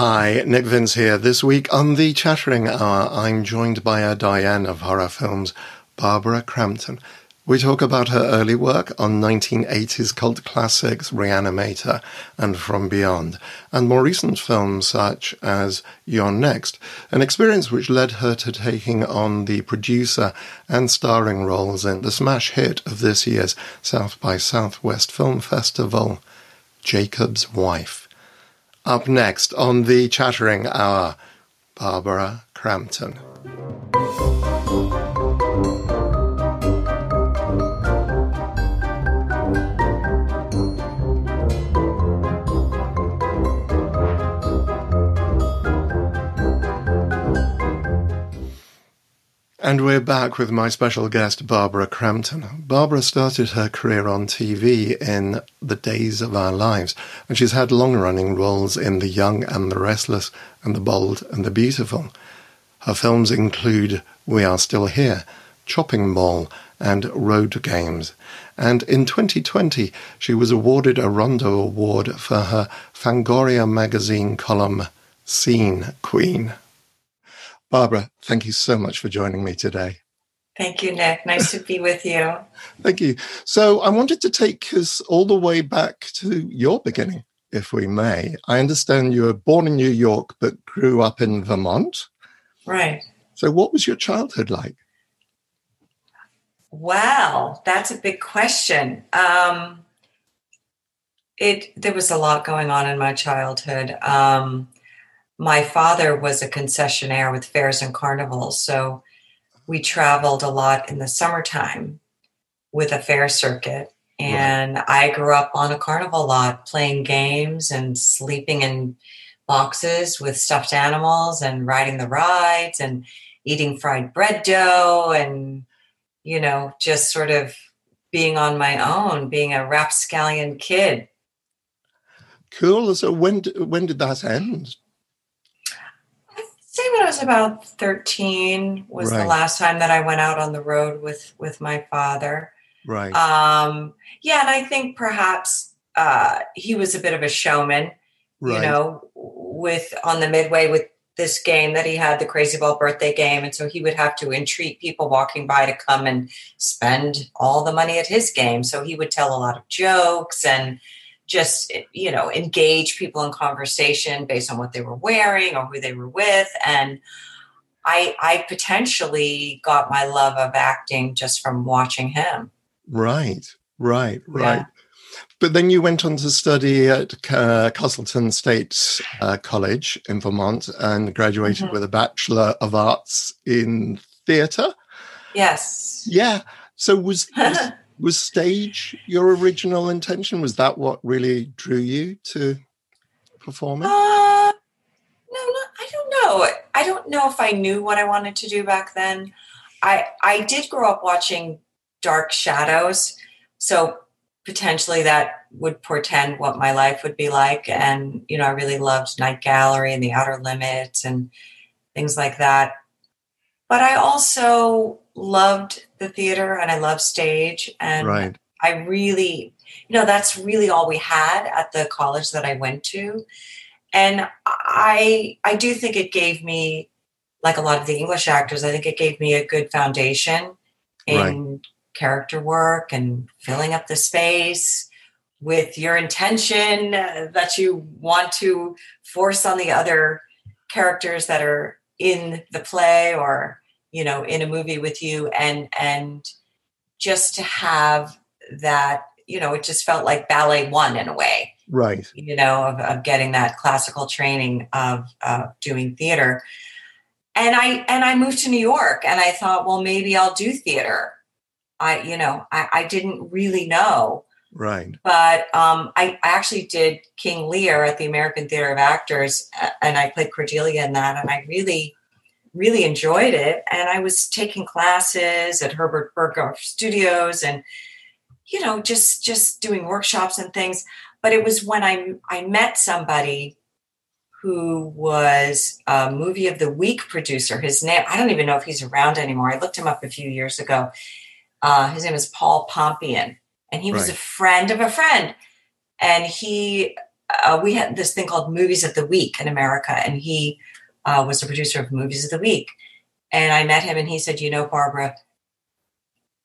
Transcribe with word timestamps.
Hi, 0.00 0.44
Nick 0.46 0.64
Vince 0.64 0.94
here. 0.94 1.18
This 1.18 1.42
week 1.42 1.74
on 1.74 1.96
the 1.96 2.12
Chattering 2.12 2.68
Hour, 2.68 3.08
I'm 3.10 3.42
joined 3.42 3.82
by 3.82 4.02
a 4.02 4.14
Diane 4.14 4.64
of 4.64 4.82
horror 4.82 5.08
films, 5.08 5.52
Barbara 5.96 6.40
Crampton. 6.40 7.00
We 7.44 7.58
talk 7.58 7.82
about 7.82 8.10
her 8.10 8.22
early 8.22 8.54
work 8.54 8.92
on 8.96 9.20
1980s 9.20 10.14
cult 10.14 10.44
classics 10.44 11.12
Re-Animator 11.12 12.00
and 12.36 12.56
From 12.56 12.88
Beyond, 12.88 13.40
and 13.72 13.88
more 13.88 14.04
recent 14.04 14.38
films 14.38 14.86
such 14.86 15.34
as 15.42 15.82
You're 16.04 16.30
Next, 16.30 16.78
an 17.10 17.20
experience 17.20 17.72
which 17.72 17.90
led 17.90 18.12
her 18.22 18.36
to 18.36 18.52
taking 18.52 19.04
on 19.04 19.46
the 19.46 19.62
producer 19.62 20.32
and 20.68 20.92
starring 20.92 21.44
roles 21.44 21.84
in 21.84 22.02
the 22.02 22.12
smash 22.12 22.52
hit 22.52 22.86
of 22.86 23.00
this 23.00 23.26
year's 23.26 23.56
South 23.82 24.20
by 24.20 24.36
Southwest 24.36 25.10
Film 25.10 25.40
Festival, 25.40 26.20
Jakob's 26.84 27.52
Wife. 27.52 28.07
Up 28.84 29.08
next 29.08 29.52
on 29.54 29.84
the 29.84 30.08
Chattering 30.08 30.66
Hour, 30.66 31.16
Barbara 31.74 32.44
Crampton. 32.54 33.18
And 49.60 49.84
we're 49.84 49.98
back 49.98 50.38
with 50.38 50.52
my 50.52 50.68
special 50.68 51.08
guest, 51.08 51.48
Barbara 51.48 51.88
Crampton. 51.88 52.46
Barbara 52.60 53.02
started 53.02 53.50
her 53.50 53.68
career 53.68 54.06
on 54.06 54.28
TV 54.28 54.96
in 55.02 55.40
The 55.60 55.74
Days 55.74 56.22
of 56.22 56.36
Our 56.36 56.52
Lives, 56.52 56.94
and 57.28 57.36
she's 57.36 57.50
had 57.50 57.72
long 57.72 57.96
running 57.96 58.36
roles 58.36 58.76
in 58.76 59.00
The 59.00 59.08
Young 59.08 59.42
and 59.42 59.72
the 59.72 59.80
Restless 59.80 60.30
and 60.62 60.76
The 60.76 60.80
Bold 60.80 61.24
and 61.32 61.44
the 61.44 61.50
Beautiful. 61.50 62.12
Her 62.82 62.94
films 62.94 63.32
include 63.32 64.02
We 64.26 64.44
Are 64.44 64.58
Still 64.58 64.86
Here, 64.86 65.24
Chopping 65.66 66.08
Mall, 66.08 66.48
and 66.78 67.06
Road 67.06 67.60
Games. 67.60 68.12
And 68.56 68.84
in 68.84 69.06
2020, 69.06 69.92
she 70.20 70.34
was 70.34 70.52
awarded 70.52 71.00
a 71.00 71.10
Rondo 71.10 71.58
Award 71.58 72.20
for 72.20 72.42
her 72.42 72.68
Fangoria 72.94 73.68
magazine 73.68 74.36
column, 74.36 74.84
Scene 75.24 75.94
Queen. 76.00 76.52
Barbara, 77.70 78.10
thank 78.22 78.46
you 78.46 78.52
so 78.52 78.78
much 78.78 78.98
for 78.98 79.08
joining 79.08 79.44
me 79.44 79.54
today. 79.54 79.98
Thank 80.56 80.82
you, 80.82 80.92
Nick. 80.92 81.24
Nice 81.24 81.52
to 81.52 81.60
be 81.60 81.78
with 81.78 82.04
you. 82.04 82.36
Thank 82.82 83.00
you. 83.00 83.14
So, 83.44 83.80
I 83.80 83.90
wanted 83.90 84.20
to 84.22 84.30
take 84.30 84.74
us 84.74 85.00
all 85.02 85.24
the 85.24 85.36
way 85.36 85.60
back 85.60 86.00
to 86.14 86.40
your 86.48 86.80
beginning, 86.80 87.22
if 87.52 87.72
we 87.72 87.86
may. 87.86 88.34
I 88.48 88.58
understand 88.58 89.14
you 89.14 89.22
were 89.22 89.34
born 89.34 89.68
in 89.68 89.76
New 89.76 89.88
York 89.88 90.34
but 90.40 90.64
grew 90.64 91.00
up 91.00 91.20
in 91.20 91.44
Vermont. 91.44 92.08
Right. 92.66 93.04
So, 93.34 93.52
what 93.52 93.72
was 93.72 93.86
your 93.86 93.94
childhood 93.94 94.50
like? 94.50 94.74
Wow, 96.72 97.62
that's 97.64 97.92
a 97.92 97.96
big 97.96 98.18
question. 98.18 99.04
Um, 99.12 99.84
it 101.38 101.72
there 101.80 101.94
was 101.94 102.10
a 102.10 102.18
lot 102.18 102.44
going 102.44 102.70
on 102.70 102.88
in 102.88 102.98
my 102.98 103.12
childhood. 103.12 103.96
Um, 104.02 104.68
my 105.38 105.62
father 105.62 106.16
was 106.16 106.42
a 106.42 106.48
concessionaire 106.48 107.32
with 107.32 107.44
fairs 107.44 107.80
and 107.80 107.94
carnivals. 107.94 108.60
So 108.60 109.04
we 109.66 109.80
traveled 109.80 110.42
a 110.42 110.50
lot 110.50 110.90
in 110.90 110.98
the 110.98 111.06
summertime 111.06 112.00
with 112.72 112.92
a 112.92 112.98
fair 112.98 113.28
circuit. 113.28 113.92
And 114.18 114.74
right. 114.74 114.84
I 114.88 115.10
grew 115.10 115.32
up 115.32 115.52
on 115.54 115.70
a 115.70 115.78
carnival 115.78 116.26
lot 116.26 116.66
playing 116.66 117.04
games 117.04 117.70
and 117.70 117.96
sleeping 117.96 118.62
in 118.62 118.96
boxes 119.46 120.20
with 120.20 120.36
stuffed 120.36 120.72
animals 120.72 121.40
and 121.40 121.66
riding 121.66 121.98
the 121.98 122.08
rides 122.08 122.80
and 122.80 123.06
eating 123.44 123.78
fried 123.78 124.12
bread 124.12 124.42
dough 124.42 125.12
and, 125.16 125.64
you 126.24 126.40
know, 126.40 126.72
just 126.80 127.12
sort 127.12 127.30
of 127.30 127.54
being 128.10 128.36
on 128.36 128.58
my 128.58 128.78
own, 128.78 129.28
being 129.28 129.54
a 129.54 129.66
rapscallion 129.66 130.56
kid. 130.56 131.08
Cool. 132.50 132.94
So 132.96 133.12
when 133.12 133.42
when 133.56 133.86
did 133.86 133.98
that 134.00 134.24
end? 134.24 134.74
Say 136.78 136.90
when 136.92 137.02
I 137.02 137.06
was 137.06 137.22
about 137.22 137.64
13 137.66 138.86
was 138.88 139.10
right. 139.10 139.18
the 139.18 139.26
last 139.26 139.58
time 139.58 139.78
that 139.80 139.90
I 139.90 140.00
went 140.00 140.20
out 140.20 140.38
on 140.38 140.52
the 140.52 140.62
road 140.62 141.02
with 141.02 141.32
with 141.38 141.60
my 141.60 141.84
father. 141.90 142.52
Right. 142.86 143.14
Um, 143.14 143.94
yeah, 144.22 144.40
and 144.40 144.48
I 144.48 144.62
think 144.62 144.96
perhaps 144.96 145.74
uh, 145.96 146.40
he 146.54 146.74
was 146.74 146.94
a 146.94 147.00
bit 147.00 147.14
of 147.14 147.22
a 147.22 147.28
showman, 147.28 147.90
right. 148.40 148.54
you 148.54 148.60
know, 148.60 149.08
with 149.14 149.92
on 150.04 150.20
the 150.20 150.28
midway 150.28 150.70
with 150.70 150.86
this 151.16 151.42
game 151.42 151.74
that 151.74 151.84
he 151.84 151.96
had, 151.96 152.20
the 152.20 152.24
Crazy 152.24 152.56
Ball 152.56 152.78
birthday 152.78 153.12
game. 153.12 153.42
And 153.42 153.52
so 153.52 153.68
he 153.68 153.82
would 153.82 153.94
have 153.94 154.14
to 154.16 154.32
entreat 154.32 154.80
people 154.80 155.08
walking 155.08 155.48
by 155.48 155.66
to 155.66 155.76
come 155.76 156.06
and 156.06 156.30
spend 156.58 157.28
all 157.34 157.64
the 157.64 157.72
money 157.72 157.98
at 157.98 158.06
his 158.06 158.30
game. 158.30 158.62
So 158.62 158.84
he 158.84 158.94
would 158.94 159.10
tell 159.10 159.36
a 159.36 159.40
lot 159.40 159.56
of 159.56 159.66
jokes 159.68 160.44
and 160.44 160.78
just 161.28 161.72
you 161.92 162.10
know 162.10 162.30
engage 162.32 162.98
people 162.98 163.22
in 163.22 163.30
conversation 163.30 164.24
based 164.24 164.50
on 164.50 164.58
what 164.58 164.72
they 164.72 164.80
were 164.80 164.96
wearing 164.96 165.54
or 165.54 165.66
who 165.66 165.80
they 165.80 165.92
were 165.92 166.08
with. 166.08 166.48
And 166.66 167.00
i 167.84 168.16
i 168.20 168.44
potentially 168.48 169.60
got 169.62 169.88
my 169.88 170.04
love 170.04 170.36
of 170.36 170.50
acting 170.54 171.14
just 171.14 171.40
from 171.40 171.64
watching 171.64 172.08
him. 172.08 172.50
Right 172.88 173.46
right 173.78 174.20
right. 174.26 174.56
Yeah. 174.56 174.64
but 175.38 175.52
then 175.52 175.70
you 175.70 175.80
went 175.80 176.04
on 176.04 176.16
to 176.16 176.30
study 176.30 176.88
at 176.88 177.14
uh, 177.30 177.70
castleton 177.70 178.32
state 178.32 179.00
uh, 179.20 179.36
college 179.36 180.00
in 180.08 180.20
vermont 180.20 180.68
and 180.80 181.14
graduated 181.14 181.66
mm-hmm. 181.66 181.74
with 181.74 181.84
a 181.84 181.88
bachelor 181.88 182.56
of 182.60 182.74
arts 182.74 183.32
in 183.46 184.00
theater 184.26 184.74
yes. 185.34 186.06
Yeah. 186.06 186.42
So 186.76 186.96
was, 186.96 187.30
was 187.36 187.58
was 187.98 188.18
stage 188.18 188.96
your 189.06 189.34
original 189.36 189.88
intention? 189.88 190.40
Was 190.40 190.56
that 190.56 190.78
what 190.78 191.00
really 191.02 191.52
drew 191.56 191.78
you 191.78 192.16
to 192.24 192.56
performing? 193.40 193.86
Uh, 193.86 194.52
no, 195.30 195.40
no, 195.46 195.60
I 195.78 195.88
don't 195.90 196.10
know. 196.10 196.46
I 196.74 196.84
don't 196.84 197.10
know 197.10 197.28
if 197.30 197.40
I 197.40 197.50
knew 197.50 197.82
what 197.82 197.98
I 197.98 198.04
wanted 198.04 198.36
to 198.36 198.48
do 198.48 198.64
back 198.64 198.94
then. 198.94 199.32
I 199.82 200.06
I 200.22 200.42
did 200.42 200.70
grow 200.70 200.90
up 200.90 201.02
watching 201.02 201.60
Dark 202.02 202.32
Shadows, 202.32 203.16
so 203.58 203.98
potentially 204.44 205.02
that 205.02 205.46
would 205.50 205.82
portend 205.82 206.38
what 206.38 206.58
my 206.58 206.72
life 206.72 207.02
would 207.02 207.16
be 207.16 207.28
like. 207.28 207.68
And 207.68 208.24
you 208.28 208.38
know, 208.38 208.44
I 208.44 208.50
really 208.50 208.78
loved 208.78 209.18
Night 209.18 209.40
Gallery 209.40 209.92
and 209.92 210.02
The 210.02 210.12
Outer 210.12 210.40
Limits 210.42 211.04
and 211.04 211.30
things 211.94 212.16
like 212.16 212.38
that. 212.38 212.72
But 213.68 213.82
I 213.82 213.96
also 213.96 215.00
loved 215.14 215.84
the 215.98 216.08
theater 216.08 216.58
and 216.58 216.70
I 216.70 216.78
love 216.78 217.00
stage. 217.00 217.70
And 217.80 218.06
right. 218.06 218.36
I 218.62 218.84
really, 218.84 219.54
you 219.88 219.94
know, 219.94 220.04
that's 220.04 220.36
really 220.36 220.70
all 220.70 220.88
we 220.88 220.98
had 220.98 221.46
at 221.46 221.72
the 221.72 221.86
college 221.90 222.32
that 222.32 222.44
I 222.44 222.56
went 222.56 222.82
to. 222.84 223.24
And 223.92 224.28
I 224.46 225.38
I 225.44 225.56
do 225.56 225.74
think 225.74 225.96
it 225.96 226.12
gave 226.12 226.44
me, 226.44 226.90
like 227.42 227.56
a 227.56 227.62
lot 227.62 227.80
of 227.80 227.86
the 227.86 227.96
English 227.96 228.28
actors, 228.28 228.64
I 228.64 228.70
think 228.72 228.84
it 228.84 228.98
gave 228.98 229.20
me 229.20 229.34
a 229.34 229.46
good 229.46 229.70
foundation 229.70 230.56
in 231.06 231.50
right. 231.52 231.60
character 231.94 232.40
work 232.40 232.92
and 232.92 233.28
filling 233.38 233.72
up 233.72 233.86
the 233.86 233.96
space 233.96 234.90
with 235.40 235.78
your 235.78 235.96
intention 235.96 236.90
that 236.90 237.56
you 237.56 237.86
want 238.00 238.32
to 238.32 238.76
force 239.04 239.46
on 239.46 239.56
the 239.56 239.70
other 239.70 240.20
characters 240.70 241.26
that 241.26 241.40
are 241.40 241.78
in 241.98 242.42
the 242.50 242.60
play 242.60 243.14
or 243.14 243.60
you 243.92 244.04
know 244.04 244.24
in 244.24 244.42
a 244.42 244.46
movie 244.46 244.78
with 244.78 245.02
you 245.02 245.28
and 245.28 245.68
and 245.78 246.24
just 246.98 247.34
to 247.36 247.42
have 247.42 248.18
that 248.60 249.04
you 249.26 249.40
know 249.40 249.54
it 249.54 249.62
just 249.62 249.84
felt 249.84 250.04
like 250.04 250.28
ballet 250.28 250.68
one 250.70 250.96
in 250.96 251.08
a 251.08 251.14
way. 251.14 251.54
Right. 251.70 252.10
You 252.14 252.36
know 252.36 252.64
of, 252.64 252.80
of 252.80 253.02
getting 253.04 253.32
that 253.32 253.56
classical 253.58 254.06
training 254.06 254.68
of 254.72 255.06
uh, 255.22 255.48
doing 255.60 255.96
theater. 255.96 256.42
And 257.34 257.54
i 257.54 257.84
and 257.88 258.04
i 258.04 258.16
moved 258.16 258.38
to 258.40 258.50
new 258.50 258.58
york 258.58 259.04
and 259.06 259.20
i 259.20 259.30
thought 259.30 259.66
well 259.66 259.82
maybe 259.82 260.16
i'll 260.16 260.34
do 260.34 260.52
theater. 260.52 261.12
I 261.78 262.00
you 262.00 262.16
know 262.16 262.46
i, 262.50 262.68
I 262.72 262.84
didn't 262.84 263.30
really 263.30 263.66
know. 263.66 264.24
Right. 264.50 264.96
But 265.04 265.54
um, 265.54 265.92
I, 265.94 266.18
I 266.24 266.30
actually 266.30 266.66
did 266.66 267.00
king 267.16 267.48
lear 267.48 267.84
at 267.84 267.98
the 267.98 268.06
american 268.06 268.48
theater 268.48 268.72
of 268.72 268.78
actors 268.78 269.48
and 269.82 269.96
i 269.98 270.10
played 270.10 270.32
cordelia 270.34 270.84
in 270.84 270.94
that 270.94 271.16
and 271.16 271.30
i 271.30 271.44
really 271.46 271.94
really 272.58 272.84
enjoyed 272.84 273.34
it. 273.34 273.62
And 273.70 273.88
I 273.88 274.00
was 274.00 274.28
taking 274.28 274.66
classes 274.66 275.62
at 275.62 275.72
Herbert 275.72 276.14
Berghof 276.14 276.56
Studios 276.56 277.42
and, 277.42 277.62
you 278.46 278.60
know, 278.60 278.82
just 278.82 279.22
just 279.22 279.62
doing 279.62 279.86
workshops 279.86 280.38
and 280.38 280.52
things. 280.52 280.84
But 281.22 281.32
it 281.32 281.44
was 281.44 281.64
when 281.64 281.82
I 281.84 282.14
I 282.28 282.46
met 282.46 282.76
somebody 282.76 283.56
who 284.42 284.88
was 284.94 285.78
a 285.86 286.10
movie 286.12 286.46
of 286.46 286.58
the 286.58 286.70
week 286.70 287.00
producer. 287.08 287.60
His 287.60 287.82
name, 287.82 288.04
I 288.08 288.16
don't 288.16 288.30
even 288.30 288.46
know 288.46 288.56
if 288.56 288.64
he's 288.64 288.82
around 288.82 289.18
anymore. 289.18 289.52
I 289.52 289.58
looked 289.58 289.76
him 289.76 289.88
up 289.88 290.04
a 290.04 290.08
few 290.08 290.30
years 290.30 290.58
ago. 290.60 290.90
Uh, 291.60 291.92
his 291.92 292.04
name 292.04 292.14
is 292.14 292.28
Paul 292.28 292.68
Pompian, 292.70 293.36
and 293.72 293.82
he 293.82 293.92
was 293.92 294.02
right. 294.02 294.12
a 294.12 294.16
friend 294.16 294.70
of 294.70 294.80
a 294.80 294.90
friend. 294.90 295.34
And 296.00 296.24
he 296.24 296.96
uh, 297.30 297.60
we 297.62 297.74
had 297.74 297.96
this 297.96 298.14
thing 298.14 298.26
called 298.26 298.52
Movies 298.52 298.84
of 298.84 298.94
the 298.94 299.06
Week 299.06 299.40
in 299.40 299.48
America, 299.48 299.92
and 299.92 300.20
he 300.20 300.60
uh, 301.08 301.24
was 301.24 301.40
the 301.40 301.46
producer 301.46 301.80
of 301.80 301.90
Movies 301.90 302.24
of 302.24 302.30
the 302.30 302.38
Week. 302.38 302.68
And 303.32 303.52
I 303.52 303.64
met 303.64 303.82
him, 303.82 303.96
and 303.96 304.08
he 304.08 304.18
said, 304.18 304.40
"You 304.40 304.50
know, 304.50 304.66
Barbara." 304.66 305.14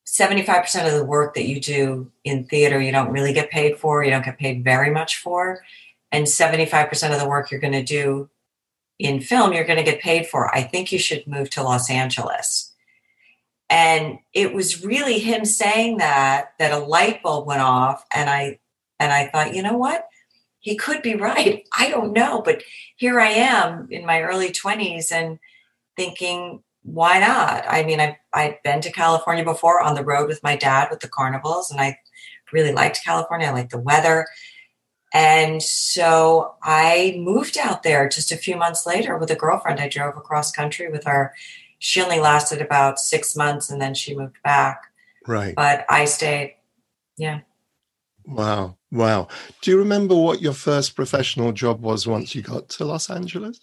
75% 0.06 0.86
of 0.86 0.94
the 0.94 1.06
work 1.06 1.34
that 1.34 1.48
you 1.48 1.60
do 1.60 2.12
in 2.24 2.44
theater, 2.44 2.80
you 2.80 2.92
don't 2.92 3.12
really 3.12 3.34
get 3.34 3.50
paid 3.50 3.80
for. 3.80 4.04
You 4.04 4.12
don't 4.12 4.26
get 4.26 4.38
paid 4.38 4.64
very 4.64 4.92
much 4.92 5.18
for. 5.18 5.64
And 6.12 6.28
75% 6.28 7.14
of 7.14 7.20
the 7.20 7.28
work 7.28 7.50
you're 7.50 7.60
going 7.60 7.74
to 7.74 7.84
do 7.84 8.30
in 9.00 9.22
film, 9.22 9.54
you're 9.54 9.64
going 9.64 9.84
to 9.84 9.92
get 9.92 10.02
paid 10.02 10.28
for. 10.28 10.54
I 10.54 10.62
think 10.62 10.92
you 10.92 11.00
should 11.00 11.26
move 11.26 11.50
to 11.52 11.64
Los 11.64 11.90
Angeles. 11.90 12.74
And 13.70 14.20
it 14.34 14.54
was 14.54 14.86
really 14.86 15.20
him 15.20 15.46
saying 15.46 15.98
that, 15.98 16.54
that 16.60 16.74
a 16.74 16.86
light 16.86 17.24
bulb 17.24 17.48
went 17.48 17.62
off. 17.62 18.06
And 18.14 18.30
I, 18.30 18.60
and 19.00 19.12
I 19.12 19.30
thought, 19.30 19.56
you 19.56 19.64
know 19.64 19.78
what? 19.78 20.08
He 20.64 20.78
could 20.78 21.02
be 21.02 21.16
right. 21.16 21.68
I 21.78 21.90
don't 21.90 22.14
know. 22.14 22.42
But 22.42 22.64
here 22.96 23.20
I 23.20 23.28
am 23.28 23.90
in 23.92 24.06
my 24.06 24.22
early 24.22 24.50
20s 24.50 25.12
and 25.12 25.38
thinking, 25.98 26.64
why 26.84 27.20
not? 27.20 27.66
I 27.68 27.84
mean, 27.84 28.00
I've, 28.00 28.16
I've 28.34 28.64
been 28.64 28.80
to 28.82 28.92
California 28.92 29.44
before 29.44 29.82
on 29.82 29.94
the 29.94 30.06
road 30.06 30.30
with 30.30 30.42
my 30.42 30.56
dad 30.56 30.88
with 30.90 31.02
the 31.02 31.10
carnivals, 31.10 31.70
and 31.70 31.82
I 31.82 31.98
really 32.54 32.72
liked 32.72 33.04
California. 33.04 33.48
I 33.48 33.52
liked 33.52 33.72
the 33.72 33.78
weather. 33.78 34.26
And 35.14 35.62
so 35.62 36.56
I 36.64 37.16
moved 37.20 37.58
out 37.58 37.84
there 37.84 38.08
just 38.08 38.32
a 38.32 38.38
few 38.38 38.56
months 38.56 38.86
later 38.86 39.18
with 39.18 39.32
a 39.32 39.36
girlfriend. 39.36 39.82
I 39.82 39.90
drove 39.90 40.16
across 40.16 40.50
country 40.50 40.90
with 40.90 41.04
her. 41.04 41.34
She 41.80 42.02
only 42.02 42.22
lasted 42.22 42.62
about 42.62 43.00
six 43.00 43.36
months 43.36 43.70
and 43.70 43.82
then 43.82 43.94
she 43.94 44.16
moved 44.16 44.42
back. 44.44 44.86
Right. 45.28 45.54
But 45.54 45.86
I 45.90 46.06
stayed. 46.06 46.56
Yeah. 47.18 47.42
Wow. 48.26 48.78
Wow. 48.92 49.28
Do 49.62 49.72
you 49.72 49.78
remember 49.78 50.16
what 50.16 50.42
your 50.42 50.54
first 50.54 50.96
professional 50.96 51.52
job 51.52 51.82
was 51.82 52.08
once 52.08 52.36
you 52.36 52.42
got 52.42 52.70
to 52.70 52.86
Los 52.86 53.10
Angeles? 53.10 53.60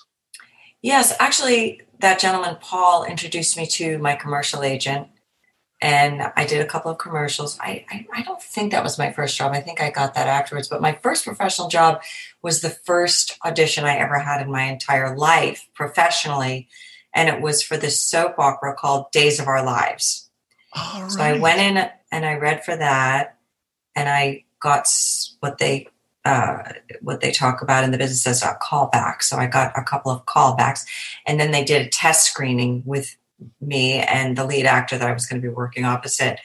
Yes, 0.83 1.15
actually, 1.21 1.83
that 2.01 2.19
gentleman, 2.19 2.57
Paul, 2.61 3.05
introduced 3.05 3.57
me 3.57 3.67
to 3.67 3.99
my 3.99 4.17
commercial 4.17 4.63
agent. 4.63 5.09
And 5.83 6.31
I 6.37 6.45
did 6.45 6.61
a 6.61 6.67
couple 6.67 6.91
of 6.91 6.99
commercials. 6.99 7.59
I, 7.59 7.87
I, 7.91 8.07
I 8.15 8.23
don't 8.23 8.43
think 8.43 8.73
that 8.73 8.83
was 8.83 8.99
my 8.99 9.13
first 9.13 9.37
job. 9.39 9.53
I 9.53 9.61
think 9.61 9.81
I 9.81 9.91
got 9.91 10.13
that 10.15 10.27
afterwards. 10.27 10.69
But 10.69 10.83
my 10.83 10.93
first 10.93 11.25
professional 11.25 11.69
job 11.69 12.03
was 12.43 12.61
the 12.61 12.69
first 12.69 13.39
audition 13.47 13.85
I 13.85 13.97
ever 13.97 14.19
had 14.19 14.43
in 14.43 14.51
my 14.51 14.65
entire 14.65 15.17
life 15.17 15.69
professionally. 15.75 16.69
And 17.15 17.31
it 17.31 17.41
was 17.41 17.63
for 17.63 17.79
this 17.79 17.99
soap 17.99 18.39
opera 18.39 18.75
called 18.75 19.11
Days 19.11 19.41
of 19.41 19.49
Our 19.49 19.65
Lives. 19.65 20.29
All 20.75 21.03
right. 21.03 21.11
So 21.11 21.21
I 21.23 21.39
went 21.39 21.61
in 21.61 21.89
and 22.13 22.27
I 22.27 22.35
read 22.35 22.63
for 22.63 22.77
that. 22.77 23.39
And 23.97 24.09
I 24.09 24.45
got 24.61 24.87
what 25.41 25.59
they 25.59 25.89
uh, 26.25 26.73
what 27.01 27.21
they 27.21 27.33
talk 27.33 27.63
about 27.63 27.83
in 27.83 27.93
the 27.93 27.99
business 27.99 28.27
as 28.27 28.43
a 28.43 28.59
callback. 28.63 29.23
So 29.23 29.39
I 29.39 29.47
got 29.47 29.73
a 29.77 29.83
couple 29.83 30.13
of 30.13 30.27
callbacks, 30.27 30.85
and 31.27 31.41
then 31.41 31.51
they 31.51 31.65
did 31.65 31.87
a 31.87 31.89
test 31.89 32.27
screening 32.27 32.83
with 32.85 33.17
me 33.61 33.95
and 33.95 34.37
the 34.37 34.45
lead 34.45 34.67
actor 34.67 34.99
that 34.99 35.09
I 35.09 35.15
was 35.15 35.27
going 35.27 35.41
to 35.41 35.49
be 35.49 35.53
working 35.53 35.85
opposite, 35.85 36.39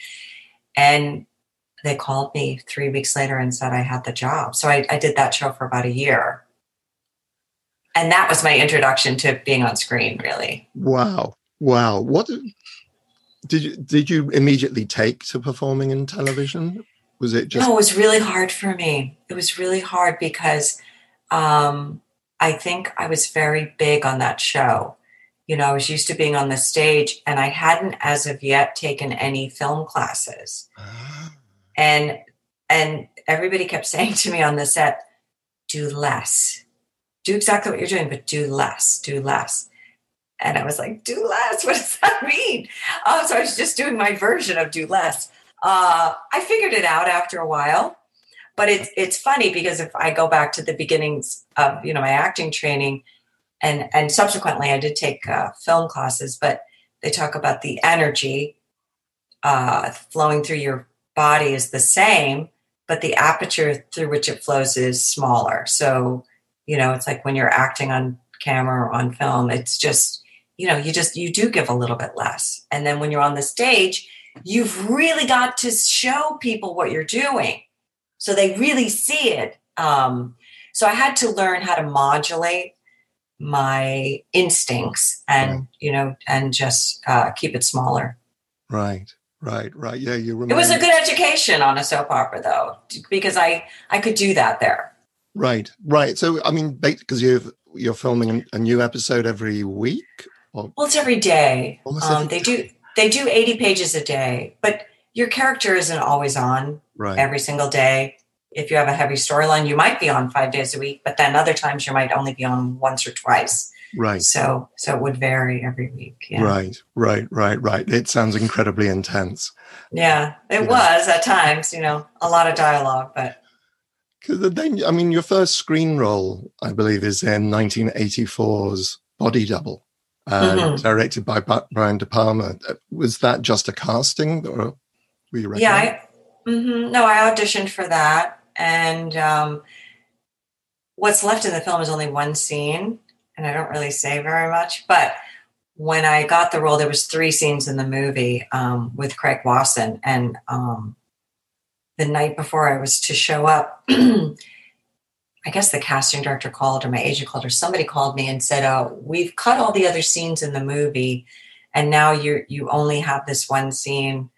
and 0.78 1.26
they 1.84 1.96
called 1.96 2.34
me 2.34 2.62
three 2.68 2.90
weeks 2.90 3.16
later 3.16 3.38
and 3.38 3.54
said 3.54 3.74
I 3.74 3.82
had 3.82 4.06
the 4.06 4.14
job. 4.14 4.56
So 4.56 4.70
I, 4.70 4.86
I 4.90 4.98
did 4.98 5.18
that 5.18 5.34
show 5.34 5.52
for 5.52 5.66
about 5.66 5.86
a 5.86 5.92
year, 5.92 6.44
and 7.96 8.12
that 8.12 8.30
was 8.30 8.44
my 8.44 8.58
introduction 8.58 9.18
to 9.18 9.42
being 9.46 9.64
on 9.64 9.76
screen. 9.76 10.22
Really, 10.24 10.70
wow, 10.74 11.36
wow. 11.60 12.00
What 12.00 12.30
did 13.46 13.64
you 13.64 13.76
did 13.76 14.10
you 14.10 14.30
immediately 14.30 14.86
take 14.86 15.26
to 15.26 15.40
performing 15.40 15.92
in 15.92 16.06
television? 16.06 16.86
Was 17.20 17.34
it 17.34 17.48
just? 17.48 17.68
No, 17.68 17.74
it 17.74 17.78
was 17.78 17.96
really 17.96 18.20
hard 18.20 18.52
for 18.52 18.76
me. 18.76 19.18
It 19.30 19.34
was 19.34 19.58
really 19.58 19.80
hard 19.80 20.20
because 20.20 20.82
um, 21.32 22.02
I 22.40 22.52
think 22.52 22.92
I 22.98 23.08
was 23.08 23.28
very 23.28 23.74
big 23.78 24.06
on 24.06 24.20
that 24.20 24.42
show. 24.42 24.96
You 25.48 25.56
know, 25.56 25.66
I 25.66 25.74
was 25.74 25.90
used 25.90 26.08
to 26.08 26.16
being 26.16 26.36
on 26.36 26.50
the 26.50 26.58
stage, 26.58 27.22
and 27.28 27.40
I 27.40 27.48
hadn't, 27.48 27.96
as 28.00 28.26
of 28.26 28.42
yet, 28.42 28.76
taken 28.76 29.14
any 29.14 29.50
film 29.50 29.86
classes. 29.86 30.70
Ah. 30.78 31.34
And 31.78 32.20
and 32.70 33.08
everybody 33.28 33.66
kept 33.66 33.86
saying 33.86 34.14
to 34.16 34.32
me 34.32 34.42
on 34.42 34.56
the 34.56 34.66
set, 34.66 35.06
"Do 35.68 35.90
less. 35.90 36.64
Do 37.24 37.36
exactly 37.36 37.72
what 37.72 37.80
you're 37.80 37.88
doing, 37.88 38.10
but 38.10 38.28
do 38.28 38.48
less. 38.48 39.00
Do 39.00 39.22
less." 39.22 39.70
And 40.40 40.58
I 40.58 40.66
was 40.66 40.80
like, 40.80 41.04
"Do 41.04 41.26
less? 41.28 41.64
What 41.64 41.78
does 41.78 41.98
that 42.00 42.24
mean?" 42.24 42.68
Oh, 43.06 43.26
so 43.28 43.38
I 43.38 43.42
was 43.42 43.56
just 43.56 43.78
doing 43.78 43.98
my 43.98 44.16
version 44.16 44.58
of 44.58 44.72
"do 44.72 44.88
less." 44.88 45.30
Uh, 45.66 46.14
I 46.32 46.42
figured 46.42 46.74
it 46.74 46.86
out 46.86 47.08
after 47.08 47.40
a 47.40 47.48
while, 47.48 47.98
but 48.56 48.70
it's 48.70 48.92
it's 48.96 49.18
funny 49.18 49.52
because 49.52 49.80
if 49.80 49.90
I 49.96 50.12
go 50.12 50.28
back 50.28 50.52
to 50.54 50.62
the 50.62 50.76
beginnings 50.76 51.44
of 51.58 51.84
you 51.84 51.92
know 51.92 52.02
my 52.02 52.10
acting 52.10 52.52
training, 52.52 53.02
and 53.64 53.90
and 53.92 54.12
subsequently 54.12 54.70
I 54.70 54.78
did 54.78 54.96
take 54.96 55.28
uh, 55.28 55.50
film 55.60 55.90
classes, 55.90 56.38
but 56.40 56.62
they 57.02 57.10
talk 57.10 57.34
about 57.34 57.64
the 57.64 57.80
energy 57.84 58.58
uh, 59.42 59.90
flowing 59.90 60.44
through 60.44 60.58
your 60.58 60.88
body 61.16 61.54
is 61.54 61.72
the 61.72 61.80
same, 61.80 62.50
but 62.88 63.02
the 63.02 63.16
aperture 63.16 63.86
through 63.92 64.12
which 64.12 64.30
it 64.30 64.44
flows 64.44 64.78
is 64.78 65.04
smaller. 65.04 65.66
So 65.66 66.26
you 66.68 66.78
know 66.78 66.94
it's 66.94 67.08
like 67.08 67.26
when 67.26 67.36
you're 67.36 67.50
acting 67.50 67.92
on 67.92 68.20
camera 68.40 68.84
or 68.84 68.94
on 68.94 69.14
film, 69.14 69.50
it's 69.50 69.80
just 69.80 70.22
you 70.58 70.68
know 70.68 70.78
you 70.78 70.94
just 70.94 71.16
you 71.16 71.34
do 71.34 71.50
give 71.50 71.70
a 71.70 71.74
little 71.74 71.96
bit 71.96 72.12
less, 72.16 72.68
and 72.70 72.86
then 72.86 73.00
when 73.00 73.10
you're 73.10 73.20
on 73.20 73.34
the 73.34 73.42
stage 73.42 74.08
you've 74.44 74.90
really 74.90 75.26
got 75.28 75.58
to 75.58 75.72
show 75.72 76.38
people 76.42 76.76
what 76.76 76.92
you're 76.92 77.04
doing 77.04 77.62
so 78.18 78.34
they 78.34 78.58
really 78.58 78.90
see 78.90 79.32
it. 79.34 79.58
Um, 79.78 80.36
so 80.74 80.88
I 80.88 80.94
had 80.94 81.16
to 81.18 81.30
learn 81.30 81.62
how 81.62 81.76
to 81.76 81.84
modulate 81.84 82.74
my 83.40 84.24
instincts 84.34 85.24
and 85.28 85.52
Right. 85.52 85.68
you 85.80 85.92
know 85.92 86.16
and 86.28 86.54
just 86.54 87.02
uh, 87.08 87.32
keep 87.32 87.56
it 87.56 87.64
smaller. 87.64 88.18
Right, 88.70 89.14
right, 89.42 89.76
right. 89.76 90.00
Yeah, 90.00 90.16
you 90.16 90.34
Remember. 90.36 90.54
It 90.54 90.58
was 90.58 90.72
a 90.72 90.80
good 90.80 90.94
education 91.02 91.62
on 91.62 91.78
a 91.78 91.84
soap 91.84 92.10
opera 92.10 92.42
though 92.42 92.78
because 93.10 93.38
I 93.38 93.66
I 93.90 94.00
could 94.00 94.16
do 94.16 94.34
that 94.34 94.60
there. 94.60 94.94
Right, 95.36 95.70
right. 95.86 96.18
So, 96.18 96.42
I 96.44 96.52
mean, 96.52 96.76
because 96.76 97.22
you've 97.22 97.52
you're 97.74 97.94
filming 97.94 98.46
a 98.54 98.58
new 98.58 98.82
episode 98.82 99.26
every 99.26 99.64
week. 99.66 100.06
Or, 100.54 100.72
Well, 100.78 100.88
it's 100.88 100.96
every 100.96 101.18
day. 101.18 101.82
Um, 101.86 102.00
every 102.02 102.28
they 102.28 102.40
do 102.40 102.70
they 102.96 103.10
do 103.10 103.28
80 103.30 103.58
pages 103.58 103.96
a 103.96 104.04
day, 104.04 104.56
but 104.62 104.86
your 105.14 105.28
character 105.28 105.76
isn't 105.76 105.98
always 105.98 106.36
on. 106.36 106.82
right, 106.98 107.18
every 107.20 107.40
single 107.40 107.70
day. 107.70 108.18
If 108.52 108.72
you 108.72 108.78
have 108.78 108.88
a 108.88 108.94
heavy 108.94 109.16
storyline, 109.16 109.68
you 109.68 109.76
might 109.76 110.00
be 110.00 110.10
on 110.10 110.30
five 110.30 110.52
days 110.52 110.74
a 110.74 110.80
week, 110.80 111.02
but 111.04 111.18
then 111.18 111.36
other 111.36 111.54
times 111.54 111.86
you 111.86 111.92
might 111.94 112.12
only 112.14 112.34
be 112.34 112.46
on 112.46 112.80
once 112.80 113.06
or 113.06 113.12
twice. 113.12 113.70
right, 113.98 114.22
So 114.22 114.70
so 114.78 114.96
it 114.96 115.02
would 115.02 115.18
vary 115.18 115.62
every 115.64 115.90
week. 115.92 116.28
Yeah. 116.30 116.42
right, 116.44 116.78
right, 116.96 117.28
right, 117.32 117.62
right. 117.62 117.88
It 117.90 118.08
sounds 118.08 118.36
incredibly 118.36 118.88
intense. 118.88 119.52
Yeah. 119.92 120.36
It 120.50 120.62
Yeah. 120.64 120.68
was 120.68 121.08
at 121.10 121.24
times, 121.24 121.74
you 121.74 121.82
know, 121.82 122.08
a 122.22 122.30
lot 122.30 122.48
of 122.48 122.56
dialogue, 122.56 123.12
but 123.16 123.42
Because 124.22 124.40
then, 124.54 124.82
I 124.86 124.92
mean, 124.92 125.12
your 125.12 125.22
first 125.22 125.56
screen 125.58 125.98
role, 125.98 126.52
I 126.64 126.72
believe, 126.74 127.04
is 127.04 127.24
in 127.24 127.50
1984's 127.52 129.00
Body 129.20 129.46
Double, 129.46 129.85
uh, 130.28 130.56
Mhm. 130.56 130.82
directed 130.82 131.26
by 131.26 131.40
Brian 131.72 131.98
De 131.98 132.06
Palma. 132.06 132.56
Uh, 132.68 132.76
Was 132.92 133.20
that 133.20 133.42
just 133.42 133.68
a 133.68 133.72
casting, 133.72 134.46
or 134.48 134.76
were 135.32 135.40
you? 135.40 135.54
yeah? 135.56 135.76
I 135.76 136.02
mhm, 136.50 136.92
no, 136.92 137.06
I 137.06 137.30
auditioned 137.30 137.70
for 137.70 137.88
that. 137.88 138.40
And 138.56 139.16
um 139.18 139.64
what's 140.96 141.24
left 141.24 141.46
in 141.46 141.52
the 141.52 141.60
film 141.62 141.82
is 141.82 141.90
only 141.90 142.08
one 142.08 142.34
scene, 142.36 143.00
and 143.38 143.46
I 143.46 143.54
don't 143.54 143.70
really 143.70 143.92
say 143.92 144.22
very 144.22 144.50
much, 144.50 144.88
but 144.88 145.16
when 145.76 146.06
I 146.06 146.26
got 146.26 146.52
the 146.54 146.62
role, 146.62 146.78
there 146.78 146.88
was 146.88 147.06
three 147.06 147.32
scenes 147.32 147.68
in 147.68 147.76
the 147.76 147.86
movie 147.86 148.48
um, 148.54 148.96
with 148.96 149.18
Craig 149.18 149.40
Wasson, 149.44 150.00
and 150.04 150.38
um, 150.48 150.96
the 151.98 152.06
night 152.06 152.38
before 152.38 152.74
I 152.74 152.80
was 152.80 153.02
to 153.02 153.14
show 153.14 153.46
up, 153.46 153.84
I 155.46 155.52
guess 155.52 155.72
the 155.72 155.80
casting 155.80 156.24
director 156.24 156.50
called 156.50 156.84
or 156.84 156.90
my 156.90 157.02
agent 157.02 157.30
called 157.30 157.46
or 157.46 157.50
somebody 157.50 157.84
called 157.84 158.16
me 158.16 158.28
and 158.28 158.42
said, 158.42 158.64
"Oh, 158.64 158.98
we've 159.02 159.36
cut 159.36 159.60
all 159.60 159.72
the 159.72 159.88
other 159.88 160.02
scenes 160.02 160.42
in 160.42 160.54
the 160.54 160.64
movie, 160.64 161.26
and 161.74 161.90
now 161.90 162.12
you 162.12 162.46
you 162.48 162.70
only 162.70 163.00
have 163.02 163.26
this 163.26 163.48
one 163.50 163.72
scene 163.72 164.30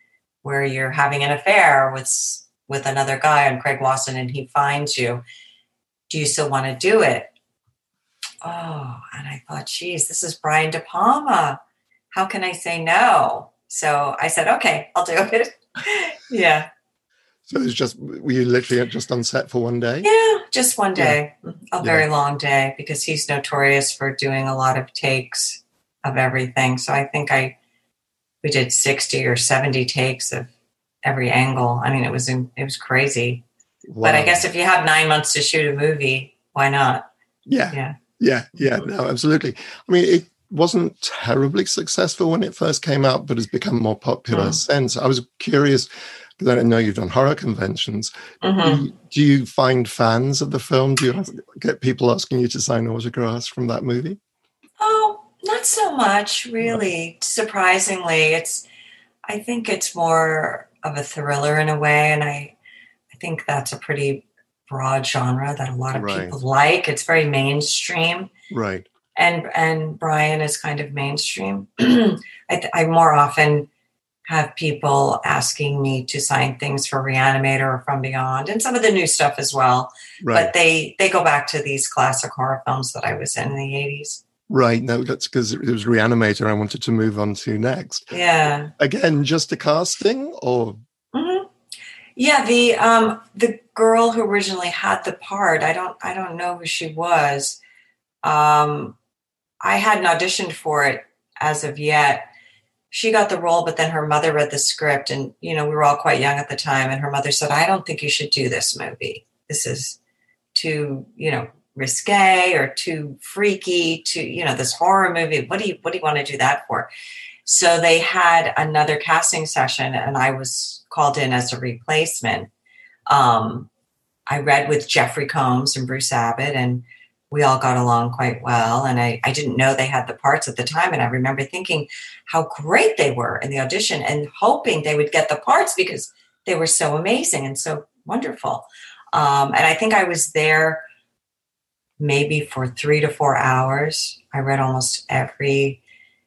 where 0.41 0.65
you're 0.65 0.91
having 0.91 1.23
an 1.23 1.31
affair 1.31 1.91
with 1.93 2.09
with 2.67 2.85
another 2.85 3.17
guy 3.17 3.43
and 3.43 3.61
Craig 3.61 3.79
Wasson, 3.81 4.17
and 4.17 4.31
he 4.31 4.47
finds 4.47 4.97
you. 4.97 5.23
Do 6.09 6.19
you 6.19 6.25
still 6.25 6.49
want 6.49 6.65
to 6.65 6.89
do 6.89 7.01
it?" 7.01 7.31
Oh, 8.43 8.99
and 9.13 9.27
I 9.27 9.43
thought, 9.47 9.65
geez, 9.65 10.07
this 10.07 10.23
is 10.23 10.35
Brian 10.35 10.69
De 10.69 10.79
Palma. 10.79 11.61
How 12.09 12.25
can 12.25 12.43
I 12.43 12.51
say 12.51 12.83
no? 12.83 13.51
So 13.67 14.15
I 14.21 14.27
said, 14.27 14.47
okay, 14.47 14.91
I'll 14.95 15.05
do 15.05 15.15
it. 15.17 15.49
yeah. 16.31 16.69
So 17.47 17.61
it 17.61 17.63
was 17.63 17.73
just 17.73 17.97
were 17.97 18.33
you 18.33 18.43
literally 18.43 18.85
just 18.87 19.09
on 19.09 19.23
set 19.23 19.49
for 19.49 19.63
one 19.63 19.79
day? 19.79 20.01
Yeah, 20.03 20.39
just 20.51 20.77
one 20.77 20.93
day, 20.93 21.33
a 21.45 21.77
Yeah. 21.77 21.81
very 21.81 22.07
long 22.09 22.37
day, 22.37 22.75
because 22.77 23.03
he's 23.03 23.29
notorious 23.29 23.89
for 23.89 24.13
doing 24.13 24.49
a 24.49 24.55
lot 24.55 24.77
of 24.77 24.91
takes 24.91 25.63
of 26.03 26.17
everything. 26.17 26.77
So 26.77 26.91
I 26.91 27.05
think 27.05 27.31
I 27.31 27.57
we 28.43 28.49
did 28.49 28.73
sixty 28.73 29.25
or 29.25 29.37
seventy 29.37 29.85
takes 29.85 30.33
of 30.33 30.47
every 31.05 31.31
angle. 31.31 31.79
I 31.81 31.89
mean, 31.89 32.03
it 32.03 32.11
was 32.11 32.27
it 32.27 32.49
was 32.57 32.75
crazy. 32.75 33.45
But 33.95 34.13
I 34.13 34.23
guess 34.23 34.43
if 34.43 34.53
you 34.53 34.63
have 34.63 34.85
nine 34.85 35.07
months 35.07 35.31
to 35.33 35.41
shoot 35.41 35.73
a 35.73 35.77
movie, 35.77 36.37
why 36.51 36.67
not? 36.67 37.09
Yeah. 37.45 37.71
Yeah. 37.73 37.95
Yeah. 38.19 38.45
Yeah. 38.55 38.77
No, 38.85 39.07
absolutely. 39.07 39.55
I 39.87 39.91
mean, 39.91 40.03
it 40.03 40.29
wasn't 40.51 40.99
terribly 41.01 41.65
successful 41.65 42.29
when 42.29 42.43
it 42.43 42.55
first 42.55 42.81
came 42.81 43.05
out, 43.05 43.25
but 43.25 43.37
has 43.37 43.47
become 43.47 43.81
more 43.81 43.97
popular 43.97 44.49
mm. 44.49 44.53
since. 44.53 44.97
I 44.97 45.07
was 45.07 45.25
curious 45.39 45.87
because 46.37 46.57
I 46.57 46.61
know 46.63 46.77
you've 46.77 46.95
done 46.95 47.09
horror 47.09 47.35
conventions. 47.35 48.11
Mm-hmm. 48.43 48.75
Do, 48.75 48.83
you, 48.83 48.93
do, 49.09 49.21
you, 49.21 49.45
find 49.45 49.89
fans 49.89 50.41
of 50.41 50.51
the 50.51 50.59
film? 50.59 50.95
Do 50.95 51.05
you 51.05 51.23
get 51.59 51.81
people 51.81 52.11
asking 52.11 52.39
you 52.39 52.47
to 52.49 52.61
sign 52.61 52.87
autographs 52.87 53.47
from 53.47 53.67
that 53.67 53.83
movie? 53.83 54.19
Oh, 54.79 55.21
not 55.43 55.65
so 55.65 55.95
much, 55.95 56.45
really. 56.45 57.17
Surprisingly, 57.21 58.33
it's. 58.33 58.67
I 59.29 59.39
think 59.39 59.67
it's 59.67 59.95
more 59.95 60.69
of 60.83 60.97
a 60.97 61.03
thriller 61.03 61.59
in 61.59 61.69
a 61.69 61.77
way, 61.77 62.11
and 62.11 62.23
I, 62.23 62.55
I 63.13 63.17
think 63.19 63.45
that's 63.45 63.73
a 63.73 63.77
pretty 63.77 64.25
broad 64.69 65.05
genre 65.05 65.53
that 65.57 65.69
a 65.69 65.75
lot 65.75 65.95
of 65.95 66.03
right. 66.03 66.25
people 66.25 66.39
like. 66.39 66.87
It's 66.87 67.03
very 67.03 67.25
mainstream, 67.25 68.29
right? 68.51 68.87
And 69.17 69.49
and 69.55 69.97
Brian 69.97 70.41
is 70.41 70.57
kind 70.57 70.79
of 70.79 70.93
mainstream. 70.93 71.67
I, 71.79 72.69
I 72.73 72.85
more 72.85 73.13
often 73.13 73.69
have 74.27 74.53
people 74.57 75.21
asking 75.23 75.81
me 75.81 76.03
to 76.03 76.19
sign 76.19 76.59
things 76.59 76.85
for 76.85 77.01
Re-Animator 77.01 77.61
or 77.61 77.81
From 77.85 78.01
Beyond, 78.01 78.49
and 78.49 78.61
some 78.61 78.75
of 78.75 78.81
the 78.81 78.91
new 78.91 79.07
stuff 79.07 79.35
as 79.37 79.53
well. 79.53 79.91
Right. 80.21 80.45
But 80.45 80.53
they 80.53 80.95
they 80.99 81.09
go 81.09 81.23
back 81.23 81.47
to 81.47 81.61
these 81.61 81.87
classic 81.87 82.31
horror 82.31 82.61
films 82.65 82.91
that 82.91 83.05
I 83.05 83.13
was 83.13 83.37
in 83.37 83.51
in 83.51 83.55
the 83.55 83.75
eighties. 83.75 84.25
Right. 84.49 84.83
No, 84.83 85.03
that's 85.03 85.27
because 85.27 85.53
it 85.53 85.61
was 85.61 85.87
Re-Animator 85.87 86.45
I 86.45 86.53
wanted 86.53 86.81
to 86.83 86.91
move 86.91 87.17
on 87.19 87.35
to 87.35 87.57
next. 87.57 88.11
Yeah. 88.11 88.71
Again, 88.79 89.23
just 89.23 89.51
a 89.53 89.57
casting 89.57 90.33
or 90.41 90.77
mm-hmm. 91.15 91.47
Yeah, 92.15 92.45
the 92.45 92.75
um 92.75 93.21
the 93.33 93.61
girl 93.75 94.11
who 94.11 94.21
originally 94.23 94.69
had 94.69 95.03
the 95.03 95.13
part, 95.13 95.63
I 95.63 95.71
don't 95.71 95.95
I 96.01 96.13
don't 96.13 96.35
know 96.35 96.57
who 96.57 96.65
she 96.65 96.93
was. 96.93 97.61
Um 98.23 98.97
I 99.61 99.77
hadn't 99.77 100.05
auditioned 100.05 100.51
for 100.51 100.83
it 100.83 101.05
as 101.39 101.63
of 101.63 101.79
yet. 101.79 102.27
She 102.97 103.11
got 103.11 103.29
the 103.29 103.39
role, 103.39 103.63
but 103.63 103.77
then 103.77 103.91
her 103.91 104.07
mother 104.07 104.33
read 104.33 104.49
the 104.49 104.57
script 104.57 105.11
and 105.11 105.31
you 105.39 105.55
know, 105.55 105.65
we 105.65 105.75
were 105.75 105.83
all 105.83 105.97
quite 105.97 106.19
young 106.19 106.37
at 106.37 106.49
the 106.49 106.55
time 106.55 106.89
and 106.89 106.99
her 106.99 107.11
mother 107.11 107.31
said, 107.31 107.51
"I 107.51 107.67
don't 107.67 107.85
think 107.85 108.01
you 108.01 108.09
should 108.09 108.31
do 108.31 108.49
this 108.49 108.75
movie. 108.75 109.27
This 109.47 109.67
is 109.67 109.99
too, 110.55 111.05
you 111.15 111.29
know, 111.29 111.47
risque 111.75 112.55
or 112.55 112.69
too 112.69 113.15
freaky 113.21 114.01
to 114.07 114.19
you 114.19 114.43
know 114.43 114.55
this 114.55 114.73
horror 114.73 115.13
movie. 115.13 115.45
What 115.45 115.59
do 115.59 115.67
you 115.67 115.77
what 115.83 115.91
do 115.91 115.99
you 115.99 116.03
want 116.03 116.17
to 116.17 116.23
do 116.31 116.39
that 116.39 116.65
for? 116.65 116.89
So 117.43 117.79
they 117.79 117.99
had 117.99 118.51
another 118.57 118.97
casting 118.97 119.45
session 119.45 119.93
and 119.93 120.17
i 120.17 120.31
was 120.31 120.83
called 120.89 121.19
in 121.19 121.33
as 121.33 121.53
a 121.53 121.59
replacement. 121.59 122.49
Um, 123.05 123.69
i 124.27 124.39
read 124.39 124.69
with 124.69 124.89
jeffrey 124.89 125.27
combs 125.27 125.77
and 125.77 125.85
bruce 125.85 126.11
abbott 126.11 126.55
and 126.55 126.83
we 127.29 127.43
all 127.43 127.59
got 127.59 127.77
along 127.77 128.11
quite 128.13 128.41
well 128.41 128.85
and 128.85 128.99
I, 128.99 129.19
I 129.23 129.31
didn't 129.31 129.57
know 129.57 129.75
they 129.75 129.85
had 129.85 130.07
the 130.07 130.13
parts 130.13 130.47
at 130.47 130.55
the 130.55 130.63
time 130.63 130.93
and 130.93 131.01
i 131.01 131.05
remember 131.05 131.43
thinking 131.43 131.87
how 132.25 132.49
great 132.55 132.97
they 132.97 133.11
were 133.11 133.37
in 133.37 133.49
the 133.49 133.59
audition 133.59 134.01
and 134.01 134.29
hoping 134.39 134.83
they 134.83 134.95
would 134.95 135.11
get 135.11 135.29
the 135.29 135.35
parts 135.35 135.73
because 135.75 136.13
they 136.45 136.55
were 136.55 136.67
so 136.67 136.95
amazing 136.95 137.45
and 137.45 137.57
so 137.57 137.85
wonderful 138.05 138.65
um, 139.13 139.49
and 139.49 139.65
i 139.65 139.73
think 139.73 139.93
i 139.93 140.03
was 140.03 140.31
there 140.31 140.83
maybe 141.99 142.41
for 142.41 142.67
three 142.67 142.99
to 143.01 143.09
four 143.09 143.35
hours. 143.35 144.19
I 144.33 144.39
read 144.39 144.59
almost 144.59 145.05
every, 145.09 145.81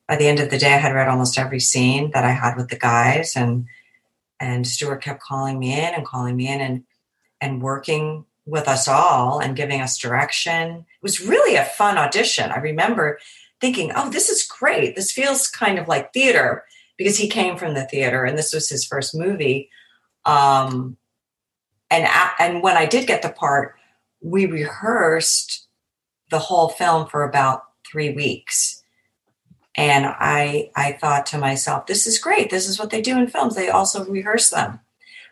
by 0.09 0.17
the 0.17 0.27
end 0.27 0.41
of 0.41 0.51
the 0.51 0.59
day, 0.59 0.75
I 0.75 0.79
had 0.79 0.95
read 0.95 1.09
almost 1.09 1.39
every 1.39 1.61
scene 1.61 2.11
that 2.13 2.25
I 2.25 2.33
had 2.33 2.57
with 2.57 2.69
the 2.69 2.79
guys. 2.79 3.37
And, 3.37 3.67
and 4.41 4.67
Stuart 4.67 5.03
kept 5.03 5.23
calling 5.23 5.59
me 5.59 5.73
in 5.73 5.95
and 5.95 6.05
calling 6.05 6.37
me 6.37 6.49
in 6.49 6.61
and, 6.61 6.85
and 7.41 7.63
working 7.63 8.25
with 8.51 8.69
us 8.69 8.89
all 8.89 9.39
and 9.39 9.57
giving 9.57 9.81
us 9.81 9.97
direction. 9.97 10.71
It 10.71 11.03
was 11.03 11.21
really 11.21 11.57
a 11.57 11.65
fun 11.65 11.97
audition. 11.97 12.51
I 12.51 12.59
remember 12.59 13.19
thinking, 13.61 13.93
oh, 13.95 14.11
this 14.11 14.29
is 14.29 14.43
great. 14.43 14.97
This 14.97 15.13
feels 15.13 15.49
kind 15.49 15.79
of 15.79 15.89
like 15.89 16.13
theater 16.13 16.65
because 16.99 17.17
he 17.17 17.29
came 17.29 17.57
from 17.57 17.75
the 17.75 17.87
theater 17.87 18.25
and 18.25 18.37
this 18.37 18.53
was 18.53 18.69
his 18.69 18.85
first 18.85 19.15
movie. 19.15 19.71
Um, 20.25 20.97
and, 21.91 22.07
and 22.39 22.63
when 22.63 22.77
I 22.77 22.87
did 22.87 23.07
get 23.07 23.23
the 23.23 23.31
part, 23.31 23.77
we 24.21 24.47
rehearsed 24.47 25.67
the 26.31 26.39
whole 26.39 26.69
film 26.69 27.07
for 27.09 27.25
about 27.25 27.65
three 27.91 28.13
weeks. 28.13 28.83
And 29.77 30.05
I 30.07 30.71
I 30.75 30.93
thought 30.93 31.27
to 31.27 31.39
myself, 31.39 31.87
this 31.87 32.07
is 32.07 32.19
great. 32.19 32.51
This 32.51 32.69
is 32.69 32.79
what 32.79 32.91
they 32.91 33.01
do 33.01 33.17
in 33.17 33.29
films. 33.29 33.55
They 33.55 33.71
also 33.71 34.05
rehearse 34.05 34.51
them. 34.51 34.81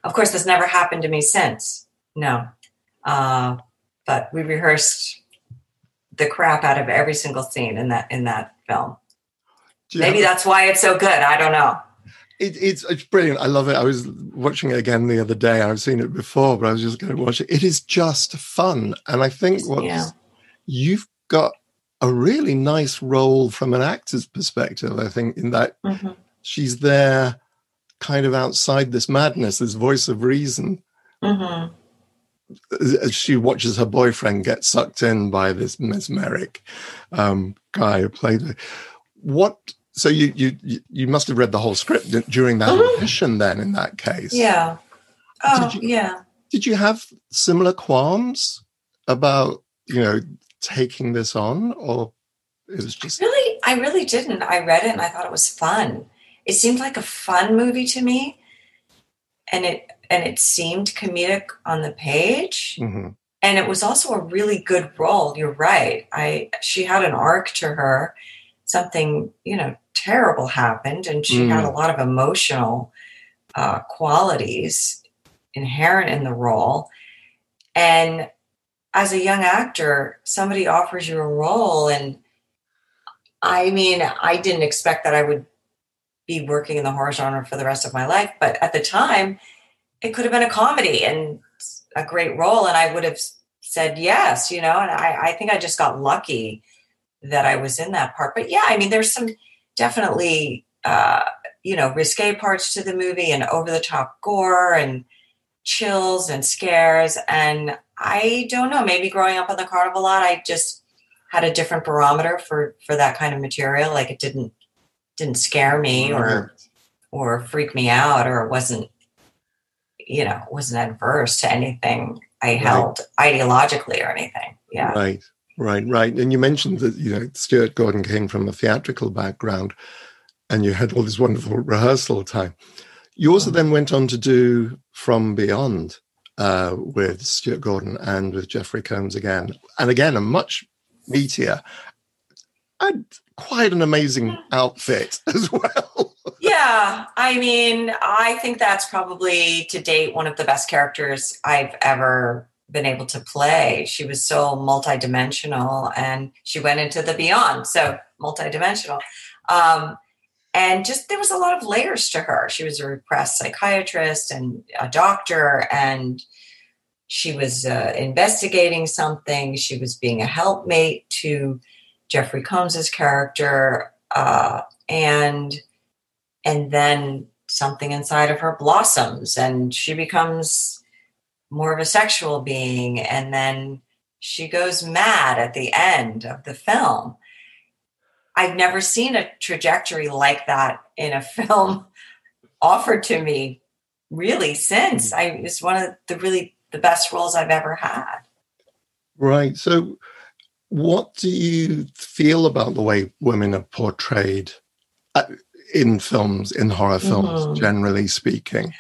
Of 0.05 0.15
course, 0.15 0.31
this 0.31 0.47
never 0.47 0.67
happened 0.67 1.03
to 1.03 1.09
me 1.09 1.21
since. 1.21 1.87
No. 2.15 2.49
Uh, 3.05 3.57
but 4.07 4.31
we 4.33 4.43
rehearsed 4.43 5.23
the 6.17 6.27
crap 6.27 6.65
out 6.65 6.79
of 6.79 6.89
every 6.89 7.15
single 7.15 7.43
scene 7.43 7.79
in 7.79 7.89
that 7.89 8.11
in 8.11 8.25
that 8.25 8.55
film. 8.67 8.97
Maybe 9.95 10.21
that's 10.21 10.45
why 10.45 10.67
it's 10.67 10.81
so 10.81 10.99
good. 10.99 11.09
I 11.09 11.39
don't 11.39 11.53
know. 11.53 11.79
It, 12.39 12.57
it's 12.63 12.85
it's 12.85 13.05
brilliant. 13.05 13.41
I 13.41 13.47
love 13.47 13.69
it. 13.69 13.77
I 13.77 13.83
was 13.83 14.07
watching 14.09 14.71
it 14.71 14.79
again 14.79 15.09
the 15.09 15.21
other 15.21 15.35
day. 15.35 15.63
I've 15.63 15.81
seen 15.81 16.01
it 16.01 16.13
before, 16.13 16.59
but 16.59 16.69
I 16.69 16.73
was 16.73 16.83
just 16.83 16.99
going 16.99 17.17
to 17.17 17.23
watch 17.23 17.41
it. 17.41 17.51
It 17.51 17.63
is 17.63 17.81
just 17.81 18.37
fun, 18.37 18.95
and 19.07 19.23
I 19.23 19.29
think 19.29 19.67
what 19.69 19.85
yeah. 19.85 20.07
you've 20.67 21.09
got 21.29 21.53
a 22.01 22.13
really 22.13 22.55
nice 22.55 23.03
role 23.03 23.51
from 23.51 23.75
an 23.75 23.83
actor's 23.83 24.27
perspective. 24.27 24.99
I 24.99 25.09
think 25.09 25.37
in 25.37 25.51
that 25.51 25.83
mm-hmm. 25.83 26.11
she's 26.43 26.79
there, 26.79 27.41
kind 27.99 28.25
of 28.25 28.35
outside 28.35 28.93
this 28.93 29.09
madness, 29.09 29.59
this 29.59 29.75
voice 29.75 30.07
of 30.09 30.23
reason. 30.23 30.83
Mm-hmm. 31.23 31.75
As 32.81 33.15
she 33.15 33.37
watches 33.37 33.77
her 33.77 33.85
boyfriend 33.85 34.45
get 34.45 34.65
sucked 34.65 35.03
in 35.03 35.31
by 35.31 35.53
this 35.53 35.79
mesmeric 35.79 36.63
um, 37.13 37.55
guy 37.73 38.01
who 38.01 38.09
played 38.09 38.43
it. 38.43 38.57
What 39.21 39.75
so 39.93 40.09
you 40.09 40.33
you 40.35 40.81
you 40.91 41.07
must 41.07 41.29
have 41.29 41.39
read 41.39 41.53
the 41.53 41.59
whole 41.59 41.75
script 41.75 42.11
during 42.31 42.59
that 42.59 42.71
mm-hmm. 42.71 42.97
audition 42.97 43.39
then 43.39 43.61
in 43.61 43.73
that 43.73 43.99
case. 43.99 44.33
Yeah. 44.33 44.79
Oh 45.45 45.71
you, 45.75 45.89
yeah. 45.89 46.23
did 46.51 46.65
you 46.67 46.77
have 46.77 47.05
similar 47.31 47.73
qualms 47.73 48.63
about 49.07 49.63
you 49.87 50.01
know 50.01 50.21
taking 50.61 51.13
this 51.13 51.37
on 51.37 51.73
or 51.75 52.13
it 52.69 52.77
was 52.77 52.95
just 52.95 53.21
really? 53.21 53.59
I 53.65 53.75
really 53.75 54.05
didn't. 54.05 54.43
I 54.43 54.65
read 54.65 54.85
it 54.85 54.93
and 54.93 55.01
i 55.01 55.09
thought 55.09 55.27
it 55.27 55.33
was 55.33 55.49
fun. 55.49 56.07
It 56.47 56.55
seemed 56.55 56.79
like 56.79 56.97
a 56.97 57.03
fun 57.03 57.57
movie 57.57 57.87
to 57.89 58.03
me 58.03 58.39
and 59.53 59.65
it 59.65 59.91
and 60.11 60.25
it 60.25 60.39
seemed 60.39 60.89
comedic 60.89 61.47
on 61.67 61.83
the 61.83 61.93
page 61.93 62.79
mm-hmm. 62.81 63.09
and 63.43 63.59
it 63.59 63.69
was 63.69 63.83
also 63.83 64.13
a 64.13 64.25
really 64.25 64.61
good 64.61 64.91
role 64.99 65.37
you're 65.37 65.53
right 65.53 66.07
i 66.13 66.51
she 66.61 66.85
had 66.85 67.05
an 67.05 67.13
arc 67.13 67.49
to 67.51 67.69
her 67.69 68.15
something 68.65 69.33
you 69.45 69.57
know 69.57 69.77
terrible 69.99 70.47
happened, 70.47 71.07
and 71.07 71.27
she 71.27 71.41
mm. 71.41 71.49
had 71.49 71.65
a 71.65 71.71
lot 71.71 71.91
of 71.91 71.99
emotional 71.99 72.93
uh, 73.55 73.81
qualities 73.81 75.03
inherent 75.55 76.09
in 76.09 76.25
the 76.25 76.33
role. 76.33 76.89
And 77.75 78.31
as 78.95 79.13
a 79.13 79.23
young 79.23 79.43
actor, 79.43 80.21
somebody 80.25 80.67
offers 80.67 81.09
you 81.09 81.19
a 81.19 81.27
role, 81.27 81.89
and 81.89 82.19
I 83.43 83.71
mean, 83.71 84.03
I 84.03 84.37
didn't 84.37 84.63
expect 84.63 85.05
that 85.05 85.15
I 85.15 85.23
would 85.23 85.47
be 86.27 86.47
working 86.47 86.77
in 86.77 86.85
the 86.85 86.93
horror 86.93 87.13
genre 87.13 87.45
for 87.45 87.57
the 87.57 87.65
rest 87.65 87.85
of 87.85 87.93
my 87.93 88.07
life, 88.07 88.33
but 88.41 88.61
at 88.63 88.73
the 88.73 88.81
time, 88.81 89.39
it 90.03 90.11
could 90.11 90.25
have 90.25 90.33
been 90.33 90.43
a 90.43 90.51
comedy 90.51 91.05
and 91.05 91.41
a 91.97 92.05
great 92.05 92.37
role, 92.37 92.67
and 92.67 92.77
I 92.77 92.93
would 92.93 93.05
have 93.05 93.19
said 93.61 93.99
yes, 93.99 94.51
you 94.51 94.61
know. 94.61 94.79
And 94.79 94.91
I, 94.91 95.29
I 95.29 95.33
think 95.33 95.53
I 95.53 95.59
just 95.59 95.79
got 95.79 96.01
lucky 96.01 96.63
that 97.23 97.45
I 97.45 97.57
was 97.57 97.79
in 97.79 97.93
that 97.93 98.17
part. 98.17 98.35
But 98.35 98.51
yeah, 98.51 98.63
I 98.65 98.77
mean, 98.77 98.91
there's 98.91 99.13
some 99.13 99.29
definitely 99.77 100.67
uh, 100.85 101.23
you 101.63 101.77
know 101.77 101.93
risque 101.93 102.35
parts 102.35 102.73
to 102.75 102.83
the 102.83 102.95
movie 102.95 103.31
and 103.31 103.45
over 103.45 103.71
the 103.71 103.81
top 103.81 104.21
gore 104.23 104.75
and 104.75 105.05
chills 105.65 106.31
and 106.31 106.45
scares 106.45 107.19
and 107.29 107.77
i 107.99 108.47
don't 108.49 108.71
know 108.71 108.83
maybe 108.85 109.11
growing 109.11 109.37
up 109.37 109.51
on 109.51 109.57
the 109.57 109.67
carnival 109.67 110.03
lot 110.03 110.23
i 110.23 110.43
just 110.47 110.83
had 111.31 111.45
a 111.45 111.53
different 111.53 111.85
barometer 111.85 112.39
for 112.39 112.75
for 112.87 112.97
that 112.97 113.19
kind 113.19 113.35
of 113.35 113.41
material 113.41 113.93
like 113.93 114.11
it 114.11 114.19
didn't 114.19 114.53
didn't 115.19 115.35
scare 115.35 115.79
me 115.79 116.11
or 116.11 116.55
or 117.11 117.41
freak 117.41 117.75
me 117.75 117.91
out 117.91 118.27
or 118.27 118.47
it 118.47 118.51
wasn't 118.51 118.89
you 120.09 120.25
know 120.25 120.41
wasn't 120.51 120.91
adverse 120.91 121.41
to 121.41 121.53
anything 121.53 122.19
i 122.43 122.51
held 122.51 122.99
right. 123.19 123.35
ideologically 123.35 124.05
or 124.05 124.11
anything 124.11 124.57
yeah 124.73 124.93
right 124.93 125.23
Right, 125.59 125.85
right. 125.89 126.17
And 126.17 126.31
you 126.31 126.39
mentioned 126.39 126.79
that, 126.79 126.95
you 126.95 127.11
know, 127.11 127.29
Stuart 127.35 127.75
Gordon 127.75 128.05
came 128.05 128.29
from 128.29 128.49
a 128.49 128.53
theatrical 128.53 129.11
background 129.11 129.75
and 130.49 130.65
you 130.65 130.73
had 130.73 130.93
all 130.93 131.03
this 131.03 131.19
wonderful 131.19 131.57
rehearsal 131.57 132.23
time. 132.23 132.55
You 133.17 133.33
also 133.33 133.51
then 133.51 133.73
went 133.73 133.93
on 133.93 134.07
to 134.07 134.17
do 134.17 134.79
From 134.93 135.35
Beyond 135.35 135.99
uh, 136.39 136.77
with 136.79 137.27
Stuart 137.27 137.61
Gordon 137.61 137.99
and 138.01 138.33
with 138.33 138.47
Jeffrey 138.47 138.83
Combs 138.83 139.17
again. 139.17 139.51
And 139.81 139.91
again, 139.91 140.17
a 140.17 140.21
much 140.21 140.65
meatier 141.13 141.61
and 142.79 143.05
quite 143.37 143.73
an 143.73 143.83
amazing 143.83 144.39
outfit 144.53 145.21
as 145.27 145.51
well. 145.51 146.08
Yeah. 146.69 147.07
I 147.17 147.39
mean, 147.39 147.93
I 148.03 148.39
think 148.43 148.59
that's 148.59 148.87
probably 148.87 149.67
to 149.71 149.81
date 149.81 150.15
one 150.15 150.27
of 150.27 150.37
the 150.37 150.45
best 150.45 150.69
characters 150.69 151.39
I've 151.45 151.75
ever 151.81 152.49
been 152.71 152.85
able 152.85 153.07
to 153.07 153.21
play. 153.21 153.87
She 153.89 154.05
was 154.05 154.25
so 154.25 154.55
multidimensional 154.57 155.93
and 155.97 156.33
she 156.45 156.61
went 156.61 156.81
into 156.81 157.01
the 157.01 157.15
beyond. 157.15 157.67
So 157.67 157.99
multidimensional. 158.21 159.01
Um, 159.49 159.97
and 160.53 160.85
just 160.85 161.09
there 161.09 161.19
was 161.19 161.31
a 161.31 161.39
lot 161.39 161.57
of 161.57 161.67
layers 161.67 162.11
to 162.11 162.21
her. 162.21 162.49
She 162.51 162.65
was 162.65 162.81
a 162.81 162.87
repressed 162.87 163.39
psychiatrist 163.39 164.31
and 164.31 164.65
a 164.81 164.89
doctor, 164.89 165.69
and 165.71 166.23
she 167.07 167.37
was 167.37 167.65
uh, 167.65 167.93
investigating 167.97 168.87
something. 168.87 169.57
She 169.57 169.79
was 169.79 169.95
being 169.95 170.21
a 170.21 170.27
helpmate 170.27 171.09
to 171.21 171.61
Jeffrey 172.09 172.43
Combs's 172.43 172.91
character, 172.91 173.93
uh, 174.15 174.63
and 174.89 175.55
and 176.49 176.71
then 176.71 177.27
something 177.49 177.93
inside 177.93 178.31
of 178.31 178.41
her 178.41 178.57
blossoms, 178.59 179.37
and 179.37 179.75
she 179.75 179.95
becomes 179.95 180.83
more 181.51 181.73
of 181.73 181.81
a 181.81 181.85
sexual 181.85 182.41
being, 182.41 183.01
and 183.01 183.33
then 183.33 183.81
she 184.21 184.49
goes 184.49 184.83
mad 184.83 185.39
at 185.39 185.55
the 185.55 185.73
end 185.73 186.25
of 186.25 186.45
the 186.45 186.55
film 186.55 187.17
I've 188.39 188.55
never 188.55 188.81
seen 188.81 189.17
a 189.17 189.29
trajectory 189.41 190.09
like 190.09 190.47
that 190.47 190.81
in 190.97 191.13
a 191.13 191.21
film 191.37 191.87
offered 192.63 193.03
to 193.05 193.21
me 193.21 193.61
really 194.11 194.55
since. 194.55 195.13
I 195.13 195.23
it's 195.23 195.61
one 195.61 195.77
of 195.77 195.97
the 196.07 196.17
really 196.19 196.57
the 196.71 196.79
best 196.79 197.13
roles 197.13 197.35
I've 197.35 197.51
ever 197.51 197.75
had. 197.75 198.21
Right. 199.17 199.57
So 199.57 199.99
what 200.69 201.15
do 201.15 201.29
you 201.29 201.87
feel 201.97 202.47
about 202.47 202.75
the 202.75 202.83
way 202.83 203.13
women 203.21 203.55
are 203.57 203.63
portrayed 203.63 204.53
uh, 205.17 205.25
in 205.75 205.99
films, 205.99 206.53
in 206.53 206.71
horror 206.71 206.99
films, 206.99 207.41
mm-hmm. 207.41 207.55
generally 207.55 208.07
speaking? 208.07 208.73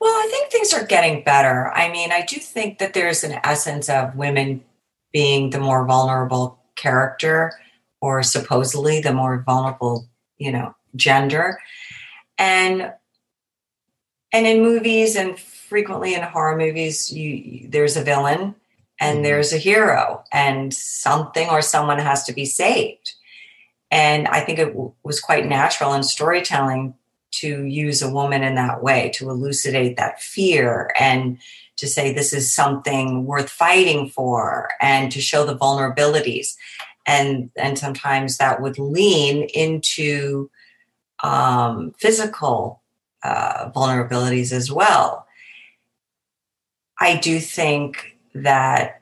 Well, 0.00 0.12
I 0.12 0.28
think 0.30 0.50
things 0.50 0.72
are 0.72 0.86
getting 0.86 1.22
better. 1.22 1.70
I 1.72 1.90
mean, 1.90 2.10
I 2.12 2.22
do 2.22 2.36
think 2.36 2.78
that 2.78 2.94
there's 2.94 3.22
an 3.22 3.38
essence 3.44 3.88
of 3.88 4.16
women 4.16 4.64
being 5.12 5.50
the 5.50 5.60
more 5.60 5.86
vulnerable 5.86 6.58
character 6.76 7.52
or 8.00 8.22
supposedly 8.22 9.00
the 9.00 9.12
more 9.12 9.42
vulnerable, 9.46 10.08
you 10.38 10.50
know, 10.52 10.74
gender. 10.96 11.60
And 12.38 12.92
and 14.32 14.46
in 14.46 14.62
movies 14.62 15.16
and 15.16 15.38
frequently 15.38 16.14
in 16.14 16.22
horror 16.22 16.56
movies, 16.56 17.12
you 17.12 17.68
there's 17.68 17.96
a 17.96 18.04
villain 18.04 18.54
and 18.98 19.16
mm-hmm. 19.16 19.22
there's 19.24 19.52
a 19.52 19.58
hero 19.58 20.24
and 20.32 20.72
something 20.72 21.48
or 21.50 21.60
someone 21.60 21.98
has 21.98 22.24
to 22.24 22.32
be 22.32 22.46
saved. 22.46 23.14
And 23.90 24.28
I 24.28 24.40
think 24.40 24.58
it 24.58 24.68
w- 24.68 24.92
was 25.02 25.20
quite 25.20 25.46
natural 25.46 25.92
in 25.94 26.02
storytelling 26.02 26.94
to 27.32 27.64
use 27.64 28.02
a 28.02 28.10
woman 28.10 28.42
in 28.42 28.54
that 28.56 28.82
way 28.82 29.10
to 29.14 29.30
elucidate 29.30 29.96
that 29.96 30.20
fear 30.20 30.92
and 30.98 31.38
to 31.76 31.86
say 31.86 32.12
this 32.12 32.32
is 32.32 32.52
something 32.52 33.24
worth 33.24 33.48
fighting 33.48 34.08
for 34.08 34.68
and 34.80 35.10
to 35.12 35.20
show 35.20 35.46
the 35.46 35.56
vulnerabilities 35.56 36.56
and 37.06 37.50
and 37.56 37.78
sometimes 37.78 38.36
that 38.36 38.60
would 38.60 38.78
lean 38.78 39.44
into 39.54 40.50
um, 41.22 41.94
physical 41.98 42.80
uh, 43.22 43.70
vulnerabilities 43.70 44.52
as 44.52 44.70
well. 44.70 45.26
I 46.98 47.16
do 47.16 47.40
think 47.40 48.16
that, 48.34 48.99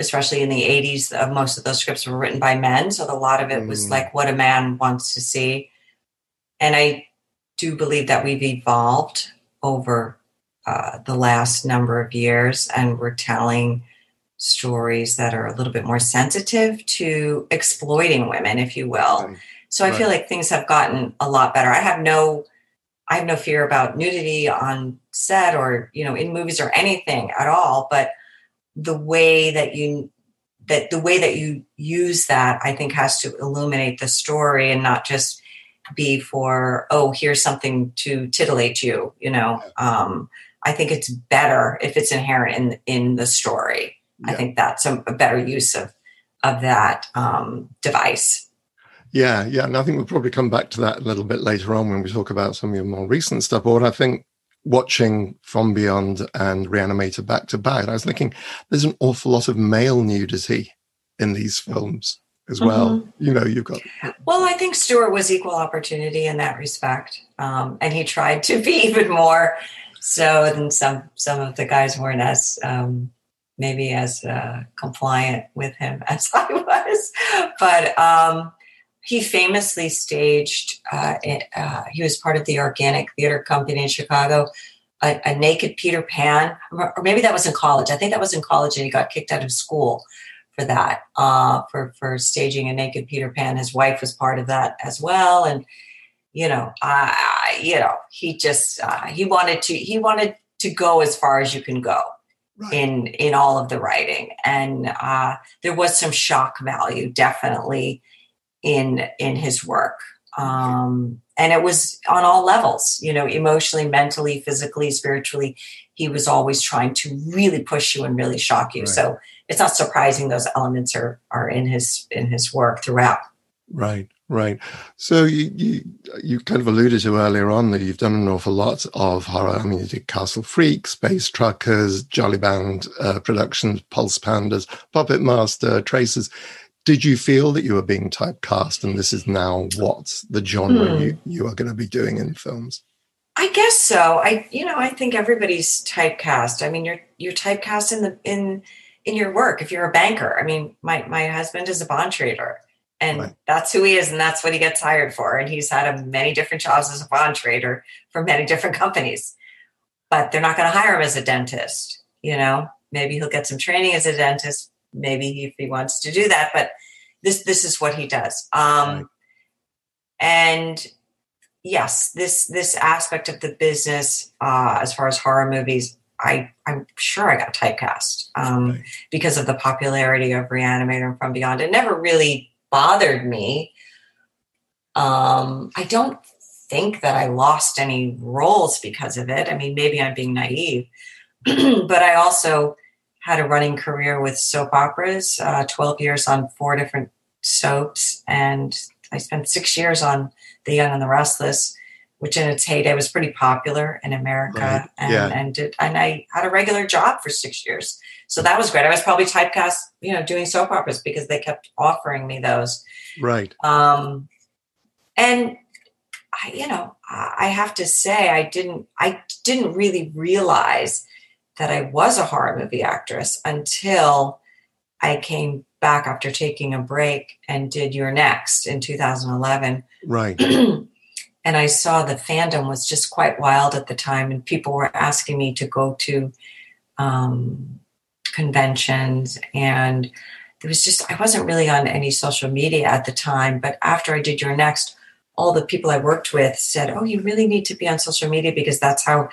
especially 0.00 0.42
in 0.42 0.48
the 0.48 0.62
80s, 0.62 1.12
uh, 1.12 1.32
most 1.32 1.58
of 1.58 1.64
those 1.64 1.80
scripts 1.80 2.06
were 2.06 2.16
written 2.16 2.38
by 2.38 2.56
men. 2.56 2.90
So 2.90 3.04
a 3.04 3.16
lot 3.16 3.42
of 3.42 3.50
it 3.50 3.66
was 3.66 3.86
mm. 3.86 3.90
like 3.90 4.14
what 4.14 4.28
a 4.28 4.36
man 4.36 4.78
wants 4.78 5.14
to 5.14 5.20
see. 5.20 5.70
And 6.60 6.76
I 6.76 7.08
do 7.56 7.76
believe 7.76 8.06
that 8.06 8.24
we've 8.24 8.42
evolved 8.42 9.30
over 9.62 10.18
uh, 10.66 10.98
the 11.06 11.16
last 11.16 11.64
number 11.64 12.00
of 12.00 12.14
years 12.14 12.68
and 12.76 12.98
we're 12.98 13.14
telling 13.14 13.82
stories 14.36 15.16
that 15.16 15.34
are 15.34 15.46
a 15.46 15.56
little 15.56 15.72
bit 15.72 15.84
more 15.84 15.98
sensitive 15.98 16.84
to 16.86 17.46
exploiting 17.50 18.28
women, 18.28 18.58
if 18.58 18.76
you 18.76 18.88
will. 18.88 19.24
Right. 19.24 19.36
So 19.68 19.84
I 19.84 19.90
right. 19.90 19.98
feel 19.98 20.08
like 20.08 20.28
things 20.28 20.48
have 20.50 20.68
gotten 20.68 21.14
a 21.20 21.28
lot 21.28 21.54
better. 21.54 21.70
I 21.70 21.80
have 21.80 22.00
no 22.00 22.44
I 23.10 23.16
have 23.16 23.26
no 23.26 23.36
fear 23.36 23.64
about 23.64 23.96
nudity 23.96 24.50
on 24.50 25.00
set 25.12 25.56
or, 25.56 25.90
you 25.94 26.04
know, 26.04 26.14
in 26.14 26.32
movies 26.32 26.60
or 26.60 26.70
anything 26.74 27.30
at 27.38 27.48
all, 27.48 27.88
but 27.90 28.10
the 28.78 28.96
way 28.96 29.50
that 29.50 29.74
you 29.74 30.10
that 30.68 30.90
the 30.90 31.00
way 31.00 31.18
that 31.18 31.36
you 31.36 31.64
use 31.76 32.26
that 32.26 32.60
I 32.62 32.74
think 32.74 32.92
has 32.92 33.20
to 33.20 33.36
illuminate 33.36 34.00
the 34.00 34.08
story 34.08 34.70
and 34.70 34.82
not 34.82 35.06
just 35.06 35.42
be 35.94 36.20
for 36.20 36.86
oh 36.90 37.12
here's 37.12 37.42
something 37.42 37.92
to 37.96 38.26
titillate 38.28 38.82
you 38.82 39.10
you 39.20 39.30
know 39.30 39.62
um, 39.78 40.28
i 40.64 40.70
think 40.70 40.90
it's 40.90 41.08
better 41.08 41.78
if 41.80 41.96
it's 41.96 42.12
inherent 42.12 42.56
in 42.58 42.78
in 42.84 43.16
the 43.16 43.24
story 43.24 43.98
yeah. 44.20 44.32
I 44.32 44.34
think 44.34 44.56
that's 44.56 44.84
a, 44.86 45.02
a, 45.06 45.14
better 45.14 45.38
use 45.38 45.74
of 45.74 45.92
of 46.44 46.60
that 46.62 47.06
um, 47.14 47.68
device. 47.82 48.48
Yeah, 49.12 49.46
yeah, 49.46 49.64
and 49.64 49.76
I 49.76 49.82
think 49.82 49.96
we'll 49.96 50.06
probably 50.06 50.30
come 50.30 50.50
back 50.50 50.70
to 50.70 50.80
that 50.82 50.98
a 50.98 51.02
little 51.02 51.24
bit 51.24 51.40
later 51.40 51.74
on 51.74 51.88
when 51.88 52.02
we 52.02 52.12
talk 52.12 52.30
about 52.30 52.56
some 52.56 52.70
of 52.70 52.76
your 52.76 52.84
more 52.84 53.06
recent 53.06 53.42
stuff. 53.42 53.64
But 53.64 53.72
what 53.72 53.82
I 53.82 53.90
think 53.90 54.26
watching 54.68 55.34
From 55.42 55.72
Beyond 55.72 56.28
and 56.34 56.70
Re-Animator 56.70 57.24
back 57.24 57.46
to 57.48 57.58
back, 57.58 57.88
I 57.88 57.92
was 57.92 58.04
thinking 58.04 58.34
there's 58.68 58.84
an 58.84 58.96
awful 59.00 59.32
lot 59.32 59.48
of 59.48 59.56
male 59.56 60.02
nudity 60.02 60.72
in 61.18 61.32
these 61.32 61.58
films 61.58 62.20
as 62.50 62.60
well. 62.60 62.90
Mm-hmm. 62.90 63.24
You 63.24 63.32
know, 63.32 63.44
you've 63.44 63.64
got. 63.64 63.80
Well, 64.26 64.44
I 64.44 64.52
think 64.52 64.74
Stuart 64.74 65.10
was 65.10 65.32
equal 65.32 65.54
opportunity 65.54 66.26
in 66.26 66.36
that 66.36 66.58
respect, 66.58 67.20
um, 67.38 67.78
and 67.80 67.92
he 67.92 68.04
tried 68.04 68.42
to 68.44 68.62
be 68.62 68.70
even 68.86 69.08
more 69.08 69.56
so 70.00 70.52
than 70.54 70.70
some 70.70 71.10
some 71.14 71.40
of 71.40 71.56
the 71.56 71.64
guys 71.64 71.98
weren't 71.98 72.20
as 72.20 72.58
um, 72.62 73.10
maybe 73.56 73.90
as 73.90 74.22
uh, 74.24 74.64
compliant 74.78 75.46
with 75.54 75.74
him 75.76 76.02
as 76.08 76.30
I 76.34 76.46
was. 76.52 77.12
But 77.58 77.98
um, 77.98 78.52
he 79.02 79.22
famously 79.22 79.88
staged, 79.88 80.80
uh, 80.92 81.14
uh, 81.56 81.84
he 81.90 82.02
was 82.02 82.16
part 82.16 82.36
of 82.36 82.44
the 82.44 82.58
Organic 82.58 83.08
Theater 83.14 83.42
Company 83.42 83.82
in 83.82 83.88
Chicago, 83.88 84.48
a, 85.02 85.20
a, 85.24 85.34
naked 85.34 85.76
Peter 85.76 86.02
Pan, 86.02 86.56
or 86.72 86.92
maybe 87.02 87.20
that 87.20 87.32
was 87.32 87.46
in 87.46 87.52
college. 87.52 87.90
I 87.90 87.96
think 87.96 88.12
that 88.12 88.20
was 88.20 88.34
in 88.34 88.42
college 88.42 88.76
and 88.76 88.84
he 88.84 88.90
got 88.90 89.10
kicked 89.10 89.32
out 89.32 89.44
of 89.44 89.52
school 89.52 90.04
for 90.52 90.64
that, 90.64 91.02
uh, 91.16 91.62
for, 91.70 91.92
for 91.98 92.18
staging 92.18 92.68
a 92.68 92.72
naked 92.72 93.06
Peter 93.06 93.30
Pan. 93.30 93.56
His 93.56 93.72
wife 93.72 94.00
was 94.00 94.12
part 94.12 94.38
of 94.38 94.48
that 94.48 94.76
as 94.82 95.00
well. 95.00 95.44
And, 95.44 95.64
you 96.32 96.48
know, 96.48 96.72
I 96.82 97.60
you 97.62 97.78
know, 97.78 97.94
he 98.10 98.36
just, 98.36 98.80
uh, 98.80 99.06
he 99.06 99.24
wanted 99.24 99.62
to, 99.62 99.74
he 99.74 99.98
wanted 99.98 100.36
to 100.58 100.70
go 100.70 101.00
as 101.00 101.16
far 101.16 101.40
as 101.40 101.54
you 101.54 101.62
can 101.62 101.80
go 101.80 102.02
right. 102.58 102.72
in 102.72 103.06
in 103.06 103.34
all 103.34 103.58
of 103.58 103.68
the 103.68 103.80
writing, 103.80 104.30
and 104.44 104.92
uh, 105.00 105.36
there 105.62 105.74
was 105.74 105.98
some 105.98 106.12
shock 106.12 106.58
value 106.60 107.10
definitely 107.10 108.02
in 108.62 109.08
in 109.18 109.36
his 109.36 109.64
work. 109.64 109.98
Um, 110.36 111.20
and 111.36 111.52
it 111.52 111.62
was 111.62 111.98
on 112.08 112.24
all 112.24 112.44
levels, 112.44 112.98
you 113.02 113.12
know, 113.12 113.26
emotionally, 113.26 113.88
mentally, 113.88 114.40
physically, 114.40 114.90
spiritually. 114.90 115.56
He 115.94 116.08
was 116.08 116.28
always 116.28 116.62
trying 116.62 116.94
to 116.94 117.20
really 117.26 117.62
push 117.62 117.96
you 117.96 118.04
and 118.04 118.16
really 118.16 118.38
shock 118.38 118.74
you. 118.74 118.82
Right. 118.82 118.88
So 118.88 119.18
it's 119.48 119.58
not 119.58 119.74
surprising 119.74 120.28
those 120.28 120.46
elements 120.54 120.94
are 120.94 121.20
are 121.30 121.48
in 121.48 121.66
his 121.66 122.06
in 122.10 122.26
his 122.30 122.54
work 122.54 122.84
throughout. 122.84 123.20
Right. 123.70 124.08
Right. 124.30 124.58
So 124.96 125.24
you, 125.24 125.50
you, 125.54 125.84
you 126.22 126.40
kind 126.40 126.60
of 126.60 126.66
alluded 126.66 127.00
to 127.00 127.16
earlier 127.16 127.50
on 127.50 127.70
that 127.70 127.80
you've 127.80 127.96
done 127.96 128.12
an 128.14 128.28
awful 128.28 128.52
lot 128.52 128.84
of 128.92 129.24
horror. 129.24 129.58
I 129.58 129.62
mean, 129.62 129.78
you 129.78 129.86
did 129.86 130.06
Castle 130.06 130.42
Freak, 130.42 130.86
Space 130.86 131.30
Truckers, 131.30 132.02
Jolly 132.02 132.36
Band 132.36 132.88
uh, 133.00 133.20
Productions, 133.20 133.80
Pulse 133.88 134.18
Pounders, 134.18 134.66
Puppet 134.92 135.22
Master, 135.22 135.80
Traces. 135.80 136.28
Did 136.88 137.04
you 137.04 137.18
feel 137.18 137.52
that 137.52 137.64
you 137.64 137.74
were 137.74 137.82
being 137.82 138.08
typecast 138.08 138.82
and 138.82 138.98
this 138.98 139.12
is 139.12 139.26
now 139.26 139.68
what 139.76 140.22
the 140.30 140.42
genre 140.42 140.96
hmm. 140.96 141.02
you, 141.02 141.18
you 141.26 141.46
are 141.46 141.54
going 141.54 141.68
to 141.68 141.74
be 141.74 141.86
doing 141.86 142.16
in 142.16 142.32
films? 142.32 142.82
I 143.36 143.52
guess 143.52 143.78
so. 143.78 144.22
I 144.24 144.48
you 144.50 144.64
know, 144.64 144.74
I 144.74 144.88
think 144.88 145.14
everybody's 145.14 145.84
typecast. 145.84 146.66
I 146.66 146.70
mean, 146.70 146.86
you're 146.86 147.00
you're 147.18 147.34
typecast 147.34 147.92
in 147.92 148.00
the 148.00 148.18
in 148.24 148.62
in 149.04 149.16
your 149.16 149.34
work. 149.34 149.60
If 149.60 149.70
you're 149.70 149.84
a 149.84 149.92
banker, 149.92 150.40
I 150.40 150.44
mean, 150.44 150.76
my 150.80 151.06
my 151.06 151.26
husband 151.26 151.68
is 151.68 151.82
a 151.82 151.84
bond 151.84 152.12
trader 152.12 152.56
and 153.02 153.18
right. 153.18 153.34
that's 153.46 153.70
who 153.70 153.82
he 153.82 153.96
is 153.98 154.10
and 154.10 154.18
that's 154.18 154.42
what 154.42 154.54
he 154.54 154.58
gets 154.58 154.80
hired 154.80 155.12
for 155.12 155.36
and 155.36 155.50
he's 155.50 155.68
had 155.68 155.94
a, 155.94 156.02
many 156.06 156.32
different 156.32 156.62
jobs 156.62 156.90
as 156.90 157.02
a 157.02 157.08
bond 157.10 157.36
trader 157.36 157.84
for 158.12 158.24
many 158.24 158.46
different 158.46 158.74
companies 158.74 159.36
but 160.10 160.32
they're 160.32 160.40
not 160.40 160.56
going 160.56 160.72
to 160.72 160.76
hire 160.76 160.96
him 160.96 161.02
as 161.02 161.16
a 161.16 161.22
dentist 161.22 162.02
you 162.22 162.36
know 162.36 162.66
maybe 162.90 163.14
he'll 163.14 163.28
get 163.28 163.46
some 163.46 163.58
training 163.58 163.94
as 163.94 164.06
a 164.06 164.16
dentist 164.16 164.72
maybe 164.92 165.44
if 165.44 165.54
he 165.58 165.68
wants 165.68 166.00
to 166.00 166.12
do 166.12 166.28
that 166.28 166.50
but 166.52 166.70
this 167.22 167.44
this 167.44 167.64
is 167.64 167.80
what 167.80 167.94
he 167.94 168.06
does 168.06 168.48
um 168.52 168.88
right. 168.88 169.04
and 170.20 170.86
yes 171.62 172.12
this 172.12 172.46
this 172.46 172.76
aspect 172.76 173.28
of 173.28 173.40
the 173.40 173.56
business 173.58 174.32
uh 174.40 174.78
as 174.80 174.94
far 174.94 175.08
as 175.08 175.18
horror 175.18 175.50
movies 175.50 175.98
I, 176.20 176.52
I'm 176.66 176.86
sure 176.96 177.30
I 177.30 177.36
got 177.36 177.54
typecast 177.54 178.30
um, 178.34 178.70
right. 178.70 178.84
because 179.10 179.38
of 179.38 179.46
the 179.46 179.54
popularity 179.54 180.32
of 180.32 180.50
Re-Animator 180.50 181.10
and 181.10 181.18
From 181.18 181.32
Beyond. 181.32 181.60
It 181.60 181.70
never 181.70 181.94
really 181.94 182.50
bothered 182.70 183.24
me. 183.24 183.72
Um, 184.94 185.70
I 185.76 185.84
don't 185.84 186.18
think 186.68 187.00
that 187.00 187.14
I 187.14 187.28
lost 187.28 187.78
any 187.78 188.16
roles 188.20 188.78
because 188.80 189.16
of 189.16 189.28
it. 189.28 189.50
I 189.50 189.56
mean, 189.56 189.74
maybe 189.74 190.00
I'm 190.00 190.14
being 190.14 190.34
naive, 190.34 190.86
but 191.44 192.02
I 192.02 192.14
also 192.14 192.76
had 193.28 193.40
a 193.40 193.46
running 193.46 193.76
career 193.76 194.22
with 194.22 194.38
soap 194.38 194.70
operas, 194.72 195.38
uh, 195.38 195.66
12 195.68 196.00
years 196.00 196.26
on 196.26 196.48
four 196.56 196.76
different 196.76 197.10
soaps. 197.42 198.22
And 198.26 198.74
I 199.12 199.18
spent 199.18 199.48
six 199.50 199.76
years 199.76 200.02
on 200.02 200.32
The 200.64 200.74
Young 200.76 200.92
and 200.92 201.02
the 201.02 201.08
Restless, 201.08 201.76
which 202.20 202.38
in 202.38 202.48
its 202.48 202.64
heyday 202.64 202.94
was 202.94 203.10
pretty 203.10 203.32
popular 203.32 204.00
in 204.02 204.14
America. 204.14 204.60
Right. 204.60 204.88
And, 204.96 205.12
Yeah. 205.12 205.26
and, 205.26 205.54
did, 205.54 205.74
and 205.78 205.98
I 205.98 206.26
had 206.32 206.46
a 206.46 206.50
regular 206.50 206.86
job 206.86 207.20
for 207.22 207.28
six 207.28 207.66
years. 207.66 207.98
So 208.28 208.40
that 208.40 208.56
was 208.56 208.70
great. 208.70 208.86
I 208.86 208.90
was 208.90 209.02
probably 209.02 209.26
typecast, 209.26 209.76
you 210.00 210.14
know, 210.14 210.22
doing 210.24 210.46
soap 210.46 210.70
operas 210.70 211.00
because 211.02 211.28
they 211.28 211.38
kept 211.38 211.68
offering 211.76 212.26
me 212.26 212.38
those. 212.38 212.82
Right. 213.20 213.54
Um, 213.62 214.30
and 215.18 215.58
I, 216.42 216.50
you 216.52 216.66
know, 216.66 216.96
I 217.10 217.34
I 217.40 217.46
have 217.48 217.74
to 217.74 217.84
say, 217.84 218.30
I 218.30 218.44
didn't, 218.44 218.86
I 218.98 219.22
didn't 219.44 219.74
really 219.74 220.12
realize 220.14 221.06
that 221.58 221.70
I 221.70 221.82
was 221.82 222.18
a 222.18 222.24
horror 222.24 222.58
movie 222.58 222.82
actress 222.82 223.40
until 223.44 224.40
I 225.00 225.16
came 225.16 225.64
back 225.80 226.06
after 226.06 226.30
taking 226.30 226.74
a 226.74 226.78
break 226.78 227.38
and 227.48 227.70
did 227.70 227.94
You're 227.94 228.12
Next 228.12 228.66
in 228.66 228.80
2011. 228.80 229.84
Right. 230.06 230.40
and 230.40 230.86
I 231.44 231.66
saw 231.66 232.02
the 232.02 232.14
fandom 232.14 232.68
was 232.68 232.86
just 232.86 233.10
quite 233.10 233.40
wild 233.40 233.74
at 233.74 233.86
the 233.86 233.94
time, 233.94 234.30
and 234.30 234.44
people 234.44 234.74
were 234.74 234.94
asking 234.96 235.38
me 235.38 235.54
to 235.54 235.66
go 235.66 235.94
to 236.00 236.32
um, 236.98 237.80
conventions, 238.34 239.38
and 239.54 240.10
there 240.60 240.68
was 240.68 240.84
just 240.84 241.10
I 241.10 241.16
wasn't 241.16 241.46
really 241.46 241.70
on 241.70 241.86
any 241.86 242.10
social 242.10 242.50
media 242.50 242.86
at 242.86 243.04
the 243.04 243.12
time. 243.12 243.60
But 243.60 243.78
after 243.82 244.14
I 244.14 244.20
did 244.20 244.40
You're 244.40 244.56
Next, 244.56 244.96
all 245.36 245.52
the 245.52 245.64
people 245.64 245.90
I 245.90 245.98
worked 245.98 246.34
with 246.34 246.58
said, 246.58 246.90
"Oh, 246.90 247.04
you 247.04 247.22
really 247.22 247.46
need 247.46 247.64
to 247.66 247.74
be 247.74 247.88
on 247.88 247.98
social 247.98 248.28
media 248.28 248.52
because 248.52 248.78
that's 248.78 249.06
how 249.06 249.30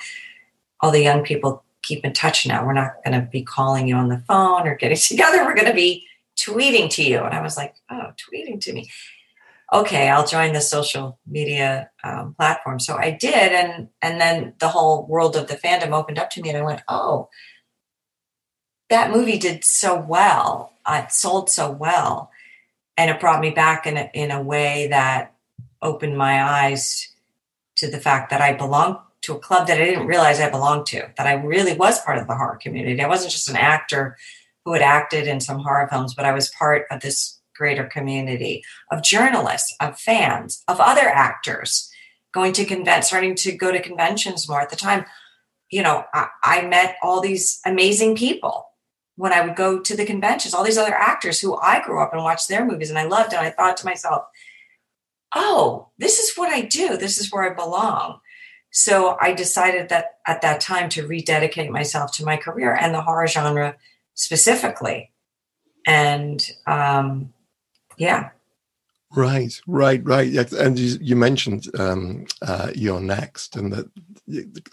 all 0.80 0.92
the 0.92 1.04
young 1.04 1.24
people 1.24 1.65
keep 1.86 2.04
in 2.04 2.14
touch 2.14 2.46
now. 2.46 2.66
We're 2.66 2.74
not 2.74 3.04
going 3.06 3.20
to 3.20 3.28
be 3.28 3.44
calling 3.44 3.88
you 3.88 3.96
on 3.96 4.10
the 4.10 4.24
phone 4.28 4.68
or 4.68 4.76
getting 4.76 4.98
together. 5.12 5.44
We're 5.44 5.56
going 5.56 5.68
to 5.68 5.74
be 5.74 6.06
tweeting 6.38 6.90
to 6.92 7.04
you." 7.04 7.20
And 7.20 7.34
I 7.34 7.42
was 7.42 7.58
like, 7.58 7.76
"Oh, 7.90 8.12
tweeting 8.18 8.60
to 8.62 8.74
me." 8.74 8.90
okay 9.74 10.10
i'll 10.10 10.28
join 10.28 10.54
the 10.54 10.62
social 10.62 11.20
media 11.26 11.90
um, 12.04 12.34
platform 12.36 12.80
so 12.80 12.96
i 12.98 13.10
did 13.10 13.52
and 13.52 13.88
and 14.02 14.22
then 14.22 14.54
the 14.60 14.68
whole 14.68 15.06
world 15.08 15.36
of 15.36 15.48
the 15.48 15.56
fandom 15.56 15.92
opened 15.92 16.20
up 16.20 16.30
to 16.30 16.42
me 16.42 16.50
and 16.50 16.58
i 16.58 16.62
went 16.62 16.82
oh 16.88 17.28
that 18.90 19.12
movie 19.12 19.40
did 19.40 19.64
so 19.64 20.00
well 20.00 20.74
uh, 20.86 21.02
it 21.04 21.12
sold 21.12 21.50
so 21.50 21.72
well 21.72 22.30
and 22.98 23.10
it 23.10 23.20
brought 23.20 23.42
me 23.42 23.50
back 23.50 23.86
in 23.86 23.98
a, 23.98 24.10
in 24.14 24.32
a 24.32 24.42
way 24.42 24.88
that 24.88 25.34
opened 25.82 26.18
my 26.18 26.44
eyes 26.44 27.10
to 27.76 27.90
the 27.90 28.00
fact 28.00 28.30
that 28.30 28.42
i 28.42 28.54
belonged 28.54 28.98
to 29.26 29.36
a 29.36 29.40
club 29.40 29.68
that 29.68 29.80
i 29.80 29.86
didn't 29.86 30.08
realize 30.08 30.40
i 30.40 30.50
belonged 30.50 30.86
to 30.86 31.08
that 31.18 31.28
i 31.28 31.34
really 31.34 31.76
was 31.76 32.02
part 32.02 32.18
of 32.18 32.28
the 32.28 32.36
horror 32.36 32.60
community 32.62 33.02
i 33.02 33.08
wasn't 33.08 33.32
just 33.32 33.50
an 33.50 33.56
actor 33.56 34.16
who 34.64 34.74
had 34.74 34.82
acted 34.82 35.28
in 35.28 35.40
some 35.40 35.60
horror 35.60 35.88
films 35.90 36.14
but 36.14 36.26
i 36.26 36.32
was 36.32 36.50
part 36.50 36.86
of 36.92 37.02
this 37.02 37.36
greater 37.56 37.86
community 37.86 38.64
of 38.92 39.02
journalists, 39.02 39.76
of 39.80 40.00
fans, 40.00 40.64
of 40.68 40.80
other 40.80 41.08
actors 41.08 41.90
going 42.34 42.54
to 42.54 42.66
convent, 42.66 43.06
starting 43.06 43.34
to 43.36 43.54
go 43.54 43.72
to 43.72 43.82
conventions 43.82 44.48
more. 44.48 44.62
At 44.62 44.70
the 44.70 44.76
time, 44.76 45.06
you 45.72 45.82
know, 45.82 46.04
I, 46.14 46.28
I 46.44 46.62
met 46.68 46.98
all 47.02 47.22
these 47.22 47.62
amazing 47.66 48.16
people 48.18 48.68
when 49.16 49.32
I 49.32 49.42
would 49.42 49.56
go 49.56 49.80
to 49.80 49.96
the 49.96 50.06
conventions, 50.06 50.54
all 50.54 50.64
these 50.64 50.78
other 50.78 50.94
actors 50.94 51.40
who 51.40 51.56
I 51.56 51.82
grew 51.82 52.02
up 52.02 52.14
and 52.14 52.22
watched 52.22 52.50
their 52.50 52.66
movies 52.66 52.90
and 52.90 53.00
I 53.00 53.06
loved. 53.06 53.34
And 53.34 53.42
I 53.42 53.50
thought 53.50 53.78
to 53.78 53.86
myself, 53.86 54.26
oh, 55.34 55.90
this 55.98 56.20
is 56.20 56.38
what 56.38 56.52
I 56.52 56.62
do. 56.62 56.98
This 56.98 57.18
is 57.18 57.32
where 57.32 57.50
I 57.50 57.56
belong. 57.56 58.20
So 58.78 59.18
I 59.22 59.32
decided 59.32 59.88
that 59.88 60.18
at 60.28 60.42
that 60.42 60.60
time 60.60 60.90
to 60.90 61.08
rededicate 61.08 61.72
myself 61.72 62.12
to 62.18 62.26
my 62.26 62.36
career 62.36 62.76
and 62.76 62.94
the 62.94 63.02
horror 63.02 63.26
genre 63.26 63.78
specifically. 64.16 65.14
And 65.88 66.46
um, 66.68 67.32
yeah. 67.96 68.32
Right, 69.16 69.58
right, 69.66 70.04
right. 70.04 70.52
And 70.52 70.78
you, 70.78 70.98
you 71.00 71.16
mentioned 71.16 71.70
um, 71.80 72.26
uh, 72.42 72.72
you're 72.76 73.00
next, 73.00 73.56
and 73.56 73.72
that 73.72 73.90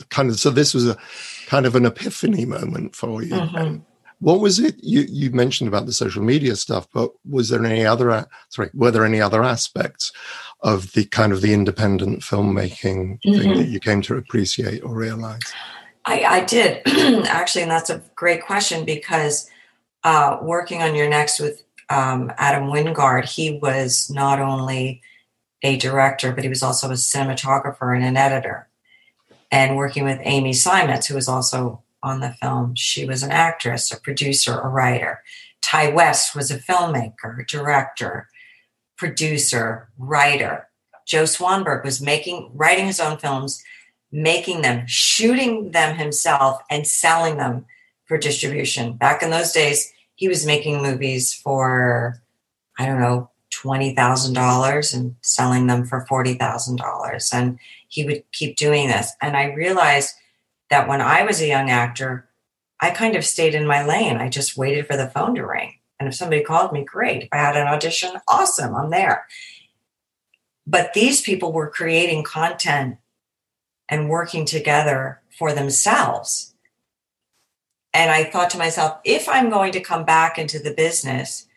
kind 0.08 0.30
of. 0.30 0.40
So 0.40 0.50
this 0.50 0.74
was 0.74 0.88
a 0.88 0.98
kind 1.46 1.64
of 1.64 1.76
an 1.76 1.86
epiphany 1.86 2.44
moment 2.44 2.96
for 2.96 3.22
you. 3.22 3.34
Mhm. 3.34 3.82
What 4.22 4.38
was 4.38 4.60
it 4.60 4.76
you 4.80 5.00
you 5.08 5.30
mentioned 5.32 5.66
about 5.66 5.86
the 5.86 5.92
social 5.92 6.22
media 6.22 6.54
stuff? 6.54 6.86
But 6.94 7.10
was 7.28 7.48
there 7.48 7.64
any 7.64 7.84
other? 7.84 8.24
Sorry, 8.50 8.70
were 8.72 8.92
there 8.92 9.04
any 9.04 9.20
other 9.20 9.42
aspects 9.42 10.12
of 10.60 10.92
the 10.92 11.04
kind 11.06 11.32
of 11.32 11.40
the 11.40 11.52
independent 11.52 12.20
filmmaking 12.20 13.20
thing 13.22 13.50
Mhm. 13.50 13.56
that 13.56 13.66
you 13.66 13.80
came 13.80 14.00
to 14.02 14.16
appreciate 14.16 14.84
or 14.84 14.94
realize? 14.94 15.40
I, 16.04 16.22
I 16.22 16.40
did 16.44 16.82
actually, 17.26 17.62
and 17.62 17.70
that's 17.70 17.90
a 17.90 18.00
great 18.14 18.44
question 18.44 18.84
because 18.84 19.50
uh, 20.04 20.38
working 20.40 20.82
on 20.82 20.94
you're 20.94 21.08
next 21.08 21.40
with 21.40 21.64
um, 21.90 22.32
Adam 22.38 22.64
Wingard, 22.70 23.24
he 23.24 23.58
was 23.58 24.08
not 24.08 24.38
only 24.40 25.02
a 25.62 25.76
director, 25.78 26.32
but 26.32 26.44
he 26.44 26.48
was 26.48 26.62
also 26.62 26.88
a 26.90 26.94
cinematographer 26.94 27.94
and 27.94 28.04
an 28.04 28.16
editor. 28.16 28.68
And 29.50 29.76
working 29.76 30.04
with 30.04 30.20
Amy 30.22 30.52
Seimetz, 30.52 31.06
who 31.06 31.14
was 31.16 31.28
also 31.28 31.81
on 32.02 32.20
the 32.20 32.34
film, 32.40 32.74
she 32.74 33.04
was 33.04 33.22
an 33.22 33.30
actress, 33.30 33.92
a 33.92 34.00
producer, 34.00 34.58
a 34.58 34.68
writer. 34.68 35.22
Ti 35.60 35.92
West 35.92 36.34
was 36.34 36.50
a 36.50 36.58
filmmaker, 36.58 37.46
director, 37.46 38.28
producer, 38.96 39.88
writer. 39.98 40.68
Joe 41.06 41.24
Swanberg 41.24 41.84
was 41.84 42.00
making, 42.00 42.50
writing 42.54 42.86
his 42.86 43.00
own 43.00 43.18
films, 43.18 43.62
making 44.10 44.62
them, 44.62 44.84
shooting 44.86 45.70
them 45.70 45.96
himself, 45.96 46.60
and 46.70 46.86
selling 46.86 47.38
them 47.38 47.64
for 48.06 48.18
distribution. 48.18 48.94
Back 48.94 49.22
in 49.22 49.30
those 49.30 49.52
days, 49.52 49.92
he 50.16 50.28
was 50.28 50.46
making 50.46 50.82
movies 50.82 51.32
for, 51.32 52.22
I 52.78 52.86
don't 52.86 53.00
know, 53.00 53.30
$20,000 53.52 54.94
and 54.94 55.16
selling 55.20 55.66
them 55.66 55.84
for 55.84 56.06
$40,000. 56.10 57.34
And 57.34 57.58
he 57.88 58.04
would 58.04 58.24
keep 58.32 58.56
doing 58.56 58.88
this. 58.88 59.12
And 59.20 59.36
I 59.36 59.52
realized 59.52 60.14
that 60.72 60.88
when 60.88 61.02
I 61.02 61.22
was 61.24 61.38
a 61.42 61.46
young 61.46 61.68
actor, 61.68 62.26
I 62.80 62.92
kind 62.92 63.14
of 63.14 63.26
stayed 63.26 63.54
in 63.54 63.66
my 63.66 63.84
lane. 63.84 64.16
I 64.16 64.30
just 64.30 64.56
waited 64.56 64.86
for 64.86 64.96
the 64.96 65.06
phone 65.06 65.34
to 65.34 65.44
ring. 65.44 65.74
And 66.00 66.08
if 66.08 66.14
somebody 66.14 66.42
called 66.42 66.72
me, 66.72 66.82
great. 66.82 67.24
If 67.24 67.28
I 67.30 67.36
had 67.36 67.58
an 67.58 67.66
audition, 67.68 68.12
awesome, 68.26 68.74
I'm 68.74 68.88
there. 68.88 69.26
But 70.66 70.94
these 70.94 71.20
people 71.20 71.52
were 71.52 71.68
creating 71.68 72.24
content 72.24 72.96
and 73.90 74.08
working 74.08 74.46
together 74.46 75.20
for 75.38 75.52
themselves. 75.52 76.54
And 77.92 78.10
I 78.10 78.24
thought 78.24 78.48
to 78.50 78.58
myself, 78.58 78.98
if 79.04 79.28
I'm 79.28 79.50
going 79.50 79.72
to 79.72 79.80
come 79.80 80.06
back 80.06 80.38
into 80.38 80.58
the 80.58 80.72
business 80.72 81.48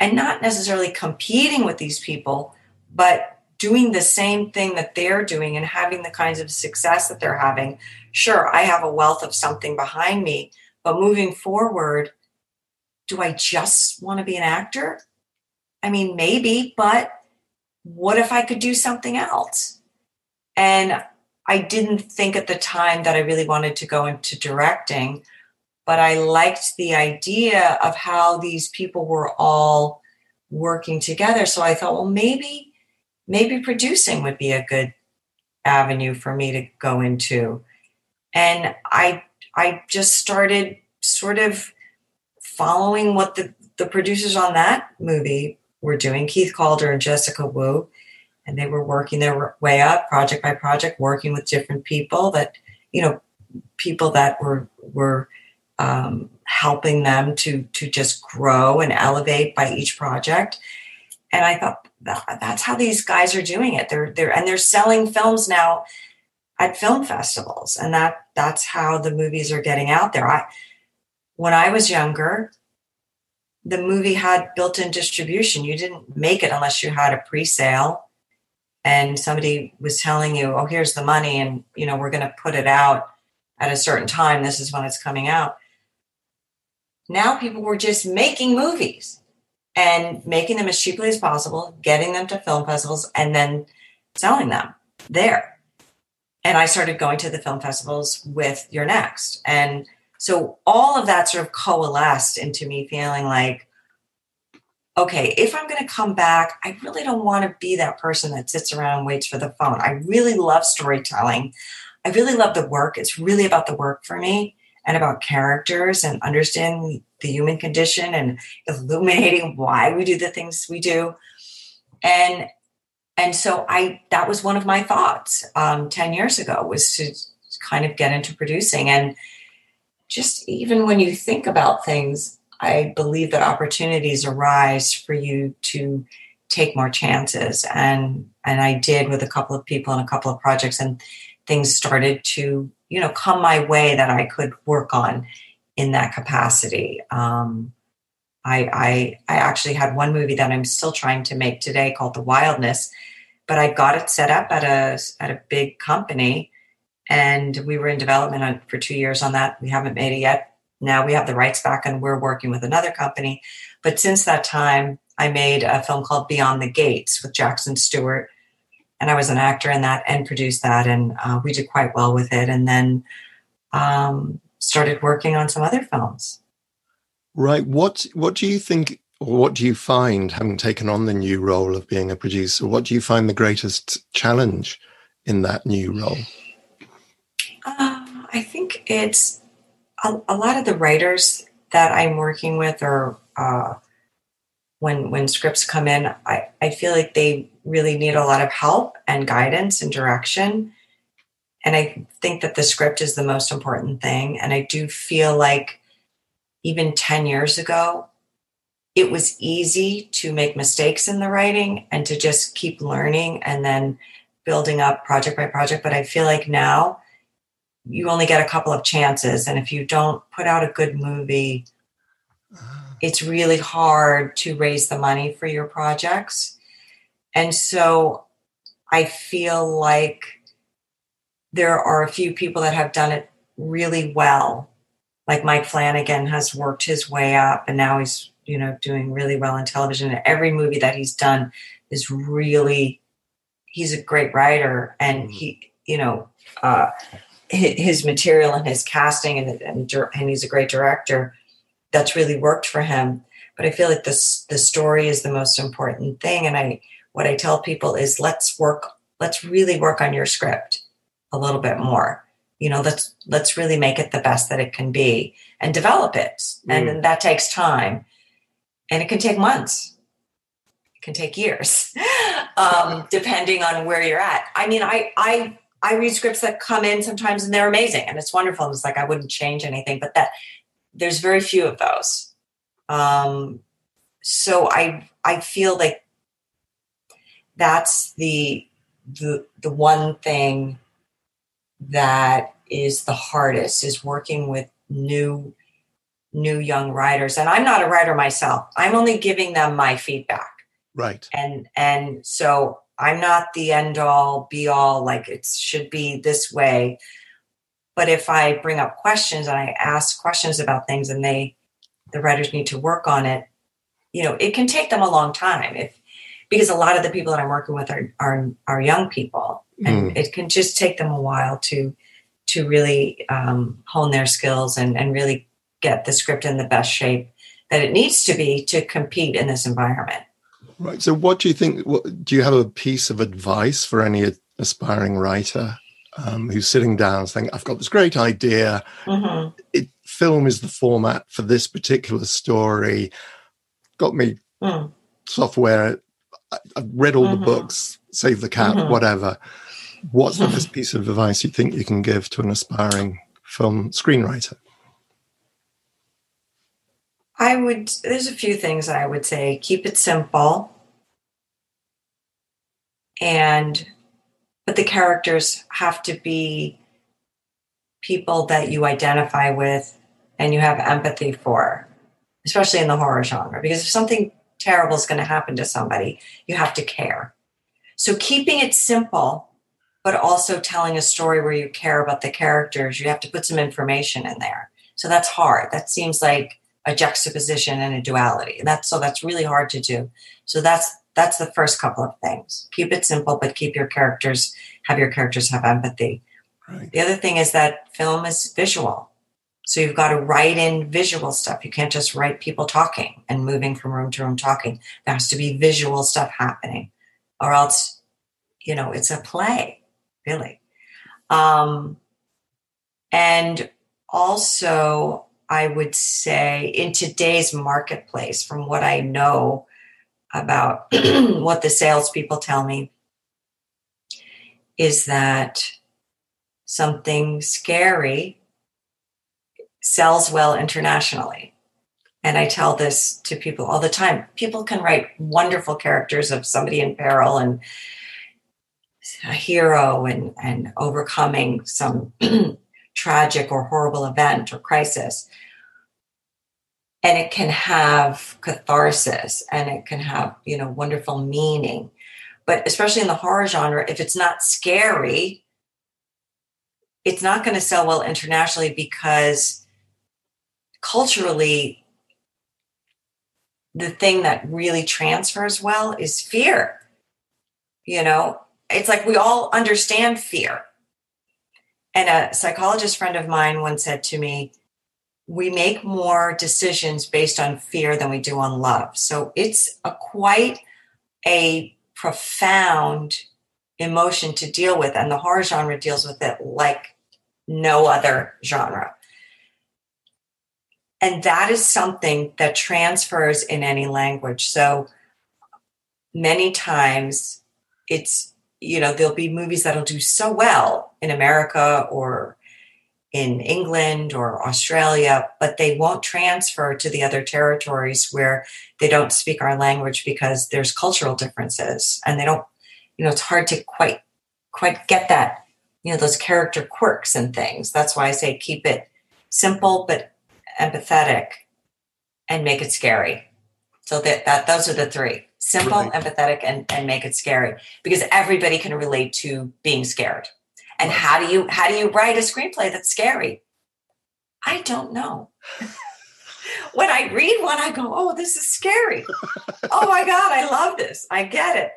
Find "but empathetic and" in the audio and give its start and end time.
519.86-522.44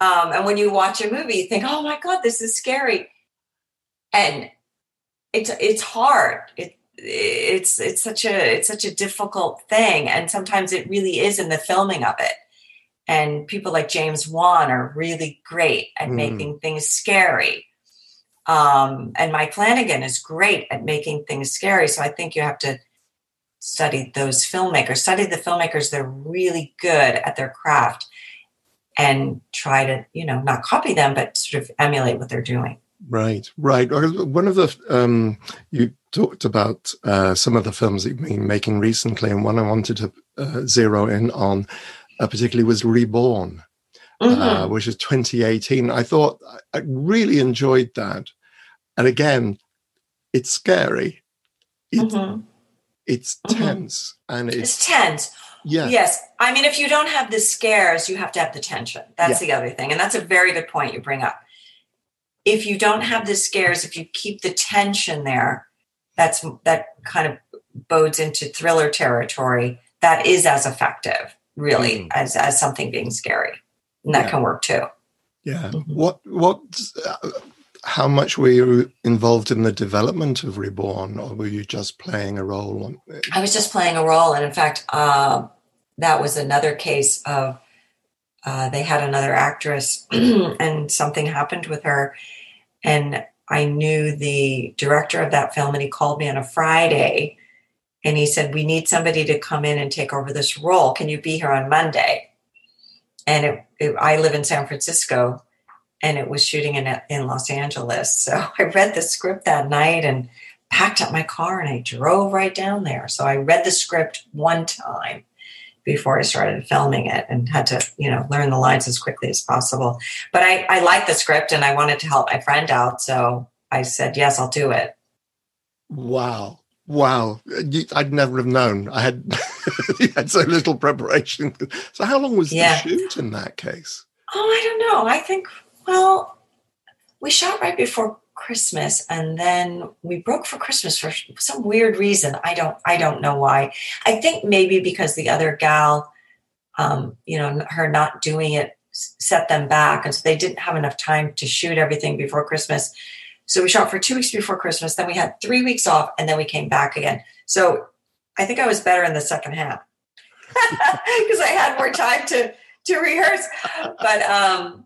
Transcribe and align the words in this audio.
Um, 0.00 0.32
and 0.32 0.44
when 0.44 0.56
you 0.56 0.72
watch 0.72 1.00
a 1.00 1.10
movie, 1.10 1.36
you 1.36 1.48
think, 1.48 1.64
"Oh 1.66 1.82
my 1.82 1.98
god, 2.00 2.20
this 2.22 2.40
is 2.40 2.56
scary," 2.56 3.08
and 4.12 4.50
it's 5.32 5.50
it's 5.60 5.82
hard. 5.82 6.42
It, 6.56 6.77
it's 7.00 7.80
it's 7.80 8.02
such 8.02 8.24
a 8.24 8.56
it's 8.56 8.68
such 8.68 8.84
a 8.84 8.94
difficult 8.94 9.62
thing 9.68 10.08
and 10.08 10.30
sometimes 10.30 10.72
it 10.72 10.88
really 10.88 11.20
is 11.20 11.38
in 11.38 11.48
the 11.48 11.58
filming 11.58 12.04
of 12.04 12.16
it. 12.18 12.32
And 13.06 13.46
people 13.46 13.72
like 13.72 13.88
james 13.88 14.28
wan 14.28 14.70
are 14.70 14.92
really 14.94 15.40
great 15.44 15.88
at 15.98 16.08
mm. 16.08 16.14
making 16.14 16.58
things 16.58 16.88
scary. 16.88 17.66
Um, 18.46 19.12
and 19.16 19.32
mike 19.32 19.54
flanagan 19.54 20.02
is 20.02 20.18
great 20.18 20.66
at 20.70 20.84
making 20.84 21.24
things 21.24 21.50
scary 21.50 21.86
so 21.86 22.02
i 22.02 22.08
think 22.08 22.34
you 22.34 22.42
have 22.42 22.58
to 22.60 22.78
study 23.60 24.12
those 24.14 24.44
filmmakers. 24.44 24.98
Study 24.98 25.26
the 25.26 25.36
filmmakers 25.36 25.90
they're 25.90 26.08
really 26.08 26.74
good 26.80 27.14
at 27.16 27.36
their 27.36 27.50
craft 27.50 28.06
and 28.96 29.40
try 29.52 29.86
to 29.86 30.06
you 30.12 30.26
know 30.26 30.40
not 30.42 30.62
copy 30.62 30.94
them 30.94 31.14
but 31.14 31.36
sort 31.36 31.62
of 31.62 31.70
emulate 31.78 32.18
what 32.18 32.28
they're 32.28 32.42
doing 32.42 32.78
Right, 33.06 33.48
right. 33.56 33.88
One 33.90 34.48
of 34.48 34.56
the 34.56 34.76
um, 34.90 35.38
you 35.70 35.92
talked 36.10 36.44
about 36.44 36.92
uh, 37.04 37.34
some 37.34 37.54
of 37.54 37.64
the 37.64 37.72
films 37.72 38.02
that 38.02 38.10
you've 38.10 38.20
been 38.20 38.46
making 38.46 38.80
recently, 38.80 39.30
and 39.30 39.44
one 39.44 39.58
I 39.58 39.62
wanted 39.62 39.98
to 39.98 40.12
uh, 40.36 40.66
zero 40.66 41.06
in 41.06 41.30
on, 41.30 41.66
uh, 42.18 42.26
particularly 42.26 42.66
was 42.66 42.84
Reborn, 42.84 43.62
uh, 44.20 44.26
mm-hmm. 44.26 44.72
which 44.72 44.88
is 44.88 44.96
2018. 44.96 45.90
I 45.90 46.02
thought 46.02 46.40
I 46.74 46.78
really 46.84 47.38
enjoyed 47.38 47.90
that, 47.94 48.30
and 48.96 49.06
again, 49.06 49.58
it's 50.32 50.50
scary. 50.50 51.22
It's, 51.92 52.14
mm-hmm. 52.14 52.40
it's 53.06 53.38
mm-hmm. 53.46 53.62
tense, 53.62 54.16
and 54.28 54.48
it's, 54.48 54.58
it's 54.58 54.86
tense. 54.86 55.30
Yeah. 55.64 55.88
Yes. 55.88 56.20
I 56.40 56.52
mean, 56.52 56.64
if 56.64 56.78
you 56.78 56.88
don't 56.88 57.08
have 57.08 57.30
the 57.30 57.40
scares, 57.40 58.08
you 58.08 58.16
have 58.16 58.32
to 58.32 58.40
have 58.40 58.54
the 58.54 58.60
tension. 58.60 59.02
That's 59.16 59.40
yeah. 59.40 59.46
the 59.46 59.52
other 59.52 59.70
thing. 59.70 59.90
And 59.90 60.00
that's 60.00 60.14
a 60.14 60.20
very 60.20 60.52
good 60.52 60.68
point 60.68 60.94
you 60.94 61.00
bring 61.00 61.22
up 61.22 61.40
if 62.48 62.66
you 62.66 62.78
don't 62.78 63.02
have 63.02 63.26
the 63.26 63.34
scares, 63.34 63.84
if 63.84 63.96
you 63.96 64.04
keep 64.04 64.40
the 64.40 64.52
tension 64.52 65.24
there, 65.24 65.66
that's 66.16 66.44
that 66.64 66.86
kind 67.04 67.26
of 67.32 67.38
bodes 67.88 68.18
into 68.18 68.46
thriller 68.46 68.90
territory. 68.90 69.80
That 70.00 70.26
is 70.26 70.46
as 70.46 70.66
effective, 70.66 71.36
really, 71.56 72.00
mm. 72.00 72.08
as 72.14 72.36
as 72.36 72.58
something 72.58 72.90
being 72.90 73.10
scary, 73.10 73.60
and 74.04 74.14
that 74.14 74.24
yeah. 74.24 74.30
can 74.30 74.42
work 74.42 74.62
too. 74.62 74.82
Yeah. 75.44 75.70
Mm-hmm. 75.70 75.94
What 75.94 76.20
what? 76.24 76.60
Uh, 77.04 77.30
how 77.84 78.08
much 78.08 78.36
were 78.36 78.50
you 78.50 78.90
involved 79.04 79.50
in 79.52 79.62
the 79.62 79.72
development 79.72 80.42
of 80.42 80.58
Reborn, 80.58 81.18
or 81.18 81.34
were 81.34 81.46
you 81.46 81.64
just 81.64 81.98
playing 81.98 82.36
a 82.36 82.44
role? 82.44 82.84
On 82.84 83.00
I 83.32 83.40
was 83.40 83.52
just 83.52 83.72
playing 83.72 83.96
a 83.96 84.04
role, 84.04 84.34
and 84.34 84.44
in 84.44 84.52
fact, 84.52 84.84
uh, 84.88 85.46
that 85.98 86.20
was 86.20 86.36
another 86.36 86.74
case 86.74 87.22
of 87.22 87.58
uh, 88.44 88.68
they 88.70 88.82
had 88.82 89.02
another 89.02 89.34
actress, 89.34 90.06
and 90.10 90.90
something 90.90 91.26
happened 91.26 91.66
with 91.66 91.82
her, 91.82 92.14
and 92.84 93.24
I 93.48 93.64
knew 93.64 94.14
the 94.14 94.74
director 94.76 95.22
of 95.22 95.30
that 95.32 95.54
film, 95.54 95.74
and 95.74 95.82
he 95.82 95.88
called 95.88 96.18
me 96.18 96.28
on 96.28 96.36
a 96.36 96.44
Friday 96.44 97.38
and 98.04 98.16
he 98.16 98.26
said, 98.26 98.54
We 98.54 98.64
need 98.64 98.88
somebody 98.88 99.24
to 99.24 99.38
come 99.38 99.64
in 99.64 99.78
and 99.78 99.90
take 99.90 100.12
over 100.12 100.32
this 100.32 100.58
role. 100.58 100.92
Can 100.92 101.08
you 101.08 101.20
be 101.20 101.38
here 101.38 101.52
on 101.52 101.68
Monday? 101.68 102.30
And 103.26 103.44
it, 103.44 103.64
it, 103.78 103.94
I 103.98 104.16
live 104.16 104.34
in 104.34 104.44
San 104.44 104.66
Francisco 104.66 105.42
and 106.02 106.16
it 106.16 106.28
was 106.28 106.44
shooting 106.44 106.76
in, 106.76 107.00
in 107.10 107.26
Los 107.26 107.50
Angeles. 107.50 108.18
So 108.18 108.46
I 108.58 108.62
read 108.64 108.94
the 108.94 109.02
script 109.02 109.44
that 109.44 109.68
night 109.68 110.04
and 110.04 110.28
packed 110.70 111.00
up 111.00 111.12
my 111.12 111.22
car 111.22 111.60
and 111.60 111.68
I 111.68 111.80
drove 111.80 112.32
right 112.32 112.54
down 112.54 112.84
there. 112.84 113.08
So 113.08 113.24
I 113.24 113.36
read 113.36 113.64
the 113.64 113.70
script 113.70 114.24
one 114.32 114.66
time 114.66 115.24
before 115.88 116.18
I 116.18 116.22
started 116.22 116.68
filming 116.68 117.06
it 117.06 117.24
and 117.30 117.48
had 117.48 117.64
to, 117.68 117.80
you 117.96 118.10
know, 118.10 118.26
learn 118.30 118.50
the 118.50 118.58
lines 118.58 118.86
as 118.86 118.98
quickly 118.98 119.30
as 119.30 119.40
possible. 119.40 119.98
But 120.34 120.42
I, 120.42 120.66
I 120.68 120.80
liked 120.80 121.06
the 121.06 121.14
script 121.14 121.50
and 121.50 121.64
I 121.64 121.74
wanted 121.74 121.98
to 122.00 122.06
help 122.06 122.28
my 122.30 122.40
friend 122.40 122.70
out. 122.70 123.00
So 123.00 123.48
I 123.70 123.80
said, 123.82 124.14
yes, 124.14 124.38
I'll 124.38 124.50
do 124.50 124.70
it. 124.70 124.94
Wow. 125.88 126.60
Wow. 126.86 127.40
I'd 127.94 128.12
never 128.12 128.36
have 128.36 128.46
known. 128.46 128.90
I 128.90 129.00
had, 129.00 129.32
had 130.14 130.30
so 130.30 130.40
little 130.40 130.76
preparation. 130.76 131.54
So 131.94 132.04
how 132.04 132.18
long 132.18 132.36
was 132.36 132.52
yeah. 132.52 132.82
the 132.82 132.90
shoot 132.90 133.16
in 133.16 133.30
that 133.30 133.56
case? 133.56 134.04
Oh, 134.34 134.38
I 134.38 134.62
don't 134.62 134.92
know. 134.92 135.08
I 135.08 135.20
think, 135.20 135.48
well, 135.86 136.36
we 137.22 137.30
shot 137.30 137.62
right 137.62 137.78
before 137.78 138.18
Christmas, 138.38 139.04
and 139.10 139.36
then 139.36 139.90
we 140.02 140.20
broke 140.20 140.46
for 140.46 140.58
Christmas 140.58 140.96
for 140.96 141.10
some 141.38 141.62
weird 141.64 141.96
reason. 141.96 142.36
I 142.44 142.54
don't 142.54 142.76
I 142.86 142.96
don't 142.96 143.20
know 143.20 143.36
why. 143.36 143.72
I 144.06 144.20
think 144.20 144.44
maybe 144.44 144.78
because 144.80 145.16
the 145.16 145.28
other 145.28 145.56
gal, 145.56 146.12
um, 146.78 147.16
you 147.26 147.36
know, 147.36 147.66
her 147.68 147.88
not 147.90 148.22
doing 148.22 148.52
it 148.52 148.78
set 148.92 149.48
them 149.48 149.68
back, 149.68 150.04
and 150.04 150.14
so 150.14 150.20
they 150.24 150.36
didn't 150.36 150.60
have 150.60 150.76
enough 150.76 150.96
time 150.96 151.34
to 151.34 151.46
shoot 151.46 151.78
everything 151.78 152.16
before 152.16 152.46
Christmas. 152.46 152.94
So 153.46 153.62
we 153.62 153.68
shot 153.68 153.90
for 153.90 153.98
two 153.98 154.14
weeks 154.14 154.30
before 154.30 154.56
Christmas. 154.56 154.94
Then 154.94 155.08
we 155.08 155.14
had 155.14 155.34
three 155.42 155.62
weeks 155.62 155.86
off, 155.86 156.10
and 156.16 156.28
then 156.28 156.38
we 156.38 156.44
came 156.44 156.68
back 156.68 156.96
again. 156.96 157.22
So 157.46 157.86
I 158.38 158.44
think 158.44 158.60
I 158.60 158.68
was 158.68 158.80
better 158.80 159.02
in 159.02 159.14
the 159.14 159.20
second 159.20 159.54
half 159.54 159.80
because 160.48 161.40
I 161.40 161.48
had 161.48 161.76
more 161.76 161.90
time 161.90 162.24
to 162.28 162.54
to 162.86 162.98
rehearse. 162.98 163.46
But 163.98 164.22
um, 164.22 164.84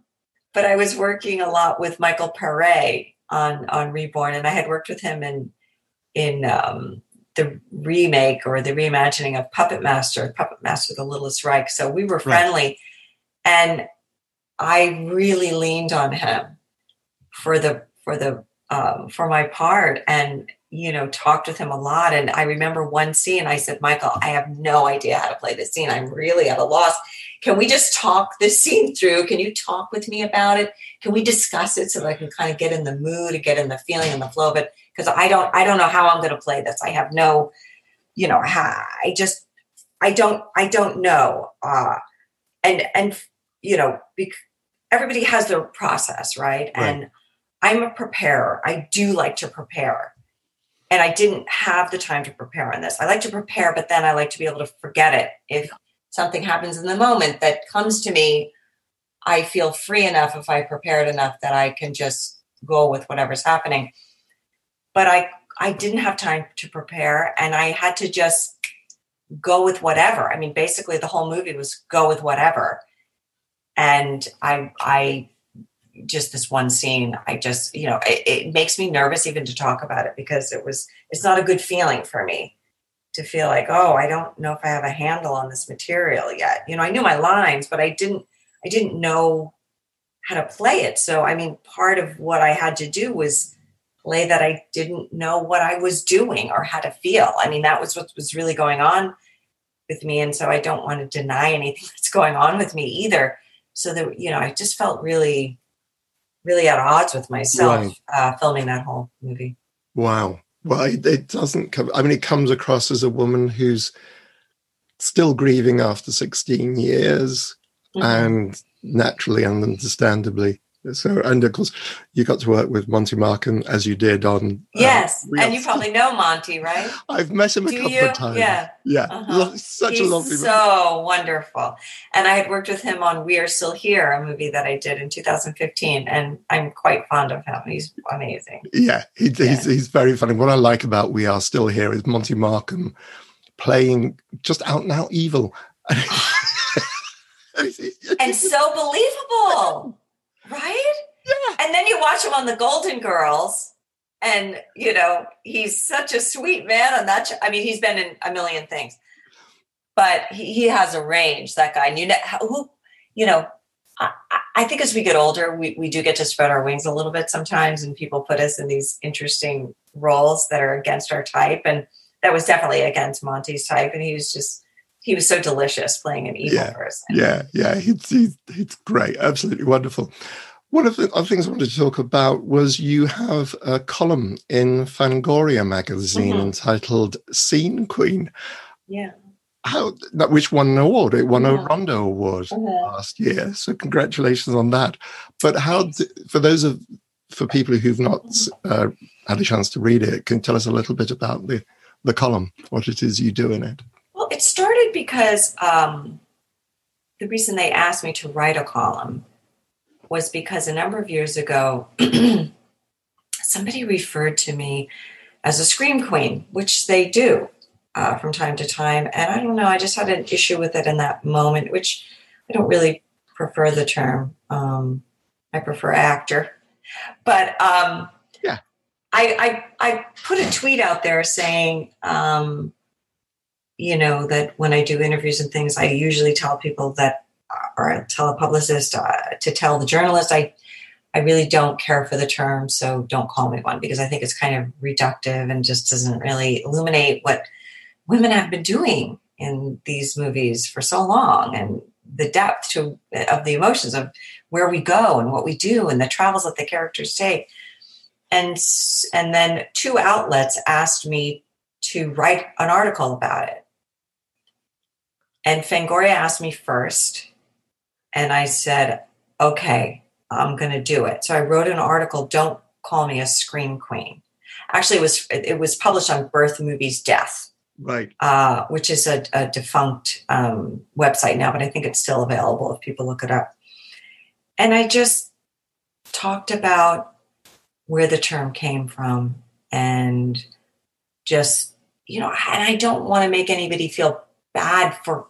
but 0.54 0.64
I 0.64 0.76
was 0.76 0.96
working 0.96 1.42
a 1.42 1.50
lot 1.50 1.78
with 1.78 2.00
Michael 2.00 2.32
Paré 2.32 3.12
on 3.32 3.68
on 3.68 3.90
Reborn, 3.90 4.34
and 4.34 4.46
I 4.46 4.50
had 4.50 4.68
worked 4.68 4.88
with 4.88 5.00
him 5.00 5.22
in 5.22 5.52
in 6.14 6.44
um, 6.44 7.02
the 7.34 7.60
remake 7.72 8.46
or 8.46 8.60
the 8.60 8.72
reimagining 8.72 9.38
of 9.38 9.50
Puppet 9.50 9.82
Master, 9.82 10.32
Puppet 10.36 10.62
Master: 10.62 10.94
The 10.94 11.04
Littlest 11.04 11.44
Reich. 11.44 11.70
So 11.70 11.90
we 11.90 12.04
were 12.04 12.20
friendly, 12.20 12.62
right. 12.62 12.78
and 13.44 13.88
I 14.58 15.08
really 15.10 15.52
leaned 15.52 15.92
on 15.92 16.12
him 16.12 16.58
for 17.32 17.58
the 17.58 17.86
for 18.04 18.16
the 18.16 18.44
um, 18.70 19.08
for 19.08 19.28
my 19.28 19.44
part, 19.44 20.02
and 20.06 20.50
you 20.72 20.90
know, 20.90 21.06
talked 21.08 21.46
with 21.46 21.58
him 21.58 21.70
a 21.70 21.78
lot. 21.78 22.14
And 22.14 22.30
I 22.30 22.42
remember 22.42 22.88
one 22.88 23.12
scene, 23.12 23.46
I 23.46 23.56
said, 23.56 23.82
Michael, 23.82 24.12
I 24.22 24.28
have 24.28 24.48
no 24.48 24.86
idea 24.86 25.18
how 25.18 25.28
to 25.28 25.36
play 25.36 25.54
this 25.54 25.70
scene. 25.70 25.90
I'm 25.90 26.12
really 26.12 26.48
at 26.48 26.58
a 26.58 26.64
loss. 26.64 26.94
Can 27.42 27.58
we 27.58 27.66
just 27.66 27.94
talk 27.94 28.38
this 28.38 28.60
scene 28.60 28.94
through? 28.94 29.26
Can 29.26 29.40
you 29.40 29.52
talk 29.52 29.90
with 29.92 30.08
me 30.08 30.22
about 30.22 30.58
it? 30.60 30.72
Can 31.02 31.12
we 31.12 31.22
discuss 31.22 31.76
it 31.76 31.90
so 31.90 32.00
that 32.00 32.06
I 32.06 32.14
can 32.14 32.30
kind 32.30 32.50
of 32.50 32.58
get 32.58 32.72
in 32.72 32.84
the 32.84 32.96
mood 32.96 33.34
and 33.34 33.42
get 33.42 33.58
in 33.58 33.68
the 33.68 33.78
feeling 33.78 34.12
and 34.12 34.22
the 34.22 34.28
flow 34.28 34.50
of 34.50 34.56
it? 34.56 34.72
Because 34.96 35.12
I 35.14 35.28
don't, 35.28 35.54
I 35.54 35.64
don't 35.64 35.78
know 35.78 35.88
how 35.88 36.08
I'm 36.08 36.18
going 36.18 36.30
to 36.30 36.38
play 36.38 36.62
this. 36.62 36.80
I 36.82 36.90
have 36.90 37.12
no, 37.12 37.50
you 38.14 38.28
know, 38.28 38.40
I 38.44 39.12
just, 39.16 39.46
I 40.00 40.12
don't, 40.12 40.44
I 40.56 40.68
don't 40.68 41.00
know. 41.00 41.50
Uh, 41.62 41.96
and, 42.62 42.84
and, 42.94 43.20
you 43.60 43.76
know, 43.76 43.98
bec- 44.16 44.28
everybody 44.92 45.24
has 45.24 45.48
their 45.48 45.62
process, 45.62 46.36
right? 46.36 46.70
right? 46.76 46.76
And 46.76 47.10
I'm 47.60 47.82
a 47.82 47.90
preparer. 47.90 48.60
I 48.64 48.88
do 48.92 49.12
like 49.12 49.36
to 49.36 49.48
prepare 49.48 50.14
and 50.92 51.00
I 51.00 51.10
didn't 51.10 51.48
have 51.48 51.90
the 51.90 51.96
time 51.96 52.22
to 52.24 52.30
prepare 52.30 52.72
on 52.72 52.82
this. 52.82 53.00
I 53.00 53.06
like 53.06 53.22
to 53.22 53.30
prepare, 53.30 53.72
but 53.74 53.88
then 53.88 54.04
I 54.04 54.12
like 54.12 54.28
to 54.30 54.38
be 54.38 54.46
able 54.46 54.58
to 54.58 54.66
forget 54.66 55.14
it. 55.14 55.30
If 55.48 55.70
something 56.12 56.42
happens 56.42 56.76
in 56.76 56.86
the 56.86 56.96
moment 56.96 57.40
that 57.40 57.66
comes 57.68 58.02
to 58.02 58.12
me, 58.12 58.52
I 59.26 59.42
feel 59.42 59.72
free 59.72 60.06
enough 60.06 60.36
if 60.36 60.48
I 60.48 60.62
prepared 60.62 61.08
enough 61.08 61.36
that 61.42 61.54
I 61.54 61.70
can 61.70 61.94
just 61.94 62.40
go 62.64 62.88
with 62.88 63.04
whatever's 63.04 63.44
happening. 63.44 63.92
But 64.94 65.06
I 65.08 65.30
I 65.58 65.72
didn't 65.72 66.00
have 66.00 66.16
time 66.16 66.46
to 66.56 66.68
prepare 66.68 67.34
and 67.38 67.54
I 67.54 67.70
had 67.70 67.96
to 67.98 68.10
just 68.10 68.58
go 69.40 69.64
with 69.64 69.82
whatever. 69.82 70.30
I 70.30 70.38
mean, 70.38 70.52
basically 70.52 70.98
the 70.98 71.06
whole 71.06 71.30
movie 71.30 71.56
was 71.56 71.82
go 71.90 72.08
with 72.08 72.22
whatever. 72.22 72.80
And 73.76 74.26
I 74.42 74.72
I 74.80 75.30
just 76.06 76.32
this 76.32 76.50
one 76.50 76.70
scene 76.70 77.18
i 77.26 77.36
just 77.36 77.74
you 77.74 77.86
know 77.86 78.00
it, 78.06 78.22
it, 78.26 78.54
makes 78.54 78.78
me 78.78 78.90
nervous 78.90 79.26
even 79.26 79.44
to 79.44 79.54
talk 79.54 79.82
about 79.82 80.06
it 80.06 80.14
because 80.16 80.50
it 80.50 80.64
was 80.64 80.88
it's 81.10 81.22
not 81.22 81.38
a 81.38 81.42
good 81.42 81.60
feeling 81.60 82.02
for 82.02 82.24
me 82.24 82.56
to 83.14 83.22
feel 83.22 83.46
like 83.46 83.66
oh 83.68 83.94
i 83.94 84.06
don't 84.06 84.38
know 84.38 84.52
if 84.52 84.60
i 84.64 84.68
have 84.68 84.84
a 84.84 84.90
handle 84.90 85.34
on 85.34 85.48
this 85.48 85.68
material 85.68 86.32
yet 86.32 86.64
you 86.68 86.76
know 86.76 86.82
i 86.82 86.90
knew 86.90 87.02
my 87.02 87.16
lines 87.16 87.66
but 87.66 87.80
i 87.80 87.90
didn't 87.90 88.24
i 88.64 88.68
didn't 88.68 88.98
know 88.98 89.52
how 90.24 90.34
to 90.34 90.46
play 90.46 90.82
it 90.82 90.98
so 90.98 91.22
i 91.22 91.34
mean 91.34 91.56
part 91.64 91.98
of 91.98 92.18
what 92.18 92.40
i 92.40 92.50
had 92.50 92.76
to 92.76 92.88
do 92.88 93.12
was 93.12 93.54
play 94.02 94.26
that 94.26 94.42
i 94.42 94.64
didn't 94.72 95.12
know 95.12 95.38
what 95.38 95.62
i 95.62 95.78
was 95.78 96.04
doing 96.04 96.50
or 96.50 96.62
how 96.62 96.80
to 96.80 96.90
feel 96.90 97.32
i 97.38 97.48
mean 97.48 97.62
that 97.62 97.80
was 97.80 97.96
what 97.96 98.10
was 98.16 98.34
really 98.34 98.54
going 98.54 98.80
on 98.80 99.14
with 99.88 100.04
me 100.04 100.20
and 100.20 100.34
so 100.34 100.48
i 100.48 100.60
don't 100.60 100.84
want 100.84 101.00
to 101.00 101.18
deny 101.18 101.52
anything 101.52 101.82
that's 101.88 102.10
going 102.10 102.36
on 102.36 102.58
with 102.58 102.74
me 102.74 102.84
either 102.84 103.38
so 103.74 103.94
that 103.94 104.18
you 104.18 104.30
know 104.30 104.38
i 104.38 104.52
just 104.52 104.76
felt 104.76 105.02
really 105.02 105.58
really 106.44 106.68
at 106.68 106.78
odds 106.78 107.14
with 107.14 107.30
myself 107.30 107.86
right. 107.86 108.00
uh, 108.12 108.36
filming 108.36 108.66
that 108.66 108.84
whole 108.84 109.10
movie. 109.20 109.56
Wow. 109.94 110.40
Well, 110.64 110.82
it 110.82 111.28
doesn't 111.28 111.72
come, 111.72 111.90
I 111.94 112.02
mean, 112.02 112.12
it 112.12 112.22
comes 112.22 112.50
across 112.50 112.90
as 112.90 113.02
a 113.02 113.10
woman 113.10 113.48
who's 113.48 113.92
still 114.98 115.34
grieving 115.34 115.80
after 115.80 116.12
16 116.12 116.78
years 116.78 117.56
mm-hmm. 117.96 118.06
and 118.06 118.62
naturally 118.82 119.44
and 119.44 119.64
understandably 119.64 120.60
so, 120.92 121.20
and 121.20 121.44
of 121.44 121.52
course, 121.52 121.70
you 122.12 122.24
got 122.24 122.40
to 122.40 122.50
work 122.50 122.68
with 122.68 122.88
Monte 122.88 123.14
Markham 123.14 123.62
as 123.68 123.86
you 123.86 123.94
did 123.94 124.24
on. 124.24 124.64
Uh, 124.74 124.80
yes, 124.80 125.24
uh, 125.38 125.40
and 125.40 125.54
you 125.54 125.62
probably 125.62 125.92
know 125.92 126.12
Monte, 126.12 126.58
right? 126.58 126.90
I've 127.08 127.30
met 127.30 127.56
him 127.56 127.68
a 127.68 127.70
Do 127.70 127.76
couple 127.76 127.92
you? 127.92 128.00
of 128.08 128.12
times. 128.14 128.38
Yeah, 128.38 128.70
yeah, 128.84 129.06
uh-huh. 129.08 129.56
such 129.56 129.98
He's 129.98 130.00
a 130.00 130.04
lovely. 130.14 130.36
So 130.36 130.46
man. 130.46 131.04
wonderful, 131.04 131.76
and 132.14 132.26
I 132.26 132.34
had 132.34 132.50
worked 132.50 132.68
with 132.68 132.82
him 132.82 133.02
on 133.02 133.24
"We 133.24 133.38
Are 133.38 133.46
Still 133.46 133.72
Here," 133.72 134.10
a 134.10 134.26
movie 134.26 134.50
that 134.50 134.66
I 134.66 134.76
did 134.76 135.00
in 135.00 135.08
2015, 135.08 136.08
and 136.08 136.38
I'm 136.50 136.72
quite 136.72 137.06
fond 137.06 137.30
of 137.30 137.44
him. 137.44 137.62
He's 137.66 137.94
amazing. 138.10 138.62
Yeah, 138.72 139.04
he, 139.14 139.28
yeah. 139.28 139.46
He's, 139.46 139.64
he's 139.64 139.88
very 139.88 140.16
funny. 140.16 140.34
What 140.34 140.48
I 140.48 140.54
like 140.54 140.82
about 140.82 141.12
"We 141.12 141.26
Are 141.26 141.40
Still 141.40 141.68
Here" 141.68 141.92
is 141.92 142.06
Monte 142.06 142.34
Markham 142.34 142.96
playing 143.56 144.18
just 144.42 144.62
out 144.66 144.82
and 144.82 144.90
out 144.90 145.12
evil. 145.12 145.54
and 147.58 148.34
so 148.34 148.74
believable. 148.74 149.98
Right? 150.52 150.94
Yeah. 151.26 151.56
And 151.60 151.74
then 151.74 151.86
you 151.86 151.98
watch 152.00 152.24
him 152.24 152.34
on 152.34 152.46
the 152.46 152.56
Golden 152.56 153.00
Girls, 153.00 153.72
and 154.20 154.60
you 154.76 154.92
know 154.92 155.26
he's 155.42 155.84
such 155.84 156.14
a 156.14 156.20
sweet 156.20 156.66
man 156.66 156.94
on 156.94 157.06
that. 157.06 157.24
Ch- 157.24 157.38
I 157.42 157.50
mean, 157.50 157.62
he's 157.62 157.80
been 157.80 157.98
in 157.98 158.16
a 158.22 158.32
million 158.32 158.66
things, 158.66 158.96
but 159.96 160.26
he, 160.30 160.52
he 160.52 160.68
has 160.68 160.94
a 160.94 161.04
range. 161.04 161.54
That 161.54 161.74
guy, 161.74 161.86
and 161.86 161.98
you 161.98 162.06
know 162.06 162.16
who, 162.40 162.70
you 163.14 163.26
know. 163.26 163.48
I, 163.98 164.10
I 164.56 164.64
think 164.64 164.80
as 164.80 164.94
we 164.94 165.02
get 165.02 165.16
older, 165.16 165.54
we, 165.54 165.74
we 165.78 165.88
do 165.88 166.02
get 166.02 166.16
to 166.16 166.24
spread 166.24 166.50
our 166.50 166.62
wings 166.62 166.86
a 166.86 166.92
little 166.92 167.12
bit 167.12 167.30
sometimes, 167.30 167.82
and 167.82 167.94
people 167.94 168.22
put 168.22 168.40
us 168.40 168.58
in 168.58 168.66
these 168.66 168.98
interesting 169.02 169.74
roles 169.94 170.46
that 170.50 170.62
are 170.62 170.78
against 170.78 171.12
our 171.12 171.22
type. 171.22 171.62
And 171.64 171.86
that 172.22 172.32
was 172.32 172.44
definitely 172.44 172.82
against 172.82 173.22
Monte's 173.22 173.66
type. 173.66 173.92
And 173.94 174.02
he 174.02 174.14
was 174.14 174.32
just 174.32 174.61
he 175.02 175.14
was 175.14 175.28
so 175.28 175.40
delicious 175.40 175.98
playing 175.98 176.28
an 176.28 176.36
evil 176.36 176.54
yeah, 176.54 176.72
person. 176.72 177.06
Yeah, 177.10 177.42
yeah, 177.52 177.74
he's, 177.76 178.08
he's, 178.08 178.38
he's 178.52 178.74
great, 178.86 179.16
absolutely 179.18 179.64
wonderful. 179.64 180.12
One 180.70 180.86
of 180.86 180.96
the 180.96 181.12
other 181.12 181.26
things 181.26 181.46
I 181.46 181.50
wanted 181.50 181.68
to 181.68 181.76
talk 181.76 181.98
about 181.98 182.44
was 182.44 182.80
you 182.80 183.04
have 183.04 183.54
a 183.60 183.78
column 183.78 184.38
in 184.48 184.86
Fangoria 184.86 185.66
magazine 185.66 186.34
mm-hmm. 186.34 186.46
entitled 186.46 187.18
Scene 187.30 187.86
Queen. 187.86 188.30
Yeah. 188.88 189.10
How 189.64 189.92
which 190.30 190.50
won 190.50 190.68
an 190.68 190.78
award? 190.78 191.12
It 191.12 191.28
won 191.28 191.42
mm-hmm. 191.42 191.62
a 191.62 191.64
Rondo 191.66 192.04
Award 192.04 192.46
mm-hmm. 192.46 192.64
last 192.64 193.20
year. 193.20 193.52
So 193.52 193.74
congratulations 193.74 194.56
on 194.56 194.70
that. 194.70 194.96
But 195.42 195.56
how, 195.56 195.90
for 196.28 196.38
those 196.38 196.64
of 196.64 196.80
for 197.30 197.46
people 197.46 197.76
who've 197.76 198.00
not 198.00 198.24
mm-hmm. 198.24 198.72
uh, 198.72 198.90
had 199.26 199.40
a 199.40 199.44
chance 199.44 199.68
to 199.70 199.80
read 199.80 200.02
it, 200.02 200.24
can 200.24 200.38
you 200.38 200.42
tell 200.42 200.56
us 200.56 200.66
a 200.66 200.72
little 200.72 200.94
bit 200.94 201.10
about 201.10 201.48
the 201.48 201.62
the 202.02 202.14
column, 202.14 202.50
what 202.70 202.88
it 202.88 203.02
is 203.02 203.20
you 203.20 203.30
do 203.30 203.52
in 203.52 203.62
it? 203.62 203.82
Well, 204.14 204.28
it 204.30 204.42
started 204.42 204.71
because 204.92 205.54
um, 205.60 206.20
the 207.20 207.28
reason 207.28 207.56
they 207.56 207.70
asked 207.70 208.04
me 208.04 208.12
to 208.14 208.28
write 208.28 208.56
a 208.56 208.64
column 208.64 209.24
was 210.08 210.28
because 210.28 210.68
a 210.68 210.74
number 210.74 210.98
of 210.98 211.08
years 211.08 211.36
ago, 211.36 211.88
somebody 213.42 213.84
referred 213.84 214.36
to 214.38 214.54
me 214.54 214.88
as 215.44 215.58
a 215.58 215.64
scream 215.64 216.06
queen, 216.06 216.46
which 216.50 216.86
they 216.86 217.08
do 217.08 217.48
uh, 217.94 218.16
from 218.18 218.32
time 218.32 218.56
to 218.56 218.66
time. 218.66 219.08
And 219.12 219.30
I 219.30 219.42
don't 219.42 219.56
know, 219.56 219.66
I 219.66 219.78
just 219.78 219.96
had 219.96 220.08
an 220.08 220.24
issue 220.24 220.58
with 220.58 220.74
it 220.74 220.86
in 220.86 220.98
that 220.98 221.24
moment, 221.24 221.72
which 221.72 222.06
I 222.48 222.52
don't 222.52 222.68
really 222.68 223.02
prefer 223.34 223.70
the 223.70 223.84
term. 223.84 224.36
Um, 224.50 225.02
I 225.52 225.60
prefer 225.60 225.92
actor. 225.92 226.52
But 227.24 227.60
um, 227.60 228.08
yeah, 228.42 228.58
I, 229.12 229.64
I, 229.80 229.88
I 229.92 230.06
put 230.24 230.38
a 230.38 230.50
tweet 230.50 230.80
out 230.80 231.02
there 231.02 231.22
saying, 231.24 231.94
um, 232.02 232.72
you 233.82 233.98
know, 233.98 234.28
that 234.28 234.56
when 234.58 234.72
I 234.72 234.84
do 234.84 235.00
interviews 235.00 235.40
and 235.40 235.50
things, 235.50 235.76
I 235.76 235.86
usually 235.86 236.34
tell 236.34 236.56
people 236.56 236.92
that, 236.98 237.24
or 237.76 238.06
tell 238.08 238.28
a 238.28 238.36
publicist 238.36 238.94
uh, 238.94 239.34
to 239.40 239.50
tell 239.50 239.80
the 239.80 239.86
journalist, 239.86 240.30
I, 240.30 240.54
I 241.14 241.18
really 241.18 241.48
don't 241.48 241.80
care 241.80 242.04
for 242.04 242.16
the 242.16 242.26
term, 242.26 242.68
so 242.68 243.02
don't 243.02 243.28
call 243.28 243.50
me 243.50 243.60
one 243.60 243.80
because 243.80 243.98
I 243.98 244.06
think 244.06 244.22
it's 244.22 244.38
kind 244.38 244.54
of 244.54 244.72
reductive 244.80 245.50
and 245.50 245.64
just 245.64 245.90
doesn't 245.90 246.20
really 246.20 246.62
illuminate 246.62 247.24
what 247.24 247.42
women 248.06 248.30
have 248.30 248.52
been 248.52 248.62
doing 248.62 249.18
in 249.36 249.80
these 249.84 250.16
movies 250.16 250.64
for 250.64 250.80
so 250.80 251.04
long 251.04 251.56
and 251.56 251.82
the 252.14 252.30
depth 252.30 252.70
to 252.70 253.00
of 253.32 253.44
the 253.44 253.54
emotions 253.54 253.94
of 253.94 254.12
where 254.50 254.68
we 254.68 254.80
go 254.80 255.18
and 255.18 255.32
what 255.32 255.44
we 255.44 255.56
do 255.56 255.88
and 255.88 256.00
the 256.00 256.06
travels 256.06 256.44
that 256.44 256.54
the 256.54 256.64
characters 256.64 257.16
take. 257.16 257.48
And 258.30 258.56
and 259.12 259.34
then 259.34 259.64
two 259.74 259.98
outlets 259.98 260.60
asked 260.68 261.04
me 261.04 261.42
to 261.80 262.10
write 262.10 262.46
an 262.60 262.70
article 262.70 263.12
about 263.12 263.48
it. 263.48 263.61
And 265.44 265.62
Fangoria 265.62 266.10
asked 266.10 266.40
me 266.40 266.50
first, 266.50 267.28
and 268.14 268.32
I 268.32 268.44
said, 268.44 269.04
okay, 269.40 270.04
I'm 270.30 270.56
going 270.56 270.72
to 270.72 270.82
do 270.82 271.04
it. 271.04 271.24
So 271.24 271.34
I 271.34 271.40
wrote 271.40 271.68
an 271.68 271.78
article. 271.78 272.26
Don't 272.26 272.60
call 272.82 273.06
me 273.06 273.20
a 273.20 273.26
scream 273.26 273.78
queen. 273.78 274.22
Actually, 274.72 274.98
it 274.98 275.02
was 275.02 275.26
it 275.30 275.58
was 275.58 275.74
published 275.74 276.10
on 276.10 276.28
Birth 276.28 276.60
Movies 276.60 277.02
Death, 277.02 277.50
right? 277.78 278.12
Uh, 278.20 278.66
which 278.68 278.88
is 278.88 279.06
a, 279.06 279.24
a 279.32 279.48
defunct 279.48 280.24
um, 280.28 280.82
website 280.96 281.36
now, 281.36 281.52
but 281.52 281.62
I 281.62 281.68
think 281.68 281.84
it's 281.84 282.00
still 282.00 282.22
available 282.22 282.72
if 282.72 282.80
people 282.80 283.06
look 283.06 283.22
it 283.22 283.30
up. 283.30 283.54
And 284.56 284.72
I 284.72 284.88
just 284.88 285.32
talked 286.12 286.50
about 286.50 287.16
where 287.86 288.06
the 288.06 288.18
term 288.18 288.52
came 288.52 288.88
from 288.88 289.42
and 289.70 290.42
just 291.24 291.74
you 292.06 292.20
know, 292.20 292.30
and 292.30 292.62
I 292.62 292.76
don't 292.76 293.04
want 293.04 293.24
to 293.24 293.30
make 293.30 293.50
anybody 293.50 293.88
feel 293.88 294.22
bad 294.54 294.96
for 295.04 295.26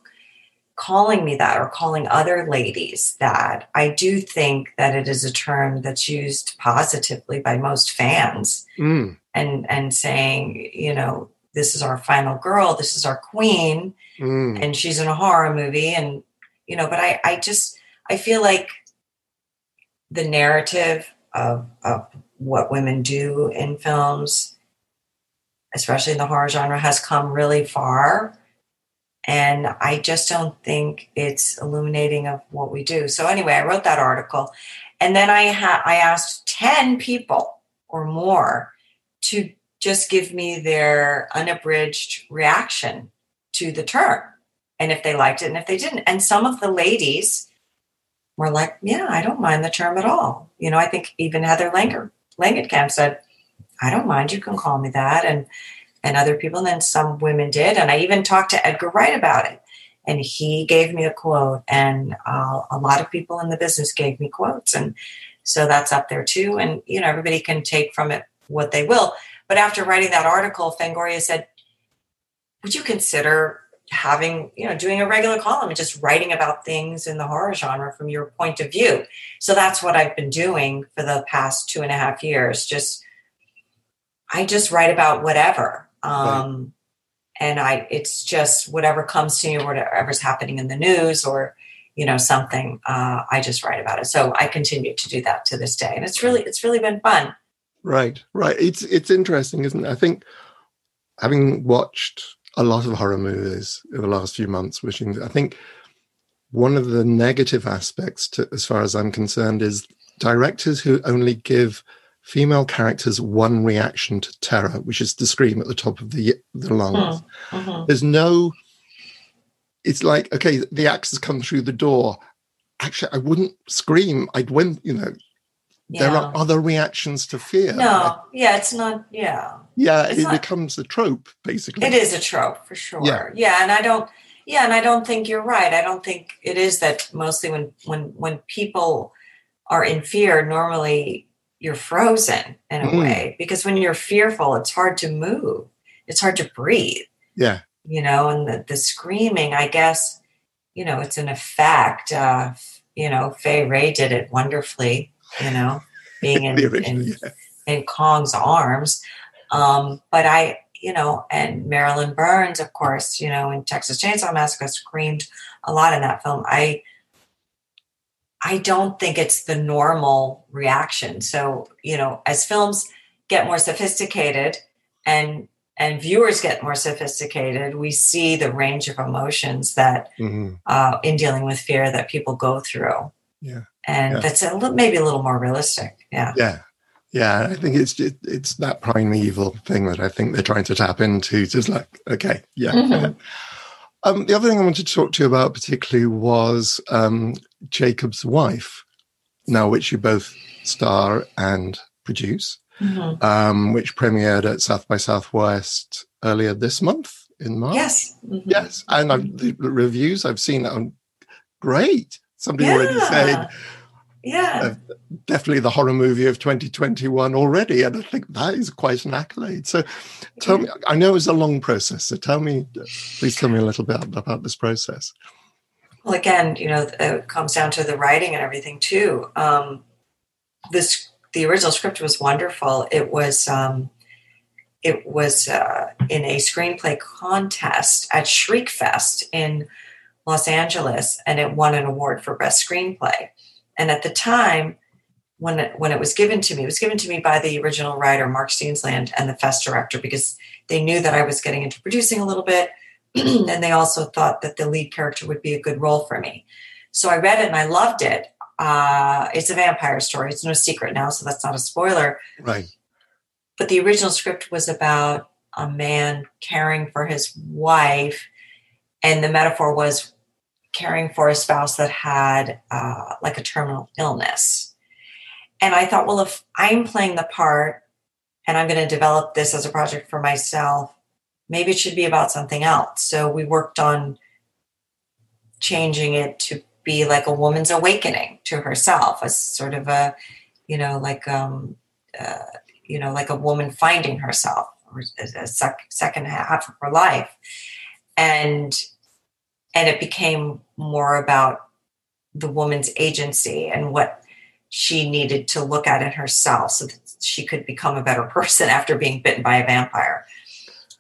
calling 0.82 1.24
me 1.24 1.36
that 1.36 1.60
or 1.60 1.68
calling 1.68 2.08
other 2.08 2.48
ladies 2.50 3.16
that. 3.20 3.70
I 3.72 3.88
do 3.90 4.20
think 4.20 4.74
that 4.78 4.96
it 4.96 5.06
is 5.06 5.24
a 5.24 5.32
term 5.32 5.80
that's 5.80 6.08
used 6.08 6.58
positively 6.58 7.38
by 7.38 7.56
most 7.56 7.92
fans 7.92 8.66
mm. 8.76 9.16
and 9.32 9.70
and 9.70 9.94
saying, 9.94 10.70
you 10.74 10.92
know, 10.92 11.30
this 11.54 11.76
is 11.76 11.82
our 11.82 11.98
final 11.98 12.36
girl, 12.36 12.74
this 12.74 12.96
is 12.96 13.06
our 13.06 13.16
queen, 13.16 13.94
mm. 14.18 14.60
and 14.60 14.74
she's 14.74 14.98
in 14.98 15.06
a 15.06 15.14
horror 15.14 15.54
movie. 15.54 15.90
And, 15.94 16.24
you 16.66 16.74
know, 16.74 16.88
but 16.88 16.98
I, 16.98 17.20
I 17.24 17.36
just 17.36 17.78
I 18.10 18.16
feel 18.16 18.42
like 18.42 18.68
the 20.10 20.26
narrative 20.26 21.08
of 21.32 21.64
of 21.84 22.08
what 22.38 22.72
women 22.72 23.02
do 23.02 23.52
in 23.52 23.78
films, 23.78 24.56
especially 25.76 26.14
in 26.14 26.18
the 26.18 26.26
horror 26.26 26.48
genre, 26.48 26.80
has 26.80 26.98
come 26.98 27.32
really 27.32 27.64
far 27.64 28.36
and 29.24 29.68
I 29.80 29.98
just 29.98 30.28
don't 30.28 30.60
think 30.64 31.10
it's 31.14 31.60
illuminating 31.60 32.26
of 32.26 32.42
what 32.50 32.72
we 32.72 32.82
do. 32.82 33.08
So 33.08 33.26
anyway, 33.26 33.54
I 33.54 33.64
wrote 33.64 33.84
that 33.84 33.98
article, 33.98 34.52
and 35.00 35.14
then 35.14 35.30
I 35.30 35.52
ha- 35.52 35.82
I 35.84 35.96
asked 35.96 36.46
ten 36.46 36.98
people 36.98 37.60
or 37.88 38.04
more 38.04 38.72
to 39.22 39.52
just 39.80 40.10
give 40.10 40.32
me 40.32 40.60
their 40.60 41.28
unabridged 41.34 42.24
reaction 42.30 43.10
to 43.54 43.70
the 43.72 43.84
term, 43.84 44.22
and 44.78 44.90
if 44.90 45.02
they 45.02 45.14
liked 45.14 45.42
it 45.42 45.46
and 45.46 45.56
if 45.56 45.66
they 45.66 45.76
didn't. 45.76 46.00
And 46.00 46.22
some 46.22 46.46
of 46.46 46.60
the 46.60 46.70
ladies 46.70 47.48
were 48.36 48.50
like, 48.50 48.78
"Yeah, 48.82 49.06
I 49.08 49.22
don't 49.22 49.40
mind 49.40 49.64
the 49.64 49.70
term 49.70 49.98
at 49.98 50.04
all." 50.04 50.50
You 50.58 50.70
know, 50.70 50.78
I 50.78 50.86
think 50.86 51.14
even 51.18 51.44
Heather 51.44 51.70
Langer 51.70 52.10
Langenkamp 52.40 52.90
said, 52.90 53.20
"I 53.80 53.90
don't 53.90 54.06
mind. 54.06 54.32
You 54.32 54.40
can 54.40 54.56
call 54.56 54.78
me 54.78 54.90
that." 54.90 55.24
And 55.24 55.46
and 56.02 56.16
other 56.16 56.36
people. 56.36 56.58
And 56.58 56.66
then 56.66 56.80
some 56.80 57.18
women 57.18 57.50
did. 57.50 57.76
And 57.76 57.90
I 57.90 57.98
even 57.98 58.22
talked 58.22 58.50
to 58.50 58.66
Edgar 58.66 58.90
Wright 58.90 59.16
about 59.16 59.46
it. 59.46 59.60
And 60.06 60.20
he 60.20 60.64
gave 60.64 60.92
me 60.92 61.04
a 61.04 61.12
quote. 61.12 61.62
And 61.68 62.16
uh, 62.26 62.62
a 62.70 62.78
lot 62.78 63.00
of 63.00 63.10
people 63.10 63.38
in 63.40 63.50
the 63.50 63.56
business 63.56 63.92
gave 63.92 64.18
me 64.18 64.28
quotes. 64.28 64.74
And 64.74 64.94
so 65.44 65.66
that's 65.66 65.92
up 65.92 66.08
there 66.08 66.24
too. 66.24 66.58
And, 66.58 66.82
you 66.86 67.00
know, 67.00 67.06
everybody 67.06 67.40
can 67.40 67.62
take 67.62 67.94
from 67.94 68.10
it 68.10 68.24
what 68.48 68.72
they 68.72 68.86
will. 68.86 69.14
But 69.48 69.58
after 69.58 69.84
writing 69.84 70.10
that 70.10 70.26
article, 70.26 70.76
Fangoria 70.78 71.20
said, 71.20 71.46
would 72.62 72.74
you 72.74 72.82
consider 72.82 73.60
having, 73.90 74.50
you 74.56 74.66
know, 74.66 74.76
doing 74.76 75.00
a 75.00 75.08
regular 75.08 75.38
column 75.38 75.68
and 75.68 75.76
just 75.76 76.00
writing 76.02 76.32
about 76.32 76.64
things 76.64 77.06
in 77.06 77.18
the 77.18 77.26
horror 77.26 77.52
genre 77.52 77.92
from 77.92 78.08
your 78.08 78.26
point 78.38 78.60
of 78.60 78.72
view? 78.72 79.04
So 79.40 79.54
that's 79.54 79.82
what 79.82 79.96
I've 79.96 80.16
been 80.16 80.30
doing 80.30 80.86
for 80.96 81.02
the 81.02 81.24
past 81.28 81.68
two 81.68 81.82
and 81.82 81.92
a 81.92 81.96
half 81.96 82.22
years. 82.22 82.64
Just, 82.64 83.04
I 84.32 84.46
just 84.46 84.70
write 84.70 84.90
about 84.90 85.22
whatever. 85.22 85.88
Um, 86.02 86.14
right. 86.20 86.70
And 87.40 87.60
I, 87.60 87.86
it's 87.90 88.24
just 88.24 88.72
whatever 88.72 89.02
comes 89.02 89.40
to 89.40 89.48
me, 89.48 89.58
or 89.58 89.66
whatever's 89.66 90.20
happening 90.20 90.58
in 90.58 90.68
the 90.68 90.76
news, 90.76 91.24
or 91.24 91.56
you 91.94 92.06
know 92.06 92.16
something. 92.16 92.80
Uh, 92.86 93.22
I 93.30 93.40
just 93.40 93.64
write 93.64 93.80
about 93.80 93.98
it. 93.98 94.06
So 94.06 94.32
I 94.36 94.46
continue 94.46 94.94
to 94.94 95.08
do 95.08 95.22
that 95.22 95.44
to 95.46 95.56
this 95.56 95.76
day, 95.76 95.92
and 95.94 96.04
it's 96.04 96.22
really, 96.22 96.42
it's 96.42 96.62
really 96.62 96.78
been 96.78 97.00
fun. 97.00 97.34
Right, 97.82 98.22
right. 98.32 98.56
It's 98.60 98.82
it's 98.82 99.10
interesting, 99.10 99.64
isn't 99.64 99.84
it? 99.84 99.88
I 99.88 99.94
think 99.94 100.24
having 101.20 101.64
watched 101.64 102.22
a 102.56 102.62
lot 102.62 102.86
of 102.86 102.92
horror 102.92 103.18
movies 103.18 103.82
in 103.92 104.02
the 104.02 104.06
last 104.06 104.36
few 104.36 104.46
months, 104.46 104.82
wishing 104.82 105.20
I 105.22 105.28
think 105.28 105.56
one 106.50 106.76
of 106.76 106.90
the 106.90 107.04
negative 107.04 107.66
aspects, 107.66 108.28
to, 108.28 108.48
as 108.52 108.64
far 108.64 108.82
as 108.82 108.94
I'm 108.94 109.10
concerned, 109.10 109.62
is 109.62 109.88
directors 110.18 110.80
who 110.80 111.00
only 111.04 111.34
give 111.34 111.82
female 112.22 112.64
characters 112.64 113.20
one 113.20 113.64
reaction 113.64 114.20
to 114.20 114.40
terror, 114.40 114.80
which 114.84 115.00
is 115.00 115.14
to 115.14 115.26
scream 115.26 115.60
at 115.60 115.66
the 115.66 115.74
top 115.74 116.00
of 116.00 116.12
the 116.12 116.34
the 116.54 116.72
lungs. 116.72 117.20
Mm-hmm. 117.50 117.56
mm-hmm. 117.56 117.84
There's 117.86 118.02
no. 118.02 118.52
It's 119.84 120.02
like 120.02 120.32
okay, 120.32 120.62
the 120.70 120.86
axe 120.86 121.10
has 121.10 121.18
come 121.18 121.42
through 121.42 121.62
the 121.62 121.72
door. 121.72 122.18
Actually, 122.80 123.12
I 123.12 123.18
wouldn't 123.18 123.54
scream. 123.68 124.28
I'd 124.34 124.50
win. 124.50 124.80
You 124.82 124.94
know, 124.94 125.12
yeah. 125.88 126.00
there 126.00 126.16
are 126.16 126.32
other 126.36 126.60
reactions 126.60 127.26
to 127.28 127.38
fear. 127.38 127.72
No, 127.72 128.22
yeah, 128.32 128.56
it's 128.56 128.72
not. 128.72 129.04
Yeah, 129.10 129.58
yeah, 129.74 130.06
it's 130.06 130.20
it 130.20 130.24
not, 130.24 130.32
becomes 130.32 130.78
a 130.78 130.84
trope 130.84 131.28
basically. 131.42 131.84
It 131.84 131.94
is 131.94 132.12
a 132.12 132.20
trope 132.20 132.64
for 132.66 132.76
sure. 132.76 133.04
Yeah. 133.04 133.30
yeah, 133.34 133.58
and 133.62 133.72
I 133.72 133.82
don't. 133.82 134.08
Yeah, 134.46 134.64
and 134.64 134.72
I 134.72 134.80
don't 134.80 135.06
think 135.06 135.28
you're 135.28 135.42
right. 135.42 135.72
I 135.72 135.82
don't 135.82 136.04
think 136.04 136.32
it 136.42 136.56
is 136.56 136.78
that 136.80 137.10
mostly 137.12 137.50
when 137.50 137.72
when 137.84 138.02
when 138.16 138.38
people 138.46 139.12
are 139.66 139.84
in 139.84 140.02
fear, 140.02 140.44
normally 140.44 141.28
you're 141.62 141.76
frozen 141.76 142.56
in 142.70 142.80
a 142.82 142.86
mm. 142.86 142.98
way 142.98 143.36
because 143.38 143.64
when 143.64 143.76
you're 143.76 143.94
fearful 143.94 144.56
it's 144.56 144.72
hard 144.72 144.96
to 144.98 145.10
move. 145.10 145.66
It's 146.08 146.20
hard 146.20 146.36
to 146.36 146.50
breathe. 146.56 147.06
Yeah. 147.36 147.60
You 147.84 148.02
know 148.02 148.28
and 148.28 148.48
the, 148.48 148.64
the 148.68 148.76
screaming 148.76 149.54
i 149.54 149.66
guess 149.66 150.20
you 150.74 150.84
know 150.84 151.00
it's 151.00 151.18
an 151.18 151.28
effect 151.28 152.12
uh 152.12 152.52
you 152.94 153.08
know 153.08 153.30
Fay 153.30 153.66
Wray 153.66 153.92
did 153.92 154.12
it 154.12 154.30
wonderfully 154.30 155.12
you 155.42 155.50
know 155.50 155.82
being 156.20 156.44
in, 156.44 156.58
in, 156.84 157.02
yeah. 157.02 157.30
in 157.66 157.84
kong's 157.84 158.34
arms. 158.34 159.02
Um 159.50 160.02
but 160.10 160.26
i 160.26 160.58
you 160.80 160.92
know 160.92 161.24
and 161.30 161.66
marilyn 161.66 162.12
burns 162.12 162.58
of 162.60 162.72
course 162.72 163.20
you 163.20 163.28
know 163.28 163.50
in 163.50 163.64
texas 163.64 164.00
chainsaw 164.00 164.34
massacre 164.34 164.68
screamed 164.68 165.28
a 165.64 165.72
lot 165.72 165.94
in 165.94 166.00
that 166.02 166.22
film. 166.22 166.42
I 166.46 166.82
I 168.44 168.58
don't 168.58 168.98
think 168.98 169.18
it's 169.18 169.44
the 169.44 169.56
normal 169.56 170.46
reaction. 170.50 171.20
So, 171.20 171.68
you 171.82 171.96
know, 171.96 172.22
as 172.26 172.44
films 172.44 172.88
get 173.28 173.46
more 173.46 173.58
sophisticated 173.58 174.58
and 175.06 175.48
and 175.78 176.02
viewers 176.02 176.40
get 176.40 176.62
more 176.62 176.74
sophisticated, 176.74 177.76
we 177.76 177.90
see 177.90 178.36
the 178.36 178.52
range 178.52 178.88
of 178.88 178.98
emotions 178.98 179.74
that 179.74 180.10
mm-hmm. 180.18 180.54
uh, 180.66 180.98
in 181.02 181.16
dealing 181.16 181.44
with 181.44 181.58
fear 181.58 181.90
that 181.90 182.10
people 182.10 182.36
go 182.36 182.60
through. 182.60 183.10
Yeah, 183.40 183.62
and 183.86 184.14
yeah. 184.14 184.20
that's 184.20 184.42
a 184.42 184.54
little, 184.54 184.74
maybe 184.74 184.96
a 184.96 185.04
little 185.04 185.22
more 185.22 185.38
realistic. 185.38 186.06
Yeah, 186.12 186.34
yeah, 186.36 186.58
yeah. 187.12 187.48
I 187.50 187.54
think 187.54 187.76
it's 187.76 187.94
just, 187.94 188.16
it's 188.22 188.54
that 188.56 188.82
primeval 188.82 189.56
thing 189.64 189.86
that 189.86 189.98
I 189.98 190.08
think 190.08 190.34
they're 190.34 190.42
trying 190.42 190.64
to 190.64 190.74
tap 190.74 191.00
into. 191.00 191.46
Just 191.46 191.68
like, 191.68 191.88
okay, 192.08 192.42
yeah. 192.54 192.72
Mm-hmm. 192.72 193.12
Um, 194.04 194.26
the 194.26 194.34
other 194.34 194.48
thing 194.48 194.58
I 194.58 194.64
wanted 194.64 194.86
to 194.86 194.94
talk 194.94 195.12
to 195.12 195.22
you 195.22 195.28
about 195.28 195.54
particularly 195.54 196.06
was 196.06 196.80
um, 196.90 197.34
Jakob's 197.68 198.24
Wife, 198.24 198.84
now 199.46 199.68
which 199.68 199.92
you 199.92 199.98
both 199.98 200.34
star 200.62 201.24
and 201.36 201.78
produce, 202.04 202.58
mm-hmm. 202.80 203.24
um, 203.24 203.72
which 203.72 203.96
premiered 203.96 204.44
at 204.44 204.60
South 204.60 204.86
by 204.88 204.96
Southwest 204.96 206.06
earlier 206.24 206.54
this 206.54 206.82
month 206.82 207.14
in 207.40 207.58
March. 207.58 207.74
Yes, 207.74 208.16
mm-hmm. 208.24 208.48
yes, 208.48 208.84
and 208.88 209.12
I've, 209.12 209.36
the 209.36 209.54
reviews 209.58 210.24
I've 210.24 210.40
seen 210.40 210.66
are 210.66 210.86
great. 211.60 212.18
Somebody 212.36 212.68
yeah. 212.68 212.74
already 212.74 213.00
said 213.00 213.48
yeah 214.24 214.60
uh, 214.62 214.94
definitely 215.26 215.60
the 215.60 215.70
horror 215.70 215.92
movie 215.92 216.26
of 216.26 216.38
2021 216.38 217.34
already 217.34 217.82
and 217.82 217.96
i 217.96 218.02
think 218.02 218.26
that 218.28 218.54
is 218.54 218.70
quite 218.70 219.04
an 219.04 219.14
accolade 219.14 219.66
so 219.66 219.82
tell 220.40 220.58
me 220.58 220.68
i 220.86 220.94
know 220.94 221.10
it 221.10 221.12
was 221.12 221.26
a 221.26 221.32
long 221.32 221.60
process 221.60 222.06
so 222.06 222.16
tell 222.16 222.40
me 222.40 222.66
please 223.18 223.36
tell 223.36 223.48
me 223.48 223.58
a 223.58 223.64
little 223.64 223.84
bit 223.84 224.02
about 224.04 224.42
this 224.42 224.56
process 224.56 225.12
well 226.04 226.14
again 226.14 226.56
you 226.56 226.68
know 226.68 226.88
it 226.98 227.28
comes 227.28 227.54
down 227.54 227.70
to 227.72 227.84
the 227.84 227.96
writing 227.96 228.34
and 228.34 228.42
everything 228.42 228.78
too. 228.80 229.30
Um, 229.36 229.84
this 230.70 231.08
the 231.32 231.46
original 231.46 231.72
script 231.72 232.00
was 232.00 232.20
wonderful. 232.20 232.86
It 232.90 233.12
was 233.12 233.48
um, 233.48 233.90
it 234.82 235.06
was 235.06 235.48
uh, 235.48 235.92
in 236.08 236.24
a 236.24 236.36
screenplay 236.36 236.98
contest 236.98 238.08
at 238.12 238.24
shriekfest 238.24 239.24
in 239.32 239.68
los 240.26 240.46
angeles 240.46 241.20
and 241.26 241.40
it 241.40 241.54
won 241.54 241.74
an 241.74 241.84
award 241.84 242.22
for 242.22 242.36
best 242.36 242.68
screenplay. 242.68 243.28
And 243.78 243.90
at 243.90 244.02
the 244.02 244.10
time, 244.10 244.76
when 245.38 245.58
it, 245.58 245.78
when 245.78 245.90
it 245.90 245.98
was 245.98 246.14
given 246.14 246.40
to 246.42 246.54
me, 246.54 246.62
it 246.62 246.66
was 246.66 246.78
given 246.78 246.98
to 246.98 247.08
me 247.08 247.18
by 247.18 247.40
the 247.40 247.60
original 247.60 247.96
writer 247.96 248.28
Mark 248.28 248.50
Steensland 248.50 249.12
and 249.18 249.28
the 249.28 249.36
fest 249.36 249.64
director 249.64 249.98
because 249.98 250.36
they 250.68 250.82
knew 250.82 251.00
that 251.00 251.14
I 251.14 251.24
was 251.24 251.40
getting 251.40 251.62
into 251.62 251.82
producing 251.82 252.20
a 252.20 252.26
little 252.26 252.44
bit, 252.44 252.70
and 253.48 253.62
they 253.62 253.72
also 253.72 254.06
thought 254.06 254.42
that 254.42 254.56
the 254.56 254.68
lead 254.68 254.92
character 254.92 255.26
would 255.26 255.42
be 255.42 255.54
a 255.54 255.60
good 255.60 255.80
role 255.80 256.06
for 256.06 256.18
me. 256.18 256.46
So 256.92 257.08
I 257.08 257.18
read 257.18 257.40
it 257.40 257.46
and 257.46 257.56
I 257.56 257.66
loved 257.66 258.02
it. 258.02 258.26
Uh, 258.58 259.28
it's 259.34 259.50
a 259.50 259.54
vampire 259.54 260.00
story. 260.00 260.30
It's 260.30 260.44
no 260.44 260.52
secret 260.52 260.94
now, 260.94 261.10
so 261.10 261.24
that's 261.24 261.44
not 261.44 261.54
a 261.54 261.58
spoiler. 261.58 262.20
Right. 262.40 262.66
But 263.58 263.68
the 263.68 263.80
original 263.80 264.10
script 264.10 264.50
was 264.50 264.68
about 264.68 265.30
a 265.56 265.68
man 265.68 266.26
caring 266.40 266.90
for 266.90 267.06
his 267.06 267.36
wife, 267.48 268.26
and 269.02 269.22
the 269.22 269.28
metaphor 269.30 269.74
was 269.74 270.12
caring 270.74 271.12
for 271.12 271.28
a 271.28 271.34
spouse 271.34 271.76
that 271.76 271.90
had 271.90 272.60
uh, 272.70 273.14
like 273.22 273.36
a 273.36 273.42
terminal 273.42 273.90
illness. 273.98 274.74
and 275.60 275.74
I 275.74 275.86
thought, 275.86 276.06
well, 276.06 276.20
if 276.20 276.42
I'm 276.56 276.84
playing 276.84 277.16
the 277.16 277.28
part 277.30 277.82
and 278.46 278.56
I'm 278.56 278.68
going 278.68 278.80
to 278.80 278.92
develop 278.92 279.34
this 279.34 279.54
as 279.54 279.66
a 279.66 279.70
project 279.70 280.10
for 280.10 280.20
myself, 280.20 280.92
maybe 281.52 281.70
it 281.70 281.78
should 281.78 281.94
be 281.94 282.06
about 282.06 282.32
something 282.32 282.64
else. 282.64 283.02
So 283.02 283.30
we 283.30 283.44
worked 283.44 283.78
on 283.78 284.18
changing 285.60 286.14
it 286.14 286.38
to 286.40 286.62
be 286.82 287.04
like 287.04 287.26
a 287.26 287.32
woman's 287.32 287.70
awakening 287.70 288.38
to 288.44 288.62
herself, 288.62 289.22
a 289.22 289.28
sort 289.28 289.74
of 289.74 289.86
a, 289.86 290.16
you 290.66 290.78
know, 290.78 290.98
like 290.98 291.28
um, 291.28 291.76
uh, 292.18 292.38
you 292.84 292.98
know, 292.98 293.12
like 293.12 293.28
a 293.28 293.36
woman 293.36 293.70
finding 293.70 294.18
herself, 294.18 294.66
a 295.36 295.46
sec- 295.46 295.86
second 295.90 296.26
half 296.26 296.68
of 296.68 296.74
her 296.80 296.90
life, 296.90 297.30
and 298.16 298.82
and 299.74 299.88
it 299.88 300.00
became 300.00 300.62
more 300.78 301.16
about 301.16 301.66
the 302.34 302.48
woman's 302.48 302.90
agency 302.96 303.68
and 303.68 303.92
what 303.92 304.22
she 304.70 305.08
needed 305.08 305.46
to 305.48 305.62
look 305.62 305.86
at 305.86 306.02
in 306.02 306.12
herself 306.12 306.70
so 306.70 306.86
that 306.86 306.98
she 307.20 307.44
could 307.44 307.66
become 307.66 307.96
a 307.96 308.02
better 308.02 308.22
person 308.38 308.70
after 308.70 308.96
being 308.96 309.20
bitten 309.20 309.42
by 309.42 309.56
a 309.56 309.66
vampire 309.66 310.24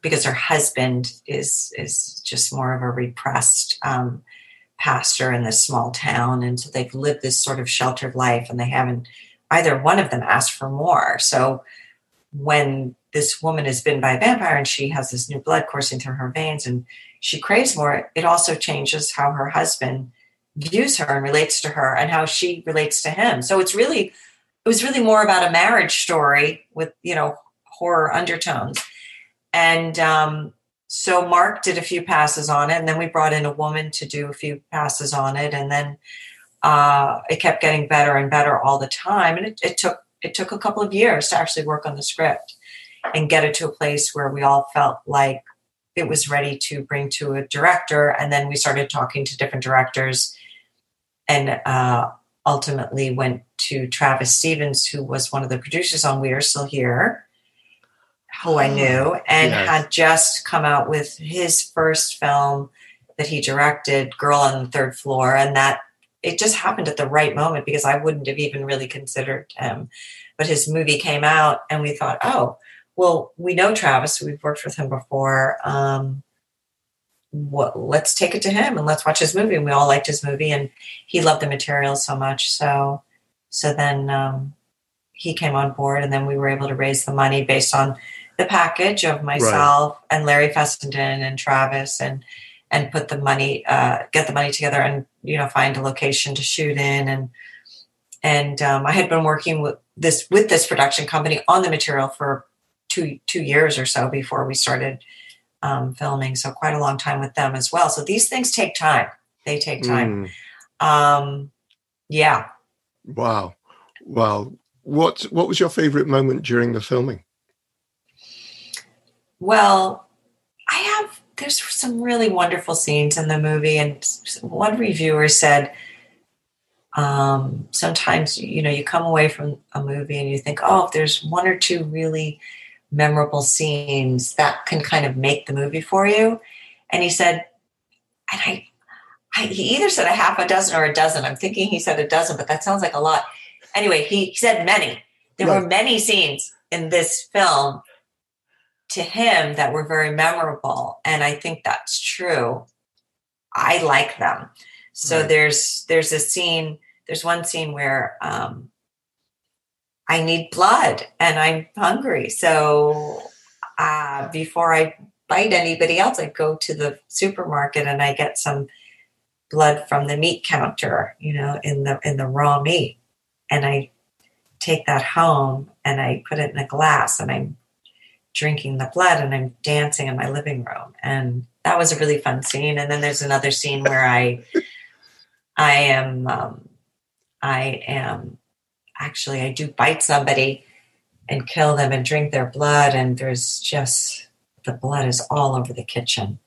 because 0.02 0.24
her 0.24 0.34
husband 0.34 1.12
is 1.26 1.72
is 1.78 2.20
just 2.24 2.52
more 2.52 2.74
of 2.74 2.82
a 2.82 2.90
repressed 2.90 3.78
um, 3.82 4.22
pastor 4.78 5.32
in 5.32 5.44
this 5.44 5.62
small 5.62 5.90
town 5.90 6.42
and 6.42 6.58
so 6.58 6.70
they've 6.70 6.94
lived 6.94 7.22
this 7.22 7.40
sort 7.40 7.60
of 7.60 7.70
sheltered 7.70 8.14
life 8.14 8.48
and 8.50 8.58
they 8.58 8.68
haven't 8.68 9.06
either 9.50 9.80
one 9.80 9.98
of 9.98 10.10
them 10.10 10.22
asked 10.22 10.52
for 10.52 10.68
more 10.68 11.18
so 11.18 11.62
when 12.32 12.94
this 13.12 13.42
woman 13.42 13.66
is 13.66 13.82
bitten 13.82 14.00
by 14.00 14.12
a 14.12 14.20
vampire 14.20 14.56
and 14.56 14.66
she 14.66 14.88
has 14.88 15.10
this 15.10 15.28
new 15.30 15.38
blood 15.38 15.66
coursing 15.70 16.00
through 16.00 16.14
her 16.14 16.30
veins 16.30 16.66
and 16.66 16.84
she 17.20 17.38
craves 17.38 17.76
more 17.76 18.10
it 18.16 18.24
also 18.24 18.54
changes 18.56 19.12
how 19.12 19.30
her 19.30 19.50
husband 19.50 20.10
views 20.56 20.98
her 20.98 21.06
and 21.06 21.22
relates 21.22 21.60
to 21.62 21.70
her 21.70 21.96
and 21.96 22.10
how 22.10 22.24
she 22.26 22.62
relates 22.66 23.02
to 23.02 23.10
him. 23.10 23.42
So 23.42 23.60
it's 23.60 23.74
really 23.74 24.12
it 24.64 24.68
was 24.68 24.84
really 24.84 25.02
more 25.02 25.22
about 25.22 25.46
a 25.46 25.50
marriage 25.50 26.02
story 26.02 26.66
with, 26.72 26.92
you 27.02 27.16
know, 27.16 27.36
horror 27.64 28.12
undertones. 28.14 28.80
And 29.52 29.98
um, 29.98 30.52
so 30.86 31.26
Mark 31.26 31.62
did 31.62 31.78
a 31.78 31.82
few 31.82 32.02
passes 32.02 32.48
on 32.48 32.70
it, 32.70 32.74
and 32.74 32.88
then 32.88 32.98
we 32.98 33.06
brought 33.06 33.32
in 33.32 33.46
a 33.46 33.52
woman 33.52 33.90
to 33.92 34.06
do 34.06 34.28
a 34.28 34.32
few 34.32 34.62
passes 34.70 35.12
on 35.12 35.36
it, 35.36 35.54
and 35.54 35.70
then 35.70 35.98
uh, 36.62 37.20
it 37.28 37.36
kept 37.36 37.62
getting 37.62 37.88
better 37.88 38.16
and 38.16 38.30
better 38.30 38.60
all 38.60 38.78
the 38.78 38.88
time. 38.88 39.36
And 39.36 39.46
it, 39.46 39.60
it 39.62 39.76
took 39.76 40.00
it 40.22 40.34
took 40.34 40.52
a 40.52 40.58
couple 40.58 40.82
of 40.82 40.94
years 40.94 41.28
to 41.28 41.36
actually 41.36 41.66
work 41.66 41.84
on 41.84 41.96
the 41.96 42.02
script 42.02 42.54
and 43.14 43.28
get 43.28 43.44
it 43.44 43.54
to 43.54 43.66
a 43.66 43.72
place 43.72 44.14
where 44.14 44.28
we 44.28 44.42
all 44.42 44.68
felt 44.72 44.98
like 45.06 45.42
it 45.96 46.08
was 46.08 46.30
ready 46.30 46.56
to 46.56 46.82
bring 46.82 47.08
to 47.10 47.34
a 47.34 47.46
director. 47.48 48.10
And 48.10 48.32
then 48.32 48.48
we 48.48 48.56
started 48.56 48.88
talking 48.88 49.24
to 49.24 49.36
different 49.36 49.64
directors 49.64 50.36
and 51.28 51.60
uh, 51.66 52.10
ultimately 52.46 53.12
went 53.12 53.42
to 53.58 53.86
Travis 53.88 54.34
Stevens, 54.34 54.86
who 54.86 55.02
was 55.02 55.32
one 55.32 55.42
of 55.42 55.48
the 55.48 55.58
producers 55.58 56.04
on 56.04 56.20
We 56.20 56.32
Are 56.32 56.40
Still 56.40 56.64
Here, 56.64 57.26
who 58.42 58.58
I 58.58 58.68
knew, 58.68 59.16
and 59.26 59.50
yes. 59.50 59.68
had 59.68 59.90
just 59.90 60.44
come 60.44 60.64
out 60.64 60.88
with 60.88 61.18
his 61.18 61.62
first 61.62 62.18
film 62.18 62.70
that 63.18 63.26
he 63.26 63.40
directed, 63.40 64.16
Girl 64.16 64.38
on 64.38 64.64
the 64.64 64.70
Third 64.70 64.96
Floor. 64.96 65.36
And 65.36 65.54
that 65.54 65.80
it 66.22 66.38
just 66.38 66.56
happened 66.56 66.88
at 66.88 66.96
the 66.96 67.08
right 67.08 67.34
moment 67.34 67.66
because 67.66 67.84
I 67.84 67.98
wouldn't 67.98 68.26
have 68.26 68.38
even 68.38 68.64
really 68.64 68.88
considered 68.88 69.52
him. 69.56 69.90
But 70.38 70.46
his 70.46 70.68
movie 70.68 70.98
came 70.98 71.24
out, 71.24 71.60
and 71.70 71.82
we 71.82 71.94
thought, 71.94 72.18
oh, 72.24 72.56
well, 72.96 73.32
we 73.36 73.54
know 73.54 73.74
Travis, 73.74 74.20
we've 74.20 74.42
worked 74.42 74.64
with 74.64 74.76
him 74.76 74.88
before. 74.88 75.58
Um, 75.64 76.22
what, 77.30 77.78
let's 77.78 78.14
take 78.14 78.34
it 78.34 78.42
to 78.42 78.50
him 78.50 78.76
and 78.76 78.86
let's 78.86 79.06
watch 79.06 79.18
his 79.18 79.34
movie. 79.34 79.54
And 79.54 79.64
we 79.64 79.70
all 79.70 79.86
liked 79.86 80.06
his 80.06 80.24
movie, 80.24 80.50
and 80.50 80.70
he 81.06 81.20
loved 81.20 81.42
the 81.42 81.48
material 81.48 81.96
so 81.96 82.16
much. 82.16 82.50
So, 82.50 83.02
so 83.50 83.72
then 83.74 84.10
um, 84.10 84.54
he 85.12 85.34
came 85.34 85.54
on 85.54 85.72
board, 85.72 86.02
and 86.02 86.12
then 86.12 86.26
we 86.26 86.36
were 86.36 86.48
able 86.48 86.68
to 86.68 86.74
raise 86.74 87.04
the 87.04 87.12
money 87.12 87.44
based 87.44 87.74
on 87.74 87.96
the 88.42 88.48
package 88.48 89.04
of 89.04 89.22
myself 89.22 89.98
right. 90.10 90.16
and 90.16 90.26
Larry 90.26 90.52
Fessenden 90.52 91.22
and 91.22 91.38
Travis, 91.38 92.00
and 92.00 92.24
and 92.70 92.90
put 92.90 93.08
the 93.08 93.18
money, 93.18 93.64
uh, 93.66 94.04
get 94.12 94.26
the 94.26 94.32
money 94.32 94.50
together, 94.50 94.80
and 94.80 95.06
you 95.22 95.36
know, 95.36 95.48
find 95.48 95.76
a 95.76 95.82
location 95.82 96.34
to 96.34 96.42
shoot 96.42 96.76
in, 96.76 97.08
and 97.08 97.30
and 98.22 98.60
um, 98.62 98.86
I 98.86 98.92
had 98.92 99.08
been 99.08 99.24
working 99.24 99.62
with 99.62 99.76
this 99.96 100.26
with 100.30 100.48
this 100.48 100.66
production 100.66 101.06
company 101.06 101.40
on 101.48 101.62
the 101.62 101.70
material 101.70 102.08
for 102.08 102.46
two 102.88 103.20
two 103.26 103.42
years 103.42 103.78
or 103.78 103.86
so 103.86 104.08
before 104.08 104.46
we 104.46 104.54
started 104.54 105.04
um, 105.62 105.94
filming, 105.94 106.34
so 106.34 106.50
quite 106.50 106.74
a 106.74 106.80
long 106.80 106.98
time 106.98 107.20
with 107.20 107.34
them 107.34 107.54
as 107.54 107.70
well. 107.70 107.88
So 107.88 108.04
these 108.04 108.28
things 108.28 108.50
take 108.50 108.74
time. 108.74 109.08
They 109.46 109.58
take 109.58 109.82
time. 109.82 110.28
Mm. 110.80 110.86
Um, 110.86 111.50
yeah. 112.08 112.46
Wow. 113.04 113.54
Wow. 114.04 114.52
What 114.82 115.22
What 115.30 115.48
was 115.48 115.60
your 115.60 115.70
favorite 115.70 116.08
moment 116.08 116.42
during 116.42 116.72
the 116.72 116.80
filming? 116.80 117.24
Well, 119.42 120.06
I 120.70 120.76
have. 120.76 121.20
There's 121.36 121.60
some 121.60 122.00
really 122.00 122.28
wonderful 122.28 122.76
scenes 122.76 123.18
in 123.18 123.26
the 123.26 123.40
movie, 123.40 123.76
and 123.76 124.06
one 124.40 124.78
reviewer 124.78 125.28
said. 125.28 125.72
Um, 126.94 127.68
sometimes 127.70 128.36
you 128.36 128.60
know 128.60 128.68
you 128.68 128.84
come 128.84 129.02
away 129.02 129.28
from 129.30 129.56
a 129.72 129.82
movie 129.82 130.18
and 130.18 130.28
you 130.28 130.36
think 130.36 130.60
oh 130.62 130.84
if 130.84 130.92
there's 130.92 131.24
one 131.24 131.48
or 131.48 131.56
two 131.56 131.84
really 131.84 132.38
memorable 132.90 133.40
scenes 133.40 134.34
that 134.34 134.66
can 134.66 134.82
kind 134.82 135.06
of 135.06 135.16
make 135.16 135.46
the 135.46 135.54
movie 135.54 135.80
for 135.80 136.06
you. 136.06 136.38
And 136.90 137.02
he 137.02 137.08
said, 137.08 137.46
and 138.30 138.42
I, 138.44 138.68
I, 139.34 139.46
he 139.46 139.74
either 139.74 139.88
said 139.88 140.06
a 140.06 140.10
half 140.10 140.38
a 140.38 140.46
dozen 140.46 140.76
or 140.76 140.84
a 140.84 140.92
dozen. 140.92 141.24
I'm 141.24 141.36
thinking 141.36 141.68
he 141.68 141.80
said 141.80 141.98
a 141.98 142.06
dozen, 142.06 142.36
but 142.36 142.46
that 142.48 142.62
sounds 142.62 142.82
like 142.82 142.94
a 142.94 143.00
lot. 143.00 143.24
Anyway, 143.74 144.04
he 144.04 144.34
said 144.34 144.66
many. 144.66 145.02
There 145.38 145.46
right. 145.46 145.62
were 145.62 145.66
many 145.66 145.98
scenes 145.98 146.52
in 146.70 146.90
this 146.90 147.26
film 147.32 147.80
to 148.92 149.02
him 149.02 149.56
that 149.56 149.72
were 149.72 149.86
very 149.86 150.10
memorable, 150.14 151.00
and 151.04 151.22
I 151.22 151.34
think 151.34 151.62
that's 151.64 152.00
true. 152.00 152.66
I 153.54 153.82
like 153.82 154.18
them. 154.18 154.48
So 154.92 155.20
right. 155.20 155.28
there's 155.28 155.84
there's 155.88 156.12
a 156.12 156.18
scene. 156.18 156.78
There's 157.06 157.24
one 157.24 157.44
scene 157.44 157.72
where 157.72 158.16
um, 158.22 158.70
I 160.08 160.22
need 160.22 160.50
blood 160.50 161.06
and 161.18 161.38
I'm 161.38 161.66
hungry. 161.76 162.28
So 162.28 163.22
uh, 163.78 164.28
before 164.28 164.74
I 164.74 164.94
bite 165.28 165.52
anybody 165.52 165.98
else, 165.98 166.18
I 166.18 166.26
go 166.26 166.56
to 166.56 166.74
the 166.74 166.98
supermarket 167.08 167.86
and 167.86 168.02
I 168.02 168.14
get 168.14 168.38
some 168.38 168.66
blood 169.50 169.86
from 169.88 170.06
the 170.06 170.16
meat 170.16 170.44
counter, 170.44 171.16
you 171.18 171.34
know, 171.34 171.58
in 171.62 171.84
the 171.84 171.98
in 172.04 172.16
the 172.16 172.26
raw 172.26 172.60
meat, 172.60 172.98
and 173.50 173.64
I 173.64 173.90
take 174.60 174.86
that 174.86 175.02
home 175.02 175.70
and 175.84 176.00
I 176.00 176.22
put 176.28 176.38
it 176.38 176.50
in 176.50 176.58
a 176.58 176.66
glass 176.66 177.18
and 177.18 177.30
I'm 177.30 177.56
drinking 178.34 178.78
the 178.78 178.90
blood 178.92 179.22
and 179.22 179.34
I'm 179.34 179.54
dancing 179.62 180.08
in 180.08 180.16
my 180.16 180.28
living 180.28 180.64
room. 180.64 180.94
And 181.02 181.46
that 181.64 181.78
was 181.78 181.92
a 181.92 181.98
really 181.98 182.18
fun 182.18 182.42
scene. 182.42 182.78
And 182.78 182.90
then 182.90 183.00
there's 183.00 183.22
another 183.22 183.50
scene 183.50 183.84
where 183.84 184.06
I 184.06 184.44
I 185.56 185.72
am 185.72 186.26
um, 186.26 186.68
I 187.40 187.82
am 187.86 188.38
actually 188.98 189.40
I 189.42 189.52
do 189.52 189.68
bite 189.68 190.02
somebody 190.02 190.64
and 191.28 191.46
kill 191.46 191.76
them 191.76 191.92
and 191.92 192.04
drink 192.04 192.32
their 192.32 192.46
blood. 192.46 192.94
And 192.94 193.18
there's 193.18 193.60
just 193.60 194.28
the 194.64 194.72
blood 194.72 195.06
is 195.06 195.20
all 195.30 195.54
over 195.54 195.72
the 195.72 195.84
kitchen. 195.84 196.38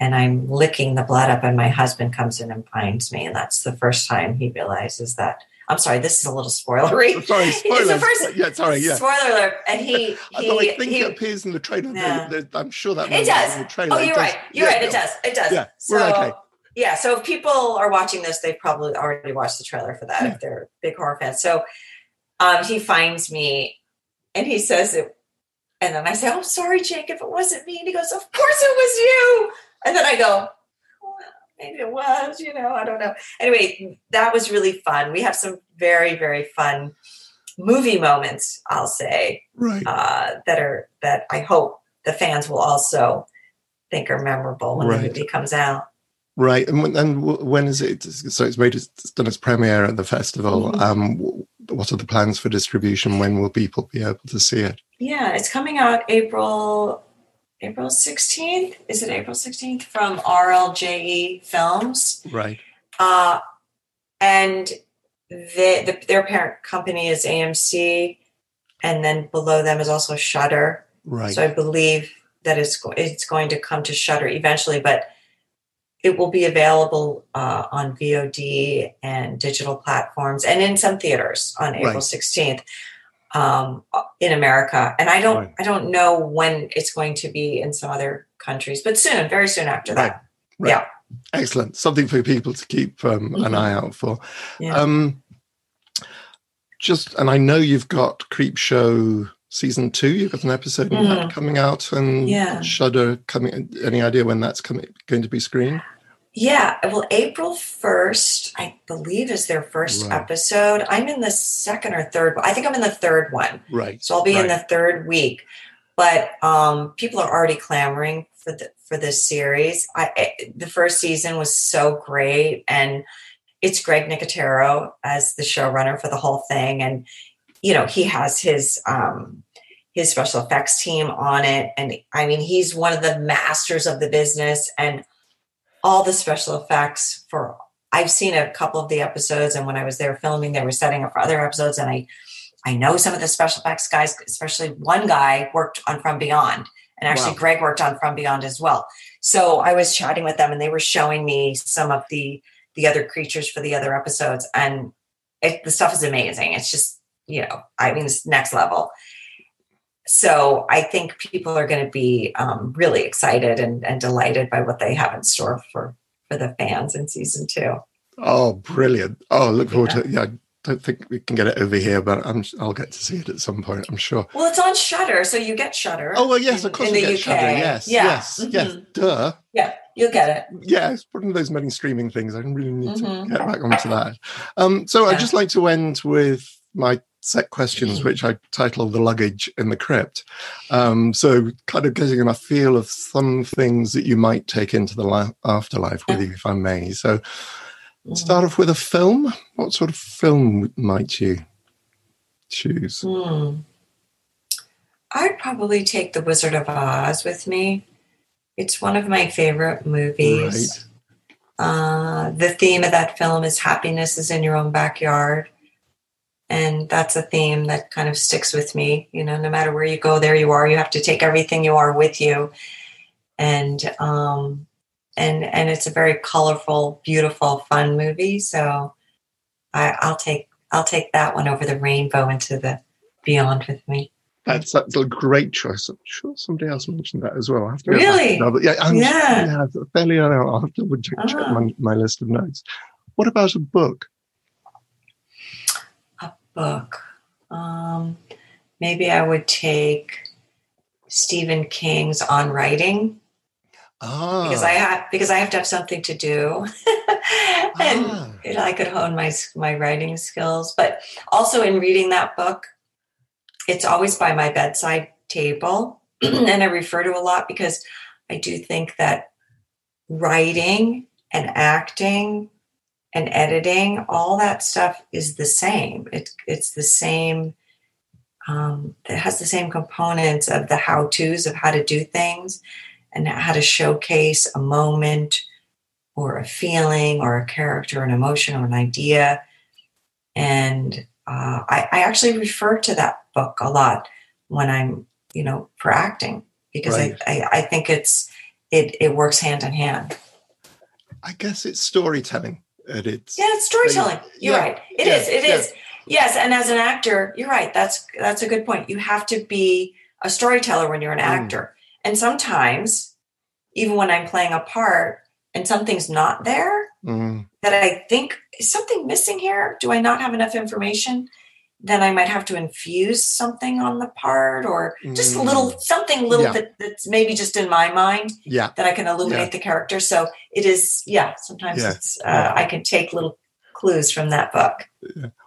And 0.00 0.14
I'm 0.14 0.50
licking 0.50 0.94
the 0.94 1.04
blood 1.04 1.30
up 1.30 1.44
and 1.44 1.56
my 1.56 1.68
husband 1.68 2.14
comes 2.14 2.40
in 2.40 2.50
and 2.50 2.68
finds 2.68 3.12
me. 3.12 3.26
And 3.26 3.36
that's 3.36 3.62
the 3.62 3.76
first 3.76 4.08
time 4.08 4.36
he 4.36 4.50
realizes 4.50 5.14
that 5.16 5.44
I'm 5.68 5.78
sorry, 5.78 5.98
this 5.98 6.20
is 6.20 6.26
a 6.26 6.34
little 6.34 6.50
spoilery. 6.50 7.24
Sorry, 7.24 7.50
spoiler. 7.50 7.98
First, 7.98 8.36
yeah, 8.36 8.52
sorry, 8.52 8.78
yeah. 8.78 8.96
Spoiler 8.96 9.30
alert. 9.30 9.54
And 9.66 9.80
he, 9.80 10.08
he 10.08 10.16
I 10.36 10.76
think 10.76 10.92
he, 10.92 11.00
it 11.00 11.12
appears 11.12 11.46
in 11.46 11.52
the 11.52 11.58
trailer. 11.58 11.92
Yeah. 11.92 12.42
I'm 12.52 12.70
sure 12.70 12.94
that 12.94 13.10
it 13.10 13.26
does. 13.26 13.56
In 13.56 13.62
the 13.62 13.68
trailer. 13.68 13.96
Oh, 13.96 14.00
you're 14.00 14.16
right. 14.16 14.36
You're 14.52 14.68
yeah, 14.68 14.74
right. 14.74 14.84
It 14.84 14.92
does. 14.92 15.10
It 15.24 15.34
does. 15.34 15.52
Yeah, 15.52 15.66
so, 15.78 15.96
we're 15.96 16.10
okay 16.10 16.32
yeah, 16.74 16.96
so 16.96 17.18
if 17.18 17.24
people 17.24 17.50
are 17.50 17.90
watching 17.90 18.22
this, 18.22 18.40
they've 18.40 18.58
probably 18.58 18.94
already 18.96 19.32
watched 19.32 19.58
the 19.58 19.64
trailer 19.64 19.94
for 19.94 20.06
that 20.06 20.22
yeah. 20.22 20.34
if 20.34 20.40
they're 20.40 20.68
big 20.82 20.96
horror 20.96 21.16
fans. 21.20 21.40
So 21.40 21.62
um, 22.40 22.64
he 22.64 22.78
finds 22.78 23.30
me 23.30 23.78
and 24.34 24.46
he 24.46 24.58
says 24.58 24.94
it, 24.94 25.14
and 25.80 25.94
then 25.94 26.06
I 26.06 26.14
say, 26.14 26.30
"Oh, 26.32 26.42
sorry, 26.42 26.80
Jake, 26.80 27.10
if 27.10 27.20
it 27.20 27.30
wasn't 27.30 27.66
me." 27.66 27.78
And 27.78 27.86
he 27.86 27.94
goes, 27.94 28.10
"Of 28.10 28.30
course 28.32 28.62
it 28.62 28.76
was 28.76 28.98
you." 28.98 29.52
And 29.86 29.96
then 29.96 30.04
I 30.04 30.16
go, 30.16 30.48
"Maybe 31.58 31.78
it 31.78 31.92
was," 31.92 32.40
you 32.40 32.54
know. 32.54 32.68
I 32.68 32.84
don't 32.84 32.98
know. 32.98 33.14
Anyway, 33.40 33.98
that 34.10 34.32
was 34.32 34.50
really 34.50 34.80
fun. 34.84 35.12
We 35.12 35.22
have 35.22 35.36
some 35.36 35.58
very, 35.76 36.16
very 36.16 36.44
fun 36.56 36.92
movie 37.58 37.98
moments. 37.98 38.60
I'll 38.68 38.86
say, 38.86 39.42
right, 39.56 39.82
uh, 39.86 40.36
that 40.46 40.58
are 40.58 40.88
that 41.02 41.26
I 41.30 41.40
hope 41.40 41.80
the 42.04 42.12
fans 42.12 42.48
will 42.48 42.58
also 42.58 43.26
think 43.90 44.10
are 44.10 44.22
memorable 44.22 44.78
when 44.78 44.88
right. 44.88 45.00
the 45.02 45.08
movie 45.08 45.26
comes 45.26 45.52
out. 45.52 45.84
Right, 46.36 46.68
and 46.68 46.82
when, 46.82 46.96
and 46.96 47.22
when 47.22 47.66
is 47.68 47.80
it? 47.80 48.02
So 48.02 48.44
it's 48.44 48.58
made 48.58 48.74
it's 48.74 48.88
done 49.12 49.28
its 49.28 49.36
premiere 49.36 49.84
at 49.84 49.96
the 49.96 50.04
festival. 50.04 50.72
Mm-hmm. 50.72 50.80
Um, 50.80 51.46
what 51.68 51.92
are 51.92 51.96
the 51.96 52.06
plans 52.06 52.38
for 52.40 52.48
distribution? 52.48 53.20
When 53.20 53.40
will 53.40 53.50
people 53.50 53.88
be 53.92 54.02
able 54.02 54.18
to 54.26 54.40
see 54.40 54.60
it? 54.60 54.80
Yeah, 54.98 55.34
it's 55.34 55.48
coming 55.48 55.78
out 55.78 56.02
April 56.08 57.04
April 57.60 57.90
sixteenth. 57.90 58.76
Is 58.88 59.02
it 59.02 59.10
April 59.10 59.34
sixteenth 59.34 59.84
from 59.84 60.18
RLJE 60.18 61.44
Films? 61.44 62.26
Right. 62.30 62.58
Uh, 62.98 63.40
and 64.20 64.70
they, 65.30 65.82
the, 65.84 65.98
their 66.06 66.22
parent 66.24 66.62
company 66.62 67.08
is 67.08 67.24
AMC, 67.24 68.18
and 68.82 69.04
then 69.04 69.28
below 69.32 69.62
them 69.62 69.80
is 69.80 69.88
also 69.88 70.16
Shudder. 70.16 70.84
Right. 71.04 71.34
So 71.34 71.42
I 71.42 71.48
believe 71.48 72.12
that 72.44 72.58
it's 72.58 72.76
go- 72.76 72.94
it's 72.96 73.24
going 73.24 73.48
to 73.50 73.58
come 73.58 73.82
to 73.84 73.92
Shudder 73.94 74.28
eventually, 74.28 74.80
but 74.80 75.08
it 76.02 76.18
will 76.18 76.30
be 76.30 76.44
available 76.44 77.24
uh, 77.34 77.64
on 77.72 77.96
VOD 77.96 78.92
and 79.02 79.38
digital 79.40 79.76
platforms, 79.76 80.44
and 80.44 80.60
in 80.60 80.76
some 80.76 80.98
theaters 80.98 81.54
on 81.58 81.74
April 81.74 81.94
Right. 81.94 82.02
sixteenth 82.02 82.62
um, 83.34 83.82
in 84.20 84.32
America. 84.32 84.94
And 84.98 85.10
I 85.10 85.20
don't 85.20 85.36
Right. 85.36 85.54
I 85.58 85.62
don't 85.64 85.90
know 85.90 86.18
when 86.18 86.68
it's 86.76 86.92
going 86.92 87.14
to 87.14 87.28
be 87.28 87.60
in 87.60 87.72
some 87.72 87.90
other 87.90 88.26
countries, 88.38 88.82
but 88.82 88.96
soon, 88.98 89.28
very 89.28 89.48
soon 89.48 89.66
after 89.68 89.94
that. 89.94 90.22
Right. 90.58 90.70
Yeah, 90.70 90.84
Excellent. 91.32 91.76
Something 91.76 92.06
for 92.08 92.22
people 92.22 92.54
to 92.54 92.66
keep 92.66 93.04
um, 93.04 93.34
an 93.36 93.52
Mhm. 93.52 93.58
eye 93.58 93.72
out 93.72 93.94
for. 93.94 94.18
yeah. 94.58 94.74
Um, 94.76 95.22
just, 96.80 97.14
and 97.14 97.30
I 97.30 97.38
know 97.38 97.56
you've 97.56 97.88
got 97.88 98.20
Creepshow 98.30 99.30
season 99.48 99.90
two. 99.90 100.08
You've 100.08 100.32
got 100.32 100.44
an 100.44 100.50
episode 100.50 100.90
Mhm. 100.90 101.30
coming 101.30 101.56
out, 101.58 101.92
and 101.92 102.28
Yeah. 102.28 102.60
Shudder 102.60 103.16
coming. 103.26 103.68
Any 103.82 104.02
idea 104.02 104.24
when 104.24 104.40
that's 104.40 104.60
coming 104.60 104.86
going 105.06 105.22
to 105.22 105.28
be 105.28 105.40
screened? 105.40 105.80
Yeah, 106.36 106.78
well, 106.84 107.04
April 107.12 107.52
1st, 107.52 108.52
I 108.58 108.74
believe, 108.88 109.30
is 109.30 109.46
their 109.46 109.62
first 109.62 110.06
Right. 110.06 110.20
episode. 110.20 110.84
I'm 110.88 111.08
in 111.08 111.20
the 111.20 111.30
second 111.30 111.94
or 111.94 112.02
third. 112.10 112.36
I 112.42 112.52
think 112.52 112.66
I'm 112.66 112.74
in 112.74 112.80
the 112.80 112.90
third 112.90 113.32
one. 113.32 113.60
Right. 113.70 114.02
So 114.02 114.16
I'll 114.16 114.24
be 114.24 114.36
in 114.36 114.48
the 114.48 114.58
third 114.68 115.06
week. 115.06 115.42
But 115.96 116.30
um, 116.42 116.90
people 116.96 117.20
are 117.20 117.30
already 117.30 117.54
clamoring 117.54 118.26
for 118.34 118.50
the, 118.50 118.72
for 118.84 118.96
this 118.96 119.24
series. 119.24 119.86
I, 119.94 120.10
I- 120.16 120.52
the 120.56 120.66
first 120.66 120.98
season 121.00 121.36
was 121.38 121.56
so 121.56 122.02
great, 122.04 122.64
and 122.66 123.04
it's 123.62 123.80
Greg 123.80 124.10
Nicotero 124.10 124.90
as 125.04 125.36
the 125.36 125.44
showrunner 125.44 126.00
for 126.00 126.08
the 126.08 126.16
whole 126.16 126.42
thing, 126.50 126.82
and 126.82 127.06
you 127.62 127.72
know 127.74 127.86
he 127.86 128.02
has 128.02 128.40
his 128.42 128.80
um, 128.86 129.44
his 129.92 130.10
special 130.10 130.42
effects 130.44 130.82
team 130.82 131.06
on 131.10 131.44
it, 131.44 131.70
and 131.78 131.94
I 132.12 132.26
mean 132.26 132.40
he's 132.40 132.74
one 132.74 132.92
of 132.92 133.00
the 133.02 133.20
masters 133.20 133.86
of 133.86 134.00
the 134.00 134.08
business, 134.10 134.70
and 134.76 135.04
all 135.84 136.02
the 136.02 136.12
special 136.12 136.60
effects 136.60 137.24
for. 137.30 137.58
I've 137.92 138.10
seen 138.10 138.34
a 138.34 138.50
couple 138.50 138.80
of 138.80 138.88
the 138.88 139.02
episodes, 139.02 139.54
and 139.54 139.66
when 139.66 139.76
I 139.76 139.84
was 139.84 139.98
there 139.98 140.16
filming, 140.16 140.50
they 140.50 140.64
were 140.64 140.72
setting 140.72 141.04
up 141.04 141.12
for 141.12 141.20
other 141.20 141.40
episodes, 141.40 141.78
and 141.78 141.88
I 141.88 142.08
I 142.66 142.74
know 142.74 142.96
some 142.96 143.14
of 143.14 143.20
the 143.20 143.28
special 143.28 143.60
effects 143.60 143.86
guys, 143.88 144.16
especially 144.26 144.70
one 144.70 145.06
guy 145.06 145.50
worked 145.52 145.82
on 145.86 146.00
From 146.00 146.18
Beyond, 146.18 146.66
and 146.98 147.08
actually 147.08 147.32
Wow. 147.32 147.38
Greg 147.38 147.60
worked 147.60 147.82
on 147.82 147.98
From 147.98 148.14
Beyond 148.16 148.42
as 148.42 148.58
well. 148.58 148.86
So 149.20 149.60
I 149.60 149.74
was 149.74 149.94
chatting 149.94 150.24
with 150.24 150.38
them, 150.38 150.50
and 150.50 150.60
they 150.60 150.70
were 150.70 150.80
showing 150.80 151.24
me 151.24 151.54
some 151.54 151.92
of 151.92 152.02
the 152.10 152.42
the 152.74 152.88
other 152.88 153.04
creatures 153.04 153.48
for 153.48 153.60
the 153.60 153.74
other 153.76 153.94
episodes, 153.94 154.48
and 154.54 154.92
it, 155.42 155.62
the 155.62 155.70
stuff 155.70 155.92
is 155.92 156.02
amazing. 156.02 156.54
It's 156.54 156.70
just 156.70 157.00
you 157.26 157.42
know, 157.42 157.62
I 157.78 157.92
mean, 157.92 158.06
it's 158.06 158.26
next 158.26 158.52
level. 158.52 158.90
So 160.18 160.64
I 160.70 160.82
think 160.82 161.18
people 161.18 161.58
are 161.58 161.66
going 161.66 161.84
to 161.84 161.90
be 161.90 162.32
um, 162.36 162.72
really 162.76 163.02
excited 163.02 163.58
and, 163.58 163.84
and 163.84 164.00
delighted 164.00 164.48
by 164.48 164.60
what 164.60 164.78
they 164.78 164.94
have 164.94 165.12
in 165.12 165.24
store 165.24 165.60
for 165.72 165.96
for 166.28 166.36
the 166.38 166.54
fans 166.56 166.94
in 166.94 167.08
season 167.08 167.48
two. 167.50 167.74
Oh, 168.18 168.52
brilliant! 168.52 169.20
Oh, 169.32 169.50
look 169.50 169.70
forward 169.70 169.90
Yeah. 169.92 170.02
to. 170.02 170.08
Yeah, 170.08 170.20
I 170.22 170.28
don't 170.62 170.80
think 170.80 171.06
we 171.10 171.18
can 171.18 171.34
get 171.34 171.48
it 171.48 171.58
over 171.58 171.74
here, 171.74 172.00
but 172.00 172.24
I'm. 172.24 172.44
I'll 172.60 172.72
get 172.72 172.92
to 172.92 172.98
see 173.04 173.16
it 173.16 173.28
at 173.28 173.40
some 173.40 173.60
point. 173.60 173.86
I'm 173.88 173.96
sure. 173.96 174.24
Well, 174.34 174.48
it's 174.48 174.60
on 174.60 174.76
Shudder, 174.76 175.24
so 175.24 175.36
you 175.36 175.56
get 175.56 175.74
Shudder. 175.74 176.12
Oh 176.16 176.28
well, 176.28 176.38
yes, 176.38 176.60
in- 176.62 176.66
of 176.68 176.72
course 176.74 176.90
in 176.90 176.94
we 176.94 177.00
the 177.00 177.06
get 177.08 177.14
UK. 177.18 177.24
Shudder. 177.24 177.50
Yes, 177.58 177.88
Yeah. 177.88 178.04
yes, 178.04 178.46
yes. 178.50 178.68
Mhm. 178.72 178.92
Duh. 178.92 179.32
Yeah, 179.52 179.72
you'll 179.96 180.12
get 180.12 180.28
it. 180.36 180.44
Yeah, 180.62 180.92
it's 180.92 181.06
one 181.10 181.24
of 181.26 181.34
those 181.34 181.50
many 181.50 181.70
streaming 181.70 182.08
things. 182.08 182.36
I 182.36 182.38
really 182.38 182.70
need 182.70 182.96
Mhm. 182.98 183.24
to 183.24 183.30
get 183.30 183.38
back 183.48 183.64
onto 183.64 183.88
that. 183.88 184.16
Um, 184.56 184.86
so 184.86 185.06
I'd 185.06 185.18
just 185.18 185.34
like 185.34 185.48
to 185.50 185.66
end 185.66 186.02
with 186.04 186.46
my 186.72 187.00
set 187.24 187.50
questions, 187.50 187.98
Mm-hmm. 187.98 188.08
which 188.08 188.24
I 188.24 188.36
title 188.50 188.88
"The 188.88 189.00
Luggage 189.00 189.50
in 189.58 189.70
the 189.70 189.76
Crypt." 189.76 190.24
Um, 190.70 191.12
so, 191.14 191.50
kind 191.66 191.86
of 191.86 191.94
getting 191.94 192.26
a 192.28 192.34
feel 192.34 192.76
of 192.76 192.86
some 192.86 193.44
things 193.44 193.92
that 193.94 194.06
you 194.06 194.16
might 194.16 194.46
take 194.46 194.74
into 194.74 194.94
the 194.94 195.34
afterlife 195.44 196.02
with 196.08 196.20
you, 196.20 196.32
if 196.32 196.44
I 196.46 196.52
may. 196.52 196.90
So, 196.92 197.20
start 198.14 198.44
off 198.44 198.58
with 198.58 198.70
a 198.70 198.74
film. 198.74 199.32
What 199.56 199.72
sort 199.72 199.90
of 199.90 199.96
film 199.96 200.72
might 200.76 201.20
you 201.20 201.38
choose? 202.50 203.00
Hmm. 203.00 203.56
I'd 205.16 205.38
probably 205.38 205.84
take 205.84 206.12
The 206.12 206.22
Wizard 206.22 206.54
of 206.54 206.68
Oz 206.68 207.24
with 207.24 207.46
me. 207.46 207.86
It's 208.56 208.82
one 208.82 208.96
of 208.96 209.08
my 209.08 209.28
favorite 209.28 209.86
movies. 209.86 210.86
Uh, 211.56 212.30
the 212.30 212.50
theme 212.50 212.82
of 212.82 212.90
that 212.90 213.16
film 213.16 213.44
is 213.44 213.60
happiness 213.60 214.18
is 214.18 214.30
in 214.30 214.42
your 214.42 214.56
own 214.56 214.72
backyard. 214.72 215.48
And 216.54 216.88
that's 216.88 217.16
a 217.16 217.22
theme 217.22 217.64
that 217.64 217.90
kind 217.90 218.08
of 218.08 218.16
sticks 218.16 218.52
with 218.52 218.76
me. 218.76 219.08
You 219.10 219.24
know, 219.24 219.36
no 219.36 219.50
matter 219.50 219.72
where 219.72 219.84
you 219.84 219.98
go, 219.98 220.20
there 220.20 220.36
you 220.36 220.52
are. 220.52 220.68
You 220.68 220.76
have 220.76 220.90
to 220.90 221.00
take 221.00 221.20
everything 221.20 221.64
you 221.64 221.74
are 221.74 221.92
with 221.92 222.20
you. 222.20 222.52
And 223.38 223.80
um, 223.98 224.66
and 225.16 225.42
and 225.44 225.68
it's 225.68 225.88
a 225.88 225.90
very 225.90 226.14
colorful, 226.22 227.00
beautiful, 227.04 227.58
fun 227.70 227.96
movie. 227.96 228.38
So 228.38 228.94
I, 229.72 229.96
I'll 230.00 230.16
take 230.16 230.48
I'll 230.70 230.84
take 230.84 231.10
that 231.12 231.34
one 231.34 231.48
over 231.48 231.64
the 231.66 231.78
rainbow 231.78 232.28
into 232.28 232.58
the 232.58 232.80
beyond 233.24 233.64
with 233.66 233.82
me. 233.88 234.12
That's, 234.46 234.72
that's 234.72 234.94
a 234.94 235.06
great 235.06 235.52
choice. 235.52 235.88
I'm 235.88 235.98
sure 236.04 236.34
somebody 236.36 236.70
else 236.70 236.86
mentioned 236.86 237.22
that 237.22 237.34
as 237.36 237.48
well. 237.50 237.66
I 237.66 237.70
have 237.70 237.82
to 237.84 237.90
Really? 237.92 238.38
Back. 238.38 238.52
Yeah, 238.62 238.74
I'm 238.78 238.94
Yeah. 238.94 239.46
yeah, 239.46 239.82
fairly 239.94 240.18
early 240.18 240.36
on. 240.36 240.46
I'll 240.48 240.60
have 240.60 240.74
to 240.74 240.86
check, 241.02 241.18
check 241.26 241.40
Ah. 241.40 241.52
my, 241.58 241.74
my 241.78 241.94
list 241.94 242.20
of 242.20 242.28
notes. 242.28 242.62
What 243.14 243.26
about 243.26 243.54
a 243.54 243.58
book? 243.58 244.06
Book. 246.54 247.02
Um, 247.50 248.16
maybe 248.80 249.10
I 249.10 249.26
would 249.26 249.46
take 249.46 250.18
Stephen 251.08 251.64
King's 251.66 252.22
On 252.22 252.50
Writing 252.50 253.20
Ah, 254.00 254.48
because 254.48 254.62
I 254.62 254.70
have 254.72 255.04
because 255.10 255.30
I 255.30 255.38
have 255.38 255.50
to 255.50 255.56
have 255.56 255.66
something 255.66 256.02
to 256.02 256.14
do, 256.14 256.66
and 257.80 258.06
Ah. 258.06 258.32
you 258.44 258.54
know, 258.54 258.62
I 258.62 258.72
could 258.72 258.88
hone 258.88 259.14
my 259.14 259.32
my 259.56 259.74
writing 259.76 260.16
skills. 260.16 260.74
But 260.76 261.00
also 261.28 261.62
in 261.62 261.78
reading 261.80 262.10
that 262.10 262.36
book, 262.36 262.66
it's 263.68 263.84
always 263.84 264.16
by 264.16 264.34
my 264.34 264.50
bedside 264.52 265.08
table, 265.28 266.02
and 266.22 266.62
I 266.62 266.66
refer 266.66 267.02
to 267.04 267.16
a 267.16 267.22
lot 267.22 267.48
because 267.48 267.84
I 268.28 268.36
do 268.38 268.58
think 268.58 268.96
that 268.96 269.30
writing 270.08 271.06
and 271.32 271.50
acting 271.54 272.50
and 273.14 273.28
editing, 273.30 274.04
all 274.08 274.36
that 274.38 274.62
stuff 274.62 275.00
is 275.12 275.36
the 275.36 275.46
same. 275.46 276.08
It, 276.12 276.30
it's 276.48 276.72
the 276.72 276.82
same. 276.82 277.54
Um, 278.48 278.96
it 279.08 279.16
has 279.16 279.38
the 279.38 279.46
same 279.46 279.70
components 279.70 280.48
of 280.48 280.68
the 280.68 280.76
how 280.76 281.06
tos 281.06 281.46
of 281.46 281.54
how 281.54 281.70
to 281.70 281.84
do 281.84 282.04
things 282.04 282.60
and 283.12 283.26
how 283.28 283.52
to 283.52 283.62
showcase 283.62 284.50
a 284.54 284.58
moment 284.58 285.40
or 286.16 286.36
a 286.36 286.44
feeling 286.44 287.20
or 287.20 287.38
a 287.38 287.46
character, 287.46 288.02
an 288.02 288.10
emotion 288.10 288.56
or 288.56 288.66
an 288.66 288.74
idea. 288.74 289.42
And 290.34 291.06
uh, 291.26 291.62
I, 291.68 291.88
I 291.92 292.02
actually 292.02 292.36
refer 292.36 292.78
to 292.78 292.94
that 292.96 293.20
book 293.34 293.58
a 293.60 293.70
lot 293.70 294.08
when 294.48 294.68
I'm, 294.68 295.06
you 295.32 295.44
know, 295.44 295.70
for 295.76 295.92
acting 295.92 296.42
because 296.72 296.98
Right. 296.98 297.16
I, 297.26 297.40
I, 297.40 297.58
I 297.58 297.62
think 297.62 297.88
it's 297.88 298.30
it 298.70 298.96
it 299.00 299.14
works 299.14 299.38
hand 299.38 299.62
in 299.62 299.72
hand. 299.72 300.18
I 301.22 301.32
guess 301.32 301.64
it's 301.64 301.80
storytelling 301.80 302.63
at 302.88 303.06
its. 303.06 303.38
Yeah, 303.38 303.46
it's 303.50 303.66
storytelling. 303.66 304.18
You're 304.40 304.54
Yeah, 304.54 304.60
right. 304.60 304.78
It 304.98 305.06
yeah, 305.06 305.16
is. 305.16 305.28
It 305.28 305.44
yeah. 305.48 305.54
is. 305.56 305.72
Yes, 306.06 306.36
and 306.36 306.52
as 306.52 306.68
an 306.68 306.76
actor, 306.76 307.32
you're 307.36 307.48
right. 307.48 307.72
That's 307.72 308.06
that's 308.18 308.42
a 308.42 308.48
good 308.48 308.66
point. 308.66 308.90
You 308.90 308.98
have 308.98 309.24
to 309.26 309.44
be 309.44 309.94
a 310.22 310.28
storyteller 310.30 310.88
when 310.88 311.00
you're 311.00 311.12
an 311.12 311.18
Mm. 311.18 311.22
actor. 311.42 311.74
And 312.04 312.18
sometimes, 312.18 313.16
even 313.72 313.96
when 313.96 314.10
I'm 314.10 314.26
playing 314.26 314.52
a 314.52 314.60
part 314.60 315.20
and 315.54 315.66
something's 315.66 316.10
not 316.10 316.44
there 316.44 316.88
Mm, 317.04 317.46
that 317.62 317.74
I 317.74 318.04
think 318.08 318.38
is 318.58 318.70
something 318.70 319.06
missing 319.06 319.38
here, 319.38 319.76
do 319.80 319.92
I 319.92 320.00
not 320.00 320.20
have 320.22 320.32
enough 320.34 320.54
information? 320.54 321.28
Then 321.86 322.02
I 322.02 322.12
might 322.12 322.28
have 322.28 322.46
to 322.46 322.56
infuse 322.56 323.22
something 323.22 323.78
on 323.78 323.98
the 323.98 324.06
part 324.16 324.64
or 324.64 324.96
just 325.12 325.36
a 325.36 325.42
little 325.42 325.78
something 325.78 326.26
little 326.26 326.46
Yeah. 326.46 326.52
that, 326.52 326.74
that's 326.78 327.06
maybe 327.06 327.34
just 327.34 327.58
in 327.58 327.68
my 327.68 327.92
mind 327.92 328.32
yeah. 328.42 328.70
that 328.76 328.86
I 328.86 328.92
can 328.92 329.06
illuminate 329.06 329.52
the 329.52 329.58
character. 329.58 330.00
So 330.00 330.28
it 330.50 330.64
is, 330.64 331.02
yeah, 331.06 331.34
sometimes 331.36 331.82
Yeah. 331.82 331.90
it's, 331.90 332.18
uh, 332.24 332.30
Yeah. 332.30 332.52
I 332.56 332.64
can 332.64 332.82
take 332.84 333.12
little 333.12 333.36
clues 333.74 334.10
from 334.10 334.30
that 334.30 334.50
book. 334.50 334.88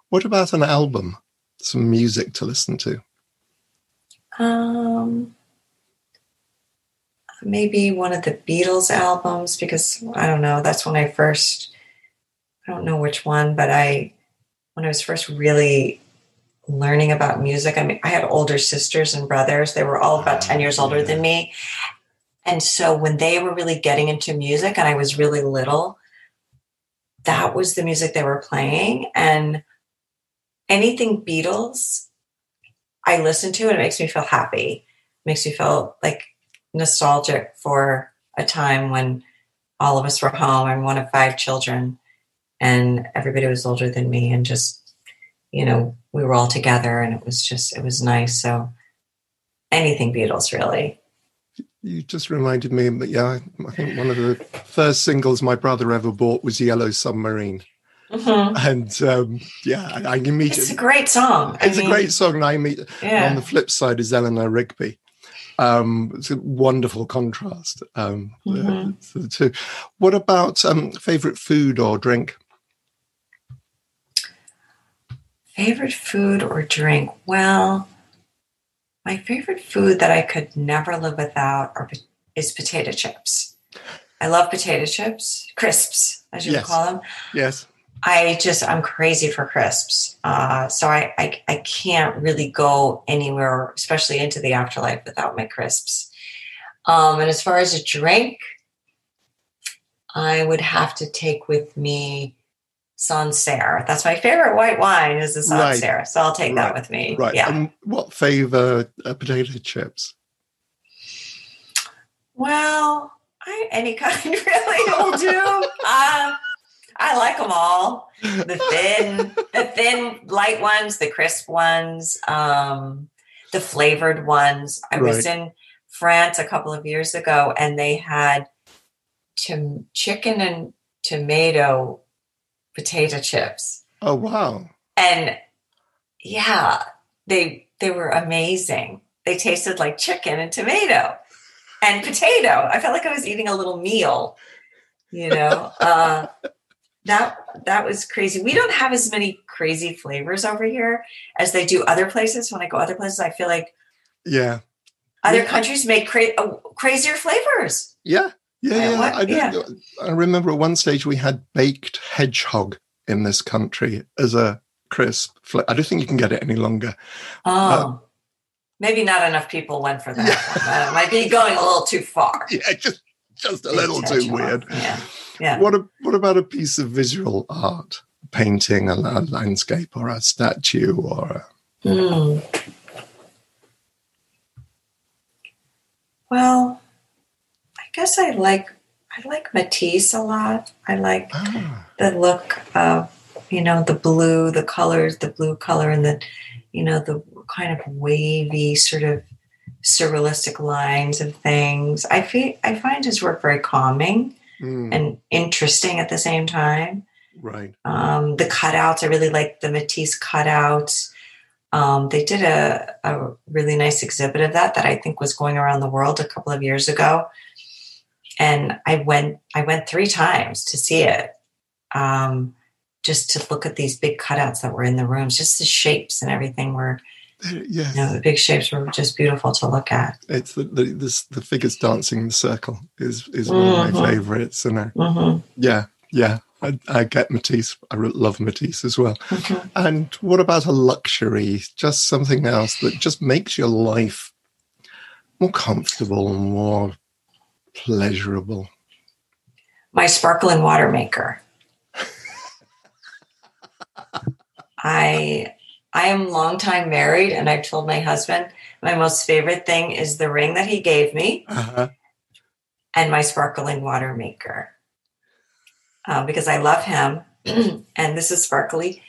What 0.09 0.25
about 0.25 0.53
an 0.53 0.61
album? 0.61 1.17
Some 1.59 1.89
music 1.89 2.33
to 2.33 2.45
listen 2.45 2.77
to. 2.77 3.01
Um, 4.37 5.35
maybe 7.41 7.91
one 7.91 8.13
of 8.13 8.21
the 8.21 8.39
Beatles 8.47 8.91
albums 8.91 9.57
because 9.57 10.03
I 10.13 10.27
don't 10.27 10.41
know. 10.41 10.61
That's 10.61 10.85
when 10.85 10.95
I 10.95 11.09
first. 11.09 11.73
I 12.67 12.73
don't 12.73 12.85
know 12.85 12.97
which 13.01 13.25
one, 13.25 13.55
but 13.55 13.71
I, 13.71 14.13
when 14.75 14.85
I 14.85 14.89
was 14.89 15.01
first 15.01 15.29
really 15.29 15.99
learning 16.67 17.11
about 17.11 17.41
music. 17.41 17.77
I 17.77 17.83
mean, 17.83 17.99
I 18.03 18.09
had 18.09 18.25
older 18.25 18.57
sisters 18.57 19.13
and 19.13 19.27
brothers. 19.27 19.73
They 19.73 19.83
were 19.83 19.99
all 19.99 20.19
about 20.19 20.43
ah, 20.43 20.47
ten 20.47 20.59
years 20.59 20.79
older 20.79 21.03
than 21.03 21.21
me, 21.21 21.53
and 22.45 22.63
so 22.63 22.97
when 22.97 23.17
they 23.17 23.41
were 23.43 23.53
really 23.53 23.79
getting 23.79 24.07
into 24.07 24.33
music, 24.33 24.77
and 24.77 24.87
I 24.87 24.95
was 24.95 25.17
really 25.17 25.41
little, 25.41 25.99
that 27.25 27.53
was 27.53 27.75
the 27.75 27.83
music 27.83 28.13
they 28.13 28.23
were 28.23 28.43
playing, 28.47 29.11
and 29.13 29.63
anything 30.69 31.23
Beatles, 31.23 32.07
I 33.05 33.21
listen 33.21 33.51
to 33.53 33.69
and 33.69 33.77
it 33.77 33.81
makes 33.81 33.99
me 33.99 34.07
feel 34.07 34.23
happy. 34.23 34.85
It 34.85 34.85
makes 35.25 35.45
me 35.45 35.53
feel 35.53 35.95
like 36.03 36.23
nostalgic 36.73 37.53
for 37.57 38.13
a 38.37 38.45
time 38.45 38.91
when 38.91 39.23
all 39.79 39.97
of 39.97 40.05
us 40.05 40.21
were 40.21 40.29
home. 40.29 40.67
I'm 40.67 40.83
one 40.83 40.97
of 40.97 41.11
five 41.11 41.37
children, 41.37 41.99
and 42.59 43.07
everybody 43.13 43.47
was 43.47 43.65
older 43.65 43.89
than 43.89 44.09
me, 44.09 44.31
and 44.31 44.45
just 44.45 44.86
you 45.51 45.65
know 45.65 45.95
we 46.11 46.23
were 46.23 46.33
all 46.33 46.47
together, 46.47 47.01
and 47.01 47.13
it 47.13 47.25
was 47.25 47.45
just 47.45 47.75
it 47.77 47.83
was 47.83 48.01
nice. 48.01 48.41
So 48.41 48.69
anything 49.71 50.13
Beatles, 50.13 50.51
really. 50.51 50.99
You 51.81 52.01
just 52.01 52.29
reminded 52.29 52.71
me, 52.71 52.89
but 52.89 53.07
yeah, 53.07 53.39
I 53.65 53.71
think 53.71 53.97
one 53.97 54.09
of 54.09 54.17
the 54.17 54.35
first 54.65 55.03
singles 55.03 55.41
my 55.41 55.55
brother 55.55 55.91
ever 55.91 56.11
bought 56.11 56.43
was 56.43 56.59
Yellow 56.59 56.91
Submarine. 56.91 57.63
Mm-hmm. 58.11 58.55
And 58.67 59.01
um, 59.09 59.39
yeah, 59.65 59.89
I, 59.93 60.13
I 60.13 60.15
immediately. 60.15 60.63
It's 60.63 60.71
a 60.71 60.75
great 60.75 61.09
song. 61.09 61.57
It's 61.61 61.77
I 61.77 61.81
mean, 61.81 61.91
a 61.91 61.93
great 61.93 62.11
song. 62.11 62.35
And 62.35 62.45
I 62.45 62.57
meet 62.57 62.79
yeah. 63.01 63.29
on 63.29 63.35
the 63.35 63.41
flip 63.41 63.69
side 63.69 63.99
is 63.99 64.13
Eleanor 64.13 64.49
Rigby. 64.49 64.97
Um, 65.59 66.11
it's 66.15 66.31
a 66.31 66.37
wonderful 66.37 67.05
contrast. 67.05 67.83
Um, 67.95 68.35
mm-hmm. 68.45 69.19
the 69.19 69.27
two. 69.27 69.51
What 69.97 70.13
about 70.13 70.63
um, 70.63 70.91
favorite 70.91 71.37
food 71.37 71.79
or 71.79 71.97
drink? 71.97 72.37
Favorite 75.57 75.93
food 75.93 76.43
or 76.43 76.61
drink? 76.61 77.09
Well, 77.25 77.89
my 79.03 79.17
favorite 79.17 79.59
food 79.59 79.99
that 79.99 80.11
I 80.11 80.21
could 80.21 80.55
never 80.55 80.95
live 80.95 81.17
without 81.17 81.71
are, 81.75 81.89
is 82.35 82.51
potato 82.51 82.91
chips. 82.91 83.55
I 84.21 84.27
love 84.27 84.51
potato 84.51 84.85
chips, 84.85 85.51
crisps, 85.55 86.25
as 86.31 86.45
you 86.45 86.51
yes. 86.51 86.67
call 86.67 86.85
them. 86.85 87.01
Yes. 87.33 87.65
I 88.03 88.37
just 88.39 88.61
I'm 88.69 88.83
crazy 88.83 89.31
for 89.31 89.47
crisps, 89.47 90.17
uh, 90.23 90.67
so 90.67 90.89
I, 90.89 91.11
I, 91.17 91.41
I 91.47 91.57
can't 91.65 92.15
really 92.17 92.51
go 92.51 93.03
anywhere, 93.07 93.73
especially 93.75 94.19
into 94.19 94.39
the 94.39 94.53
afterlife, 94.53 95.01
without 95.05 95.35
my 95.35 95.45
crisps. 95.45 96.11
Um, 96.85 97.19
and 97.19 97.29
as 97.29 97.41
far 97.41 97.57
as 97.57 97.73
a 97.73 97.83
drink, 97.83 98.37
I 100.13 100.45
would 100.45 100.61
have 100.61 100.93
to 100.95 101.09
take 101.09 101.47
with 101.47 101.75
me 101.75 102.36
Sancerre. 102.97 103.85
That's 103.87 104.03
my 104.03 104.15
favorite 104.15 104.55
white 104.55 104.79
wine 104.79 105.17
is 105.17 105.35
the 105.35 105.43
Sancerre, 105.43 105.97
right. 105.97 106.07
so 106.07 106.19
I'll 106.19 106.33
take 106.33 106.55
right. 106.55 106.63
that 106.63 106.73
with 106.73 106.89
me. 106.89 107.15
Right. 107.17 107.35
Yeah. 107.35 107.49
And 107.49 107.69
what 107.83 108.11
flavor 108.11 108.91
uh, 109.05 109.13
potato 109.13 109.57
chips? 109.59 110.15
Well, 112.33 113.13
I, 113.45 113.67
any 113.71 113.93
kind 113.95 114.25
really 114.25 114.91
will 114.91 115.17
do. 115.17 115.63
Uh, 115.85 116.35
I 116.99 117.17
like 117.17 117.37
them 117.37 117.51
all. 117.51 118.09
The 118.23 118.59
thin, 118.71 119.35
the 119.53 119.65
thin, 119.75 120.19
light 120.25 120.59
ones, 120.59 120.97
the 120.97 121.11
crisp 121.11 121.47
ones, 121.47 122.17
um, 122.27 123.09
the 123.53 123.59
flavored 123.59 124.25
ones. 124.25 124.81
I 124.91 124.95
right. 124.95 125.03
was 125.03 125.27
in 125.27 125.51
France 125.87 126.39
a 126.39 126.47
couple 126.47 126.73
of 126.73 126.87
years 126.87 127.13
ago, 127.13 127.53
and 127.55 127.77
they 127.77 127.97
had 127.97 128.47
to, 129.45 129.85
chicken 129.93 130.41
and 130.41 130.73
tomato 131.03 132.01
potato 132.77 133.19
chips. 133.19 133.83
Oh 134.01 134.15
wow! 134.15 134.69
And 134.95 135.37
yeah, 136.23 136.83
they 137.25 137.67
they 137.79 137.91
were 137.91 138.09
amazing. 138.09 139.01
They 139.25 139.37
tasted 139.37 139.79
like 139.79 139.97
chicken 139.97 140.39
and 140.39 140.51
tomato 140.51 141.17
and 141.81 142.05
potato. 142.05 142.69
I 142.71 142.79
felt 142.79 142.93
like 142.93 143.05
I 143.05 143.13
was 143.13 143.27
eating 143.27 143.47
a 143.47 143.55
little 143.55 143.77
meal. 143.77 144.37
You 145.11 145.29
know. 145.29 145.71
Uh, 145.81 146.27
that 147.05 147.37
that 147.65 147.85
was 147.85 148.05
crazy. 148.05 148.41
We 148.41 148.53
don't 148.53 148.71
have 148.71 148.93
as 148.93 149.09
many 149.11 149.39
crazy 149.47 149.93
flavors 149.93 150.45
over 150.45 150.65
here 150.65 151.05
as 151.39 151.53
they 151.53 151.65
do 151.65 151.83
other 151.83 152.09
places. 152.09 152.51
When 152.51 152.61
I 152.61 152.67
go 152.67 152.77
other 152.77 152.95
places, 152.95 153.19
I 153.19 153.29
feel 153.29 153.47
like 153.47 153.73
yeah, 154.25 154.59
other 155.23 155.39
yeah. 155.39 155.45
countries 155.45 155.85
make 155.85 156.07
cra- 156.07 156.35
uh, 156.37 156.57
crazier 156.75 157.13
flavors. 157.13 157.95
Yeah, 158.03 158.31
yeah, 158.61 158.91
yeah. 158.91 159.11
I, 159.15 159.21
yeah. 159.21 159.61
I 160.03 160.09
remember 160.11 160.51
at 160.51 160.57
one 160.57 160.75
stage 160.75 161.05
we 161.05 161.15
had 161.15 161.45
baked 161.53 161.97
hedgehog 162.11 162.77
in 163.07 163.23
this 163.23 163.41
country 163.41 164.03
as 164.17 164.33
a 164.35 164.61
crisp. 164.89 165.37
Fl- 165.43 165.61
I 165.67 165.73
don't 165.73 165.85
think 165.85 166.01
you 166.01 166.07
can 166.07 166.17
get 166.17 166.31
it 166.31 166.43
any 166.43 166.55
longer. 166.55 166.95
Oh. 167.45 167.51
Uh, 167.51 167.97
Maybe 168.79 169.03
not 169.03 169.27
enough 169.27 169.49
people 169.49 169.81
went 169.81 170.03
for 170.03 170.13
that. 170.13 170.53
Yeah. 170.55 170.91
might 170.93 171.09
be 171.09 171.27
going 171.27 171.57
a 171.57 171.61
little 171.61 171.81
too 171.81 172.01
far. 172.01 172.47
Yeah, 172.51 172.73
just 172.77 173.01
just 173.33 173.65
a 173.65 173.71
little 173.71 174.01
too 174.01 174.31
weird. 174.31 174.65
Yeah. 174.69 174.99
Yeah. 175.39 175.59
What 175.59 175.75
a, 175.75 175.85
what 176.01 176.15
about 176.15 176.37
a 176.37 176.43
piece 176.43 176.77
of 176.79 176.89
visual 176.89 177.45
art, 177.49 178.03
painting, 178.31 178.89
a, 178.89 178.93
a 178.93 179.21
landscape, 179.21 179.95
or 179.95 180.09
a 180.09 180.21
statue, 180.21 180.95
or 180.95 181.45
a... 181.83 181.87
Mm. 181.87 182.73
Well, 186.29 186.76
guess 187.97 188.19
I 188.19 188.29
like 188.29 188.71
I 189.11 189.27
like 189.27 189.53
Matisse 189.55 190.13
a 190.13 190.21
lot. 190.21 190.71
I 190.87 190.95
like 190.95 191.31
ah. 191.33 191.87
the 191.97 192.11
look 192.11 192.59
of 192.75 193.11
you 193.49 193.61
know 193.61 193.83
the 193.83 193.95
blue, 193.95 194.51
the 194.51 194.63
colors, 194.63 195.17
the 195.17 195.29
blue 195.29 195.55
color, 195.55 195.89
and 195.89 196.05
the 196.05 196.21
you 196.71 196.83
know 196.83 196.99
the 196.99 197.23
kind 197.47 197.71
of 197.73 197.79
wavy 197.87 198.75
sort 198.75 199.01
of 199.01 199.23
surrealistic 199.83 200.59
lines 200.59 201.19
of 201.21 201.35
things. 201.37 202.05
I 202.05 202.21
feel 202.21 202.53
I 202.63 202.75
find 202.75 203.03
his 203.03 203.23
work 203.23 203.41
very 203.41 203.59
calming 203.59 204.35
mm. 204.61 204.93
and 204.93 205.17
interesting 205.31 205.99
at 205.99 206.09
the 206.09 206.19
same 206.19 206.45
time. 206.45 207.03
Right. 207.41 207.73
Um, 207.83 208.35
the 208.35 208.45
cutouts, 208.45 209.03
I 209.03 209.07
really 209.07 209.29
like 209.29 209.61
the 209.61 209.71
Matisse 209.71 210.19
cutouts. 210.19 211.11
Um, 211.71 212.09
they 212.09 212.23
did 212.23 212.41
a, 212.41 212.95
a 213.03 213.31
really 213.49 213.75
nice 213.75 214.01
exhibit 214.03 214.41
of 214.41 214.53
that 214.53 214.75
that 214.75 214.85
I 214.85 214.97
think 214.97 215.19
was 215.19 215.33
going 215.33 215.57
around 215.57 215.79
the 215.79 215.89
world 215.89 216.19
a 216.19 216.27
couple 216.27 216.51
of 216.51 216.63
years 216.63 216.87
ago, 216.87 217.27
and 218.39 218.79
I 218.85 218.97
went 218.97 219.39
I 219.55 219.61
went 219.61 219.87
three 219.87 220.07
times 220.07 220.63
to 220.65 220.77
see 220.77 221.03
it, 221.03 221.31
um, 221.93 222.55
just 223.03 223.29
to 223.31 223.45
look 223.49 223.65
at 223.65 223.75
these 223.75 223.97
big 223.97 224.17
cutouts 224.19 224.61
that 224.61 224.73
were 224.73 224.83
in 224.83 224.95
the 224.95 225.07
rooms. 225.07 225.37
Just 225.37 225.59
the 225.59 225.65
shapes 225.65 226.21
and 226.21 226.31
everything 226.31 226.73
were 226.73 226.99
Yes. 227.43 227.95
You 227.95 228.01
know, 228.01 228.13
the 228.13 228.21
big 228.21 228.37
shapes 228.37 228.71
were 228.71 228.87
just 228.87 229.15
beautiful 229.15 229.51
to 229.51 229.67
look 229.67 229.91
at. 229.91 230.17
It's 230.27 230.53
the 230.55 230.63
the, 230.63 230.85
the, 230.85 231.23
the 231.31 231.41
figures 231.41 231.75
dancing 231.75 232.19
in 232.19 232.27
the 232.27 232.33
circle 232.33 232.79
is 232.97 233.27
is 233.29 233.49
one 233.49 233.61
mm-hmm. 233.61 233.87
of 233.87 233.93
my 233.93 233.99
mm-hmm. 233.99 234.11
favorites, 234.11 234.65
and 234.65 234.79
I, 234.79 234.85
mm-hmm. 234.85 235.41
yeah, 235.55 235.85
yeah, 236.11 236.39
I, 236.63 236.79
I, 236.87 237.03
get 237.03 237.29
Matisse. 237.29 237.77
I 237.91 237.95
love 237.95 238.39
Matisse 238.39 238.83
as 238.83 238.97
well. 238.97 239.15
Mm-hmm. 239.29 239.67
And 239.75 240.13
what 240.21 240.39
about 240.39 240.65
a 240.65 240.71
luxury? 240.71 241.61
Just 241.75 242.07
something 242.07 242.47
else 242.47 242.79
that 242.79 242.99
just 242.99 243.21
makes 243.21 243.55
your 243.55 243.67
life 243.67 244.33
more 245.39 245.51
comfortable, 245.51 246.33
and 246.33 246.49
more 246.49 246.93
pleasurable. 247.77 248.69
My 249.91 250.07
sparkling 250.07 250.61
water 250.61 250.91
maker. 250.91 251.41
I 254.77 255.53
I 255.93 256.07
am 256.07 256.29
long 256.29 256.57
time 256.57 256.89
married, 256.89 257.33
and 257.33 257.49
I've 257.49 257.63
told 257.67 257.87
my 257.87 257.99
husband 257.99 258.47
my 258.81 258.95
most 258.95 259.25
favorite 259.25 259.65
thing 259.65 259.91
is 259.91 260.17
the 260.17 260.31
ring 260.31 260.53
that 260.53 260.67
he 260.67 260.79
gave 260.79 261.13
me 261.13 261.45
uh-huh. 261.47 261.89
and 262.95 263.11
my 263.11 263.21
sparkling 263.21 263.81
water 263.81 264.13
maker 264.13 264.69
uh, 266.07 266.25
because 266.25 266.47
I 266.47 266.57
love 266.57 266.83
him, 266.83 267.21
and 267.95 268.17
this 268.17 268.31
is 268.31 268.43
sparkly. 268.43 269.01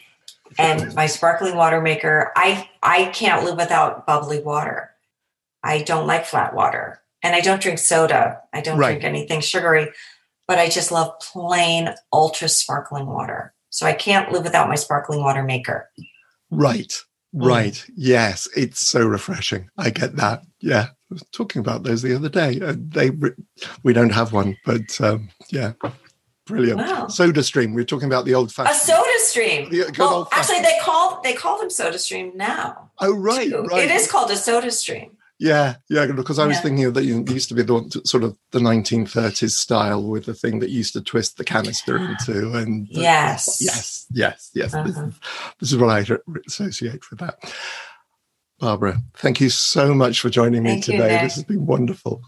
And 0.58 0.94
my 0.94 1.06
sparkling 1.06 1.56
water 1.56 1.80
maker, 1.80 2.32
I 2.34 2.68
I 2.82 3.06
can't 3.06 3.44
live 3.44 3.56
without 3.56 4.06
bubbly 4.06 4.40
water. 4.40 4.90
I 5.62 5.82
don't 5.82 6.06
like 6.06 6.24
flat 6.24 6.54
water, 6.54 7.02
and 7.22 7.34
I 7.34 7.40
don't 7.40 7.60
drink 7.60 7.78
soda. 7.78 8.40
I 8.52 8.60
don't 8.60 8.78
right. 8.78 8.90
drink 8.90 9.04
anything 9.04 9.40
sugary, 9.40 9.88
but 10.46 10.58
I 10.58 10.68
just 10.68 10.92
love 10.92 11.18
plain 11.20 11.94
ultra 12.12 12.48
sparkling 12.48 13.06
water. 13.06 13.54
So 13.70 13.86
I 13.86 13.92
can't 13.92 14.32
live 14.32 14.44
without 14.44 14.68
my 14.68 14.76
sparkling 14.76 15.22
water 15.22 15.42
maker. 15.42 15.90
Right. 16.50 16.92
Mm. 17.34 17.46
Right. 17.46 17.72
Mm. 17.72 17.90
Yes. 17.96 18.48
It's 18.56 18.86
so 18.86 19.04
refreshing. 19.06 19.70
I 19.76 19.90
get 19.90 20.16
that. 20.16 20.42
Yeah. 20.60 20.86
I 21.10 21.14
was 21.14 21.24
talking 21.32 21.60
about 21.60 21.82
those 21.82 22.02
the 22.02 22.14
other 22.14 22.28
day. 22.28 22.60
Uh, 22.60 22.74
they 22.76 23.10
we 23.82 23.92
don't 23.92 24.12
have 24.12 24.32
one, 24.32 24.56
but 24.64 25.00
um, 25.00 25.30
yeah. 25.50 25.72
Brilliant. 26.46 26.78
Wow. 26.78 27.08
Soda 27.08 27.42
stream. 27.42 27.74
We 27.74 27.82
are 27.82 27.84
talking 27.84 28.06
about 28.06 28.24
the 28.24 28.34
old 28.34 28.50
fashioned. 28.52 28.74
A 28.74 28.80
soda 28.80 29.18
stream. 29.18 29.70
The, 29.70 29.94
well, 29.98 30.28
actually, 30.32 30.62
they 30.62 30.78
call 30.82 31.20
they 31.22 31.34
call 31.34 31.58
them 31.58 31.68
soda 31.68 31.98
stream 31.98 32.32
now. 32.34 32.90
Oh 33.00 33.14
right, 33.14 33.52
right. 33.52 33.84
It 33.84 33.90
is 33.90 34.10
called 34.10 34.30
a 34.30 34.36
soda 34.36 34.70
stream. 34.70 35.17
Yeah, 35.40 35.76
yeah, 35.88 36.06
because 36.06 36.40
I 36.40 36.46
was 36.46 36.56
yeah. 36.56 36.62
thinking 36.62 36.92
that 36.92 37.04
it 37.04 37.30
used 37.30 37.48
to 37.50 37.54
be 37.54 37.62
the 37.62 38.02
sort 38.04 38.24
of 38.24 38.36
the 38.50 38.58
1930s 38.58 39.52
style 39.52 40.02
with 40.02 40.26
the 40.26 40.34
thing 40.34 40.58
that 40.58 40.70
used 40.70 40.94
to 40.94 41.00
twist 41.00 41.36
the 41.36 41.44
canister 41.44 41.96
into, 41.96 42.54
and 42.54 42.88
the, 42.88 43.00
yes, 43.00 43.58
yes, 43.60 44.06
yes, 44.10 44.50
yes. 44.54 44.74
Uh-huh. 44.74 44.84
This, 44.84 44.96
is, 44.96 45.20
this, 45.60 45.72
is 45.72 45.78
what 45.78 45.90
I 45.90 46.04
associate 46.48 47.08
with 47.08 47.20
that. 47.20 47.54
Barbara, 48.58 48.98
thank 49.14 49.40
you 49.40 49.48
so 49.48 49.94
much 49.94 50.20
for 50.20 50.28
joining 50.28 50.64
me 50.64 50.80
today. 50.80 51.14
You, 51.14 51.20
this 51.20 51.36
has 51.36 51.44
been 51.44 51.66
wonderful. 51.66 52.20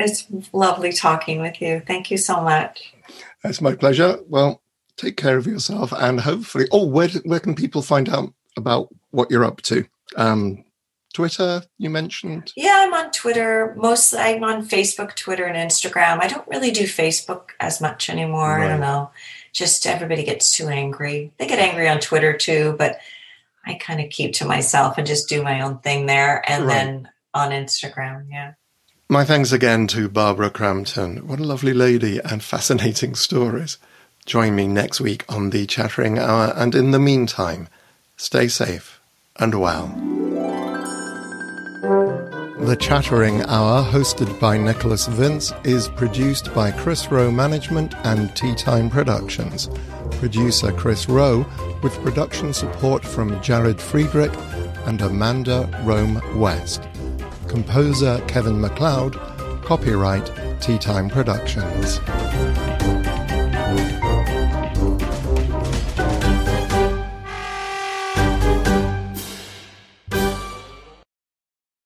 It's 0.00 0.26
lovely 0.52 0.92
talking 0.92 1.40
with 1.40 1.62
you. 1.62 1.80
Thank 1.86 2.10
you 2.10 2.18
so 2.18 2.40
much. 2.40 2.92
It's 3.44 3.60
my 3.60 3.76
pleasure. 3.76 4.18
Well, 4.26 4.62
take 4.96 5.16
care 5.16 5.36
of 5.36 5.46
yourself, 5.46 5.92
and 5.92 6.18
hopefully, 6.18 6.66
oh, 6.72 6.86
where 6.86 7.08
where 7.24 7.38
can 7.38 7.54
people 7.54 7.82
find 7.82 8.08
out 8.08 8.32
about 8.56 8.88
what 9.12 9.30
you're 9.30 9.44
up 9.44 9.62
to. 9.62 9.86
Um, 10.16 10.64
Twitter, 11.18 11.64
you 11.78 11.90
mentioned? 11.90 12.52
Yeah, 12.54 12.76
I'm 12.84 12.94
on 12.94 13.10
Twitter. 13.10 13.74
Mostly 13.76 14.20
I'm 14.20 14.44
on 14.44 14.64
Facebook, 14.68 15.16
Twitter, 15.16 15.46
and 15.46 15.56
Instagram. 15.56 16.22
I 16.22 16.28
don't 16.28 16.46
really 16.46 16.70
do 16.70 16.84
Facebook 16.84 17.50
as 17.58 17.80
much 17.80 18.08
anymore. 18.08 18.54
Right. 18.54 18.66
I 18.66 18.68
don't 18.68 18.78
know. 18.78 19.10
Just 19.52 19.84
everybody 19.84 20.22
gets 20.22 20.52
too 20.52 20.68
angry. 20.68 21.32
They 21.38 21.48
get 21.48 21.58
angry 21.58 21.88
on 21.88 21.98
Twitter 21.98 22.36
too, 22.36 22.76
but 22.78 23.00
I 23.66 23.74
kind 23.74 24.00
of 24.00 24.10
keep 24.10 24.34
to 24.34 24.44
myself 24.44 24.96
and 24.96 25.08
just 25.08 25.28
do 25.28 25.42
my 25.42 25.60
own 25.62 25.78
thing 25.78 26.06
there. 26.06 26.48
And 26.48 26.66
right. 26.66 26.72
then 26.72 27.08
on 27.34 27.50
Instagram, 27.50 28.26
yeah. 28.30 28.52
My 29.08 29.24
thanks 29.24 29.50
again 29.50 29.88
to 29.88 30.08
Barbara 30.08 30.50
Crampton. 30.50 31.26
What 31.26 31.40
a 31.40 31.44
lovely 31.44 31.74
lady 31.74 32.20
and 32.20 32.44
fascinating 32.44 33.16
stories. 33.16 33.76
Join 34.24 34.54
me 34.54 34.68
next 34.68 35.00
week 35.00 35.24
on 35.28 35.50
the 35.50 35.66
Chattering 35.66 36.16
Hour, 36.16 36.52
and 36.54 36.76
in 36.76 36.92
the 36.92 37.00
meantime, 37.00 37.66
stay 38.16 38.46
safe 38.46 39.00
and 39.34 39.56
well. 39.56 40.17
The 42.68 42.76
Chattering 42.76 43.40
Hour, 43.44 43.82
hosted 43.82 44.38
by 44.38 44.58
Nicholas 44.58 45.06
Vince, 45.06 45.54
is 45.64 45.88
produced 45.88 46.52
by 46.52 46.70
Chris 46.70 47.10
Rowe 47.10 47.30
Management 47.30 47.94
and 48.04 48.36
Tea 48.36 48.54
Time 48.54 48.90
Productions. 48.90 49.70
Producer 50.18 50.70
Chris 50.72 51.08
Rowe, 51.08 51.46
with 51.82 51.98
production 52.02 52.52
support 52.52 53.02
from 53.02 53.40
Jared 53.40 53.80
Friedrich 53.80 54.34
and 54.84 55.00
Amanda 55.00 55.66
Rome 55.84 56.20
West. 56.38 56.86
Composer 57.46 58.22
Kevin 58.28 58.60
MacLeod. 58.60 59.14
Copyright 59.64 60.30
Tea 60.60 60.76
Time 60.76 61.08
Productions. 61.08 62.00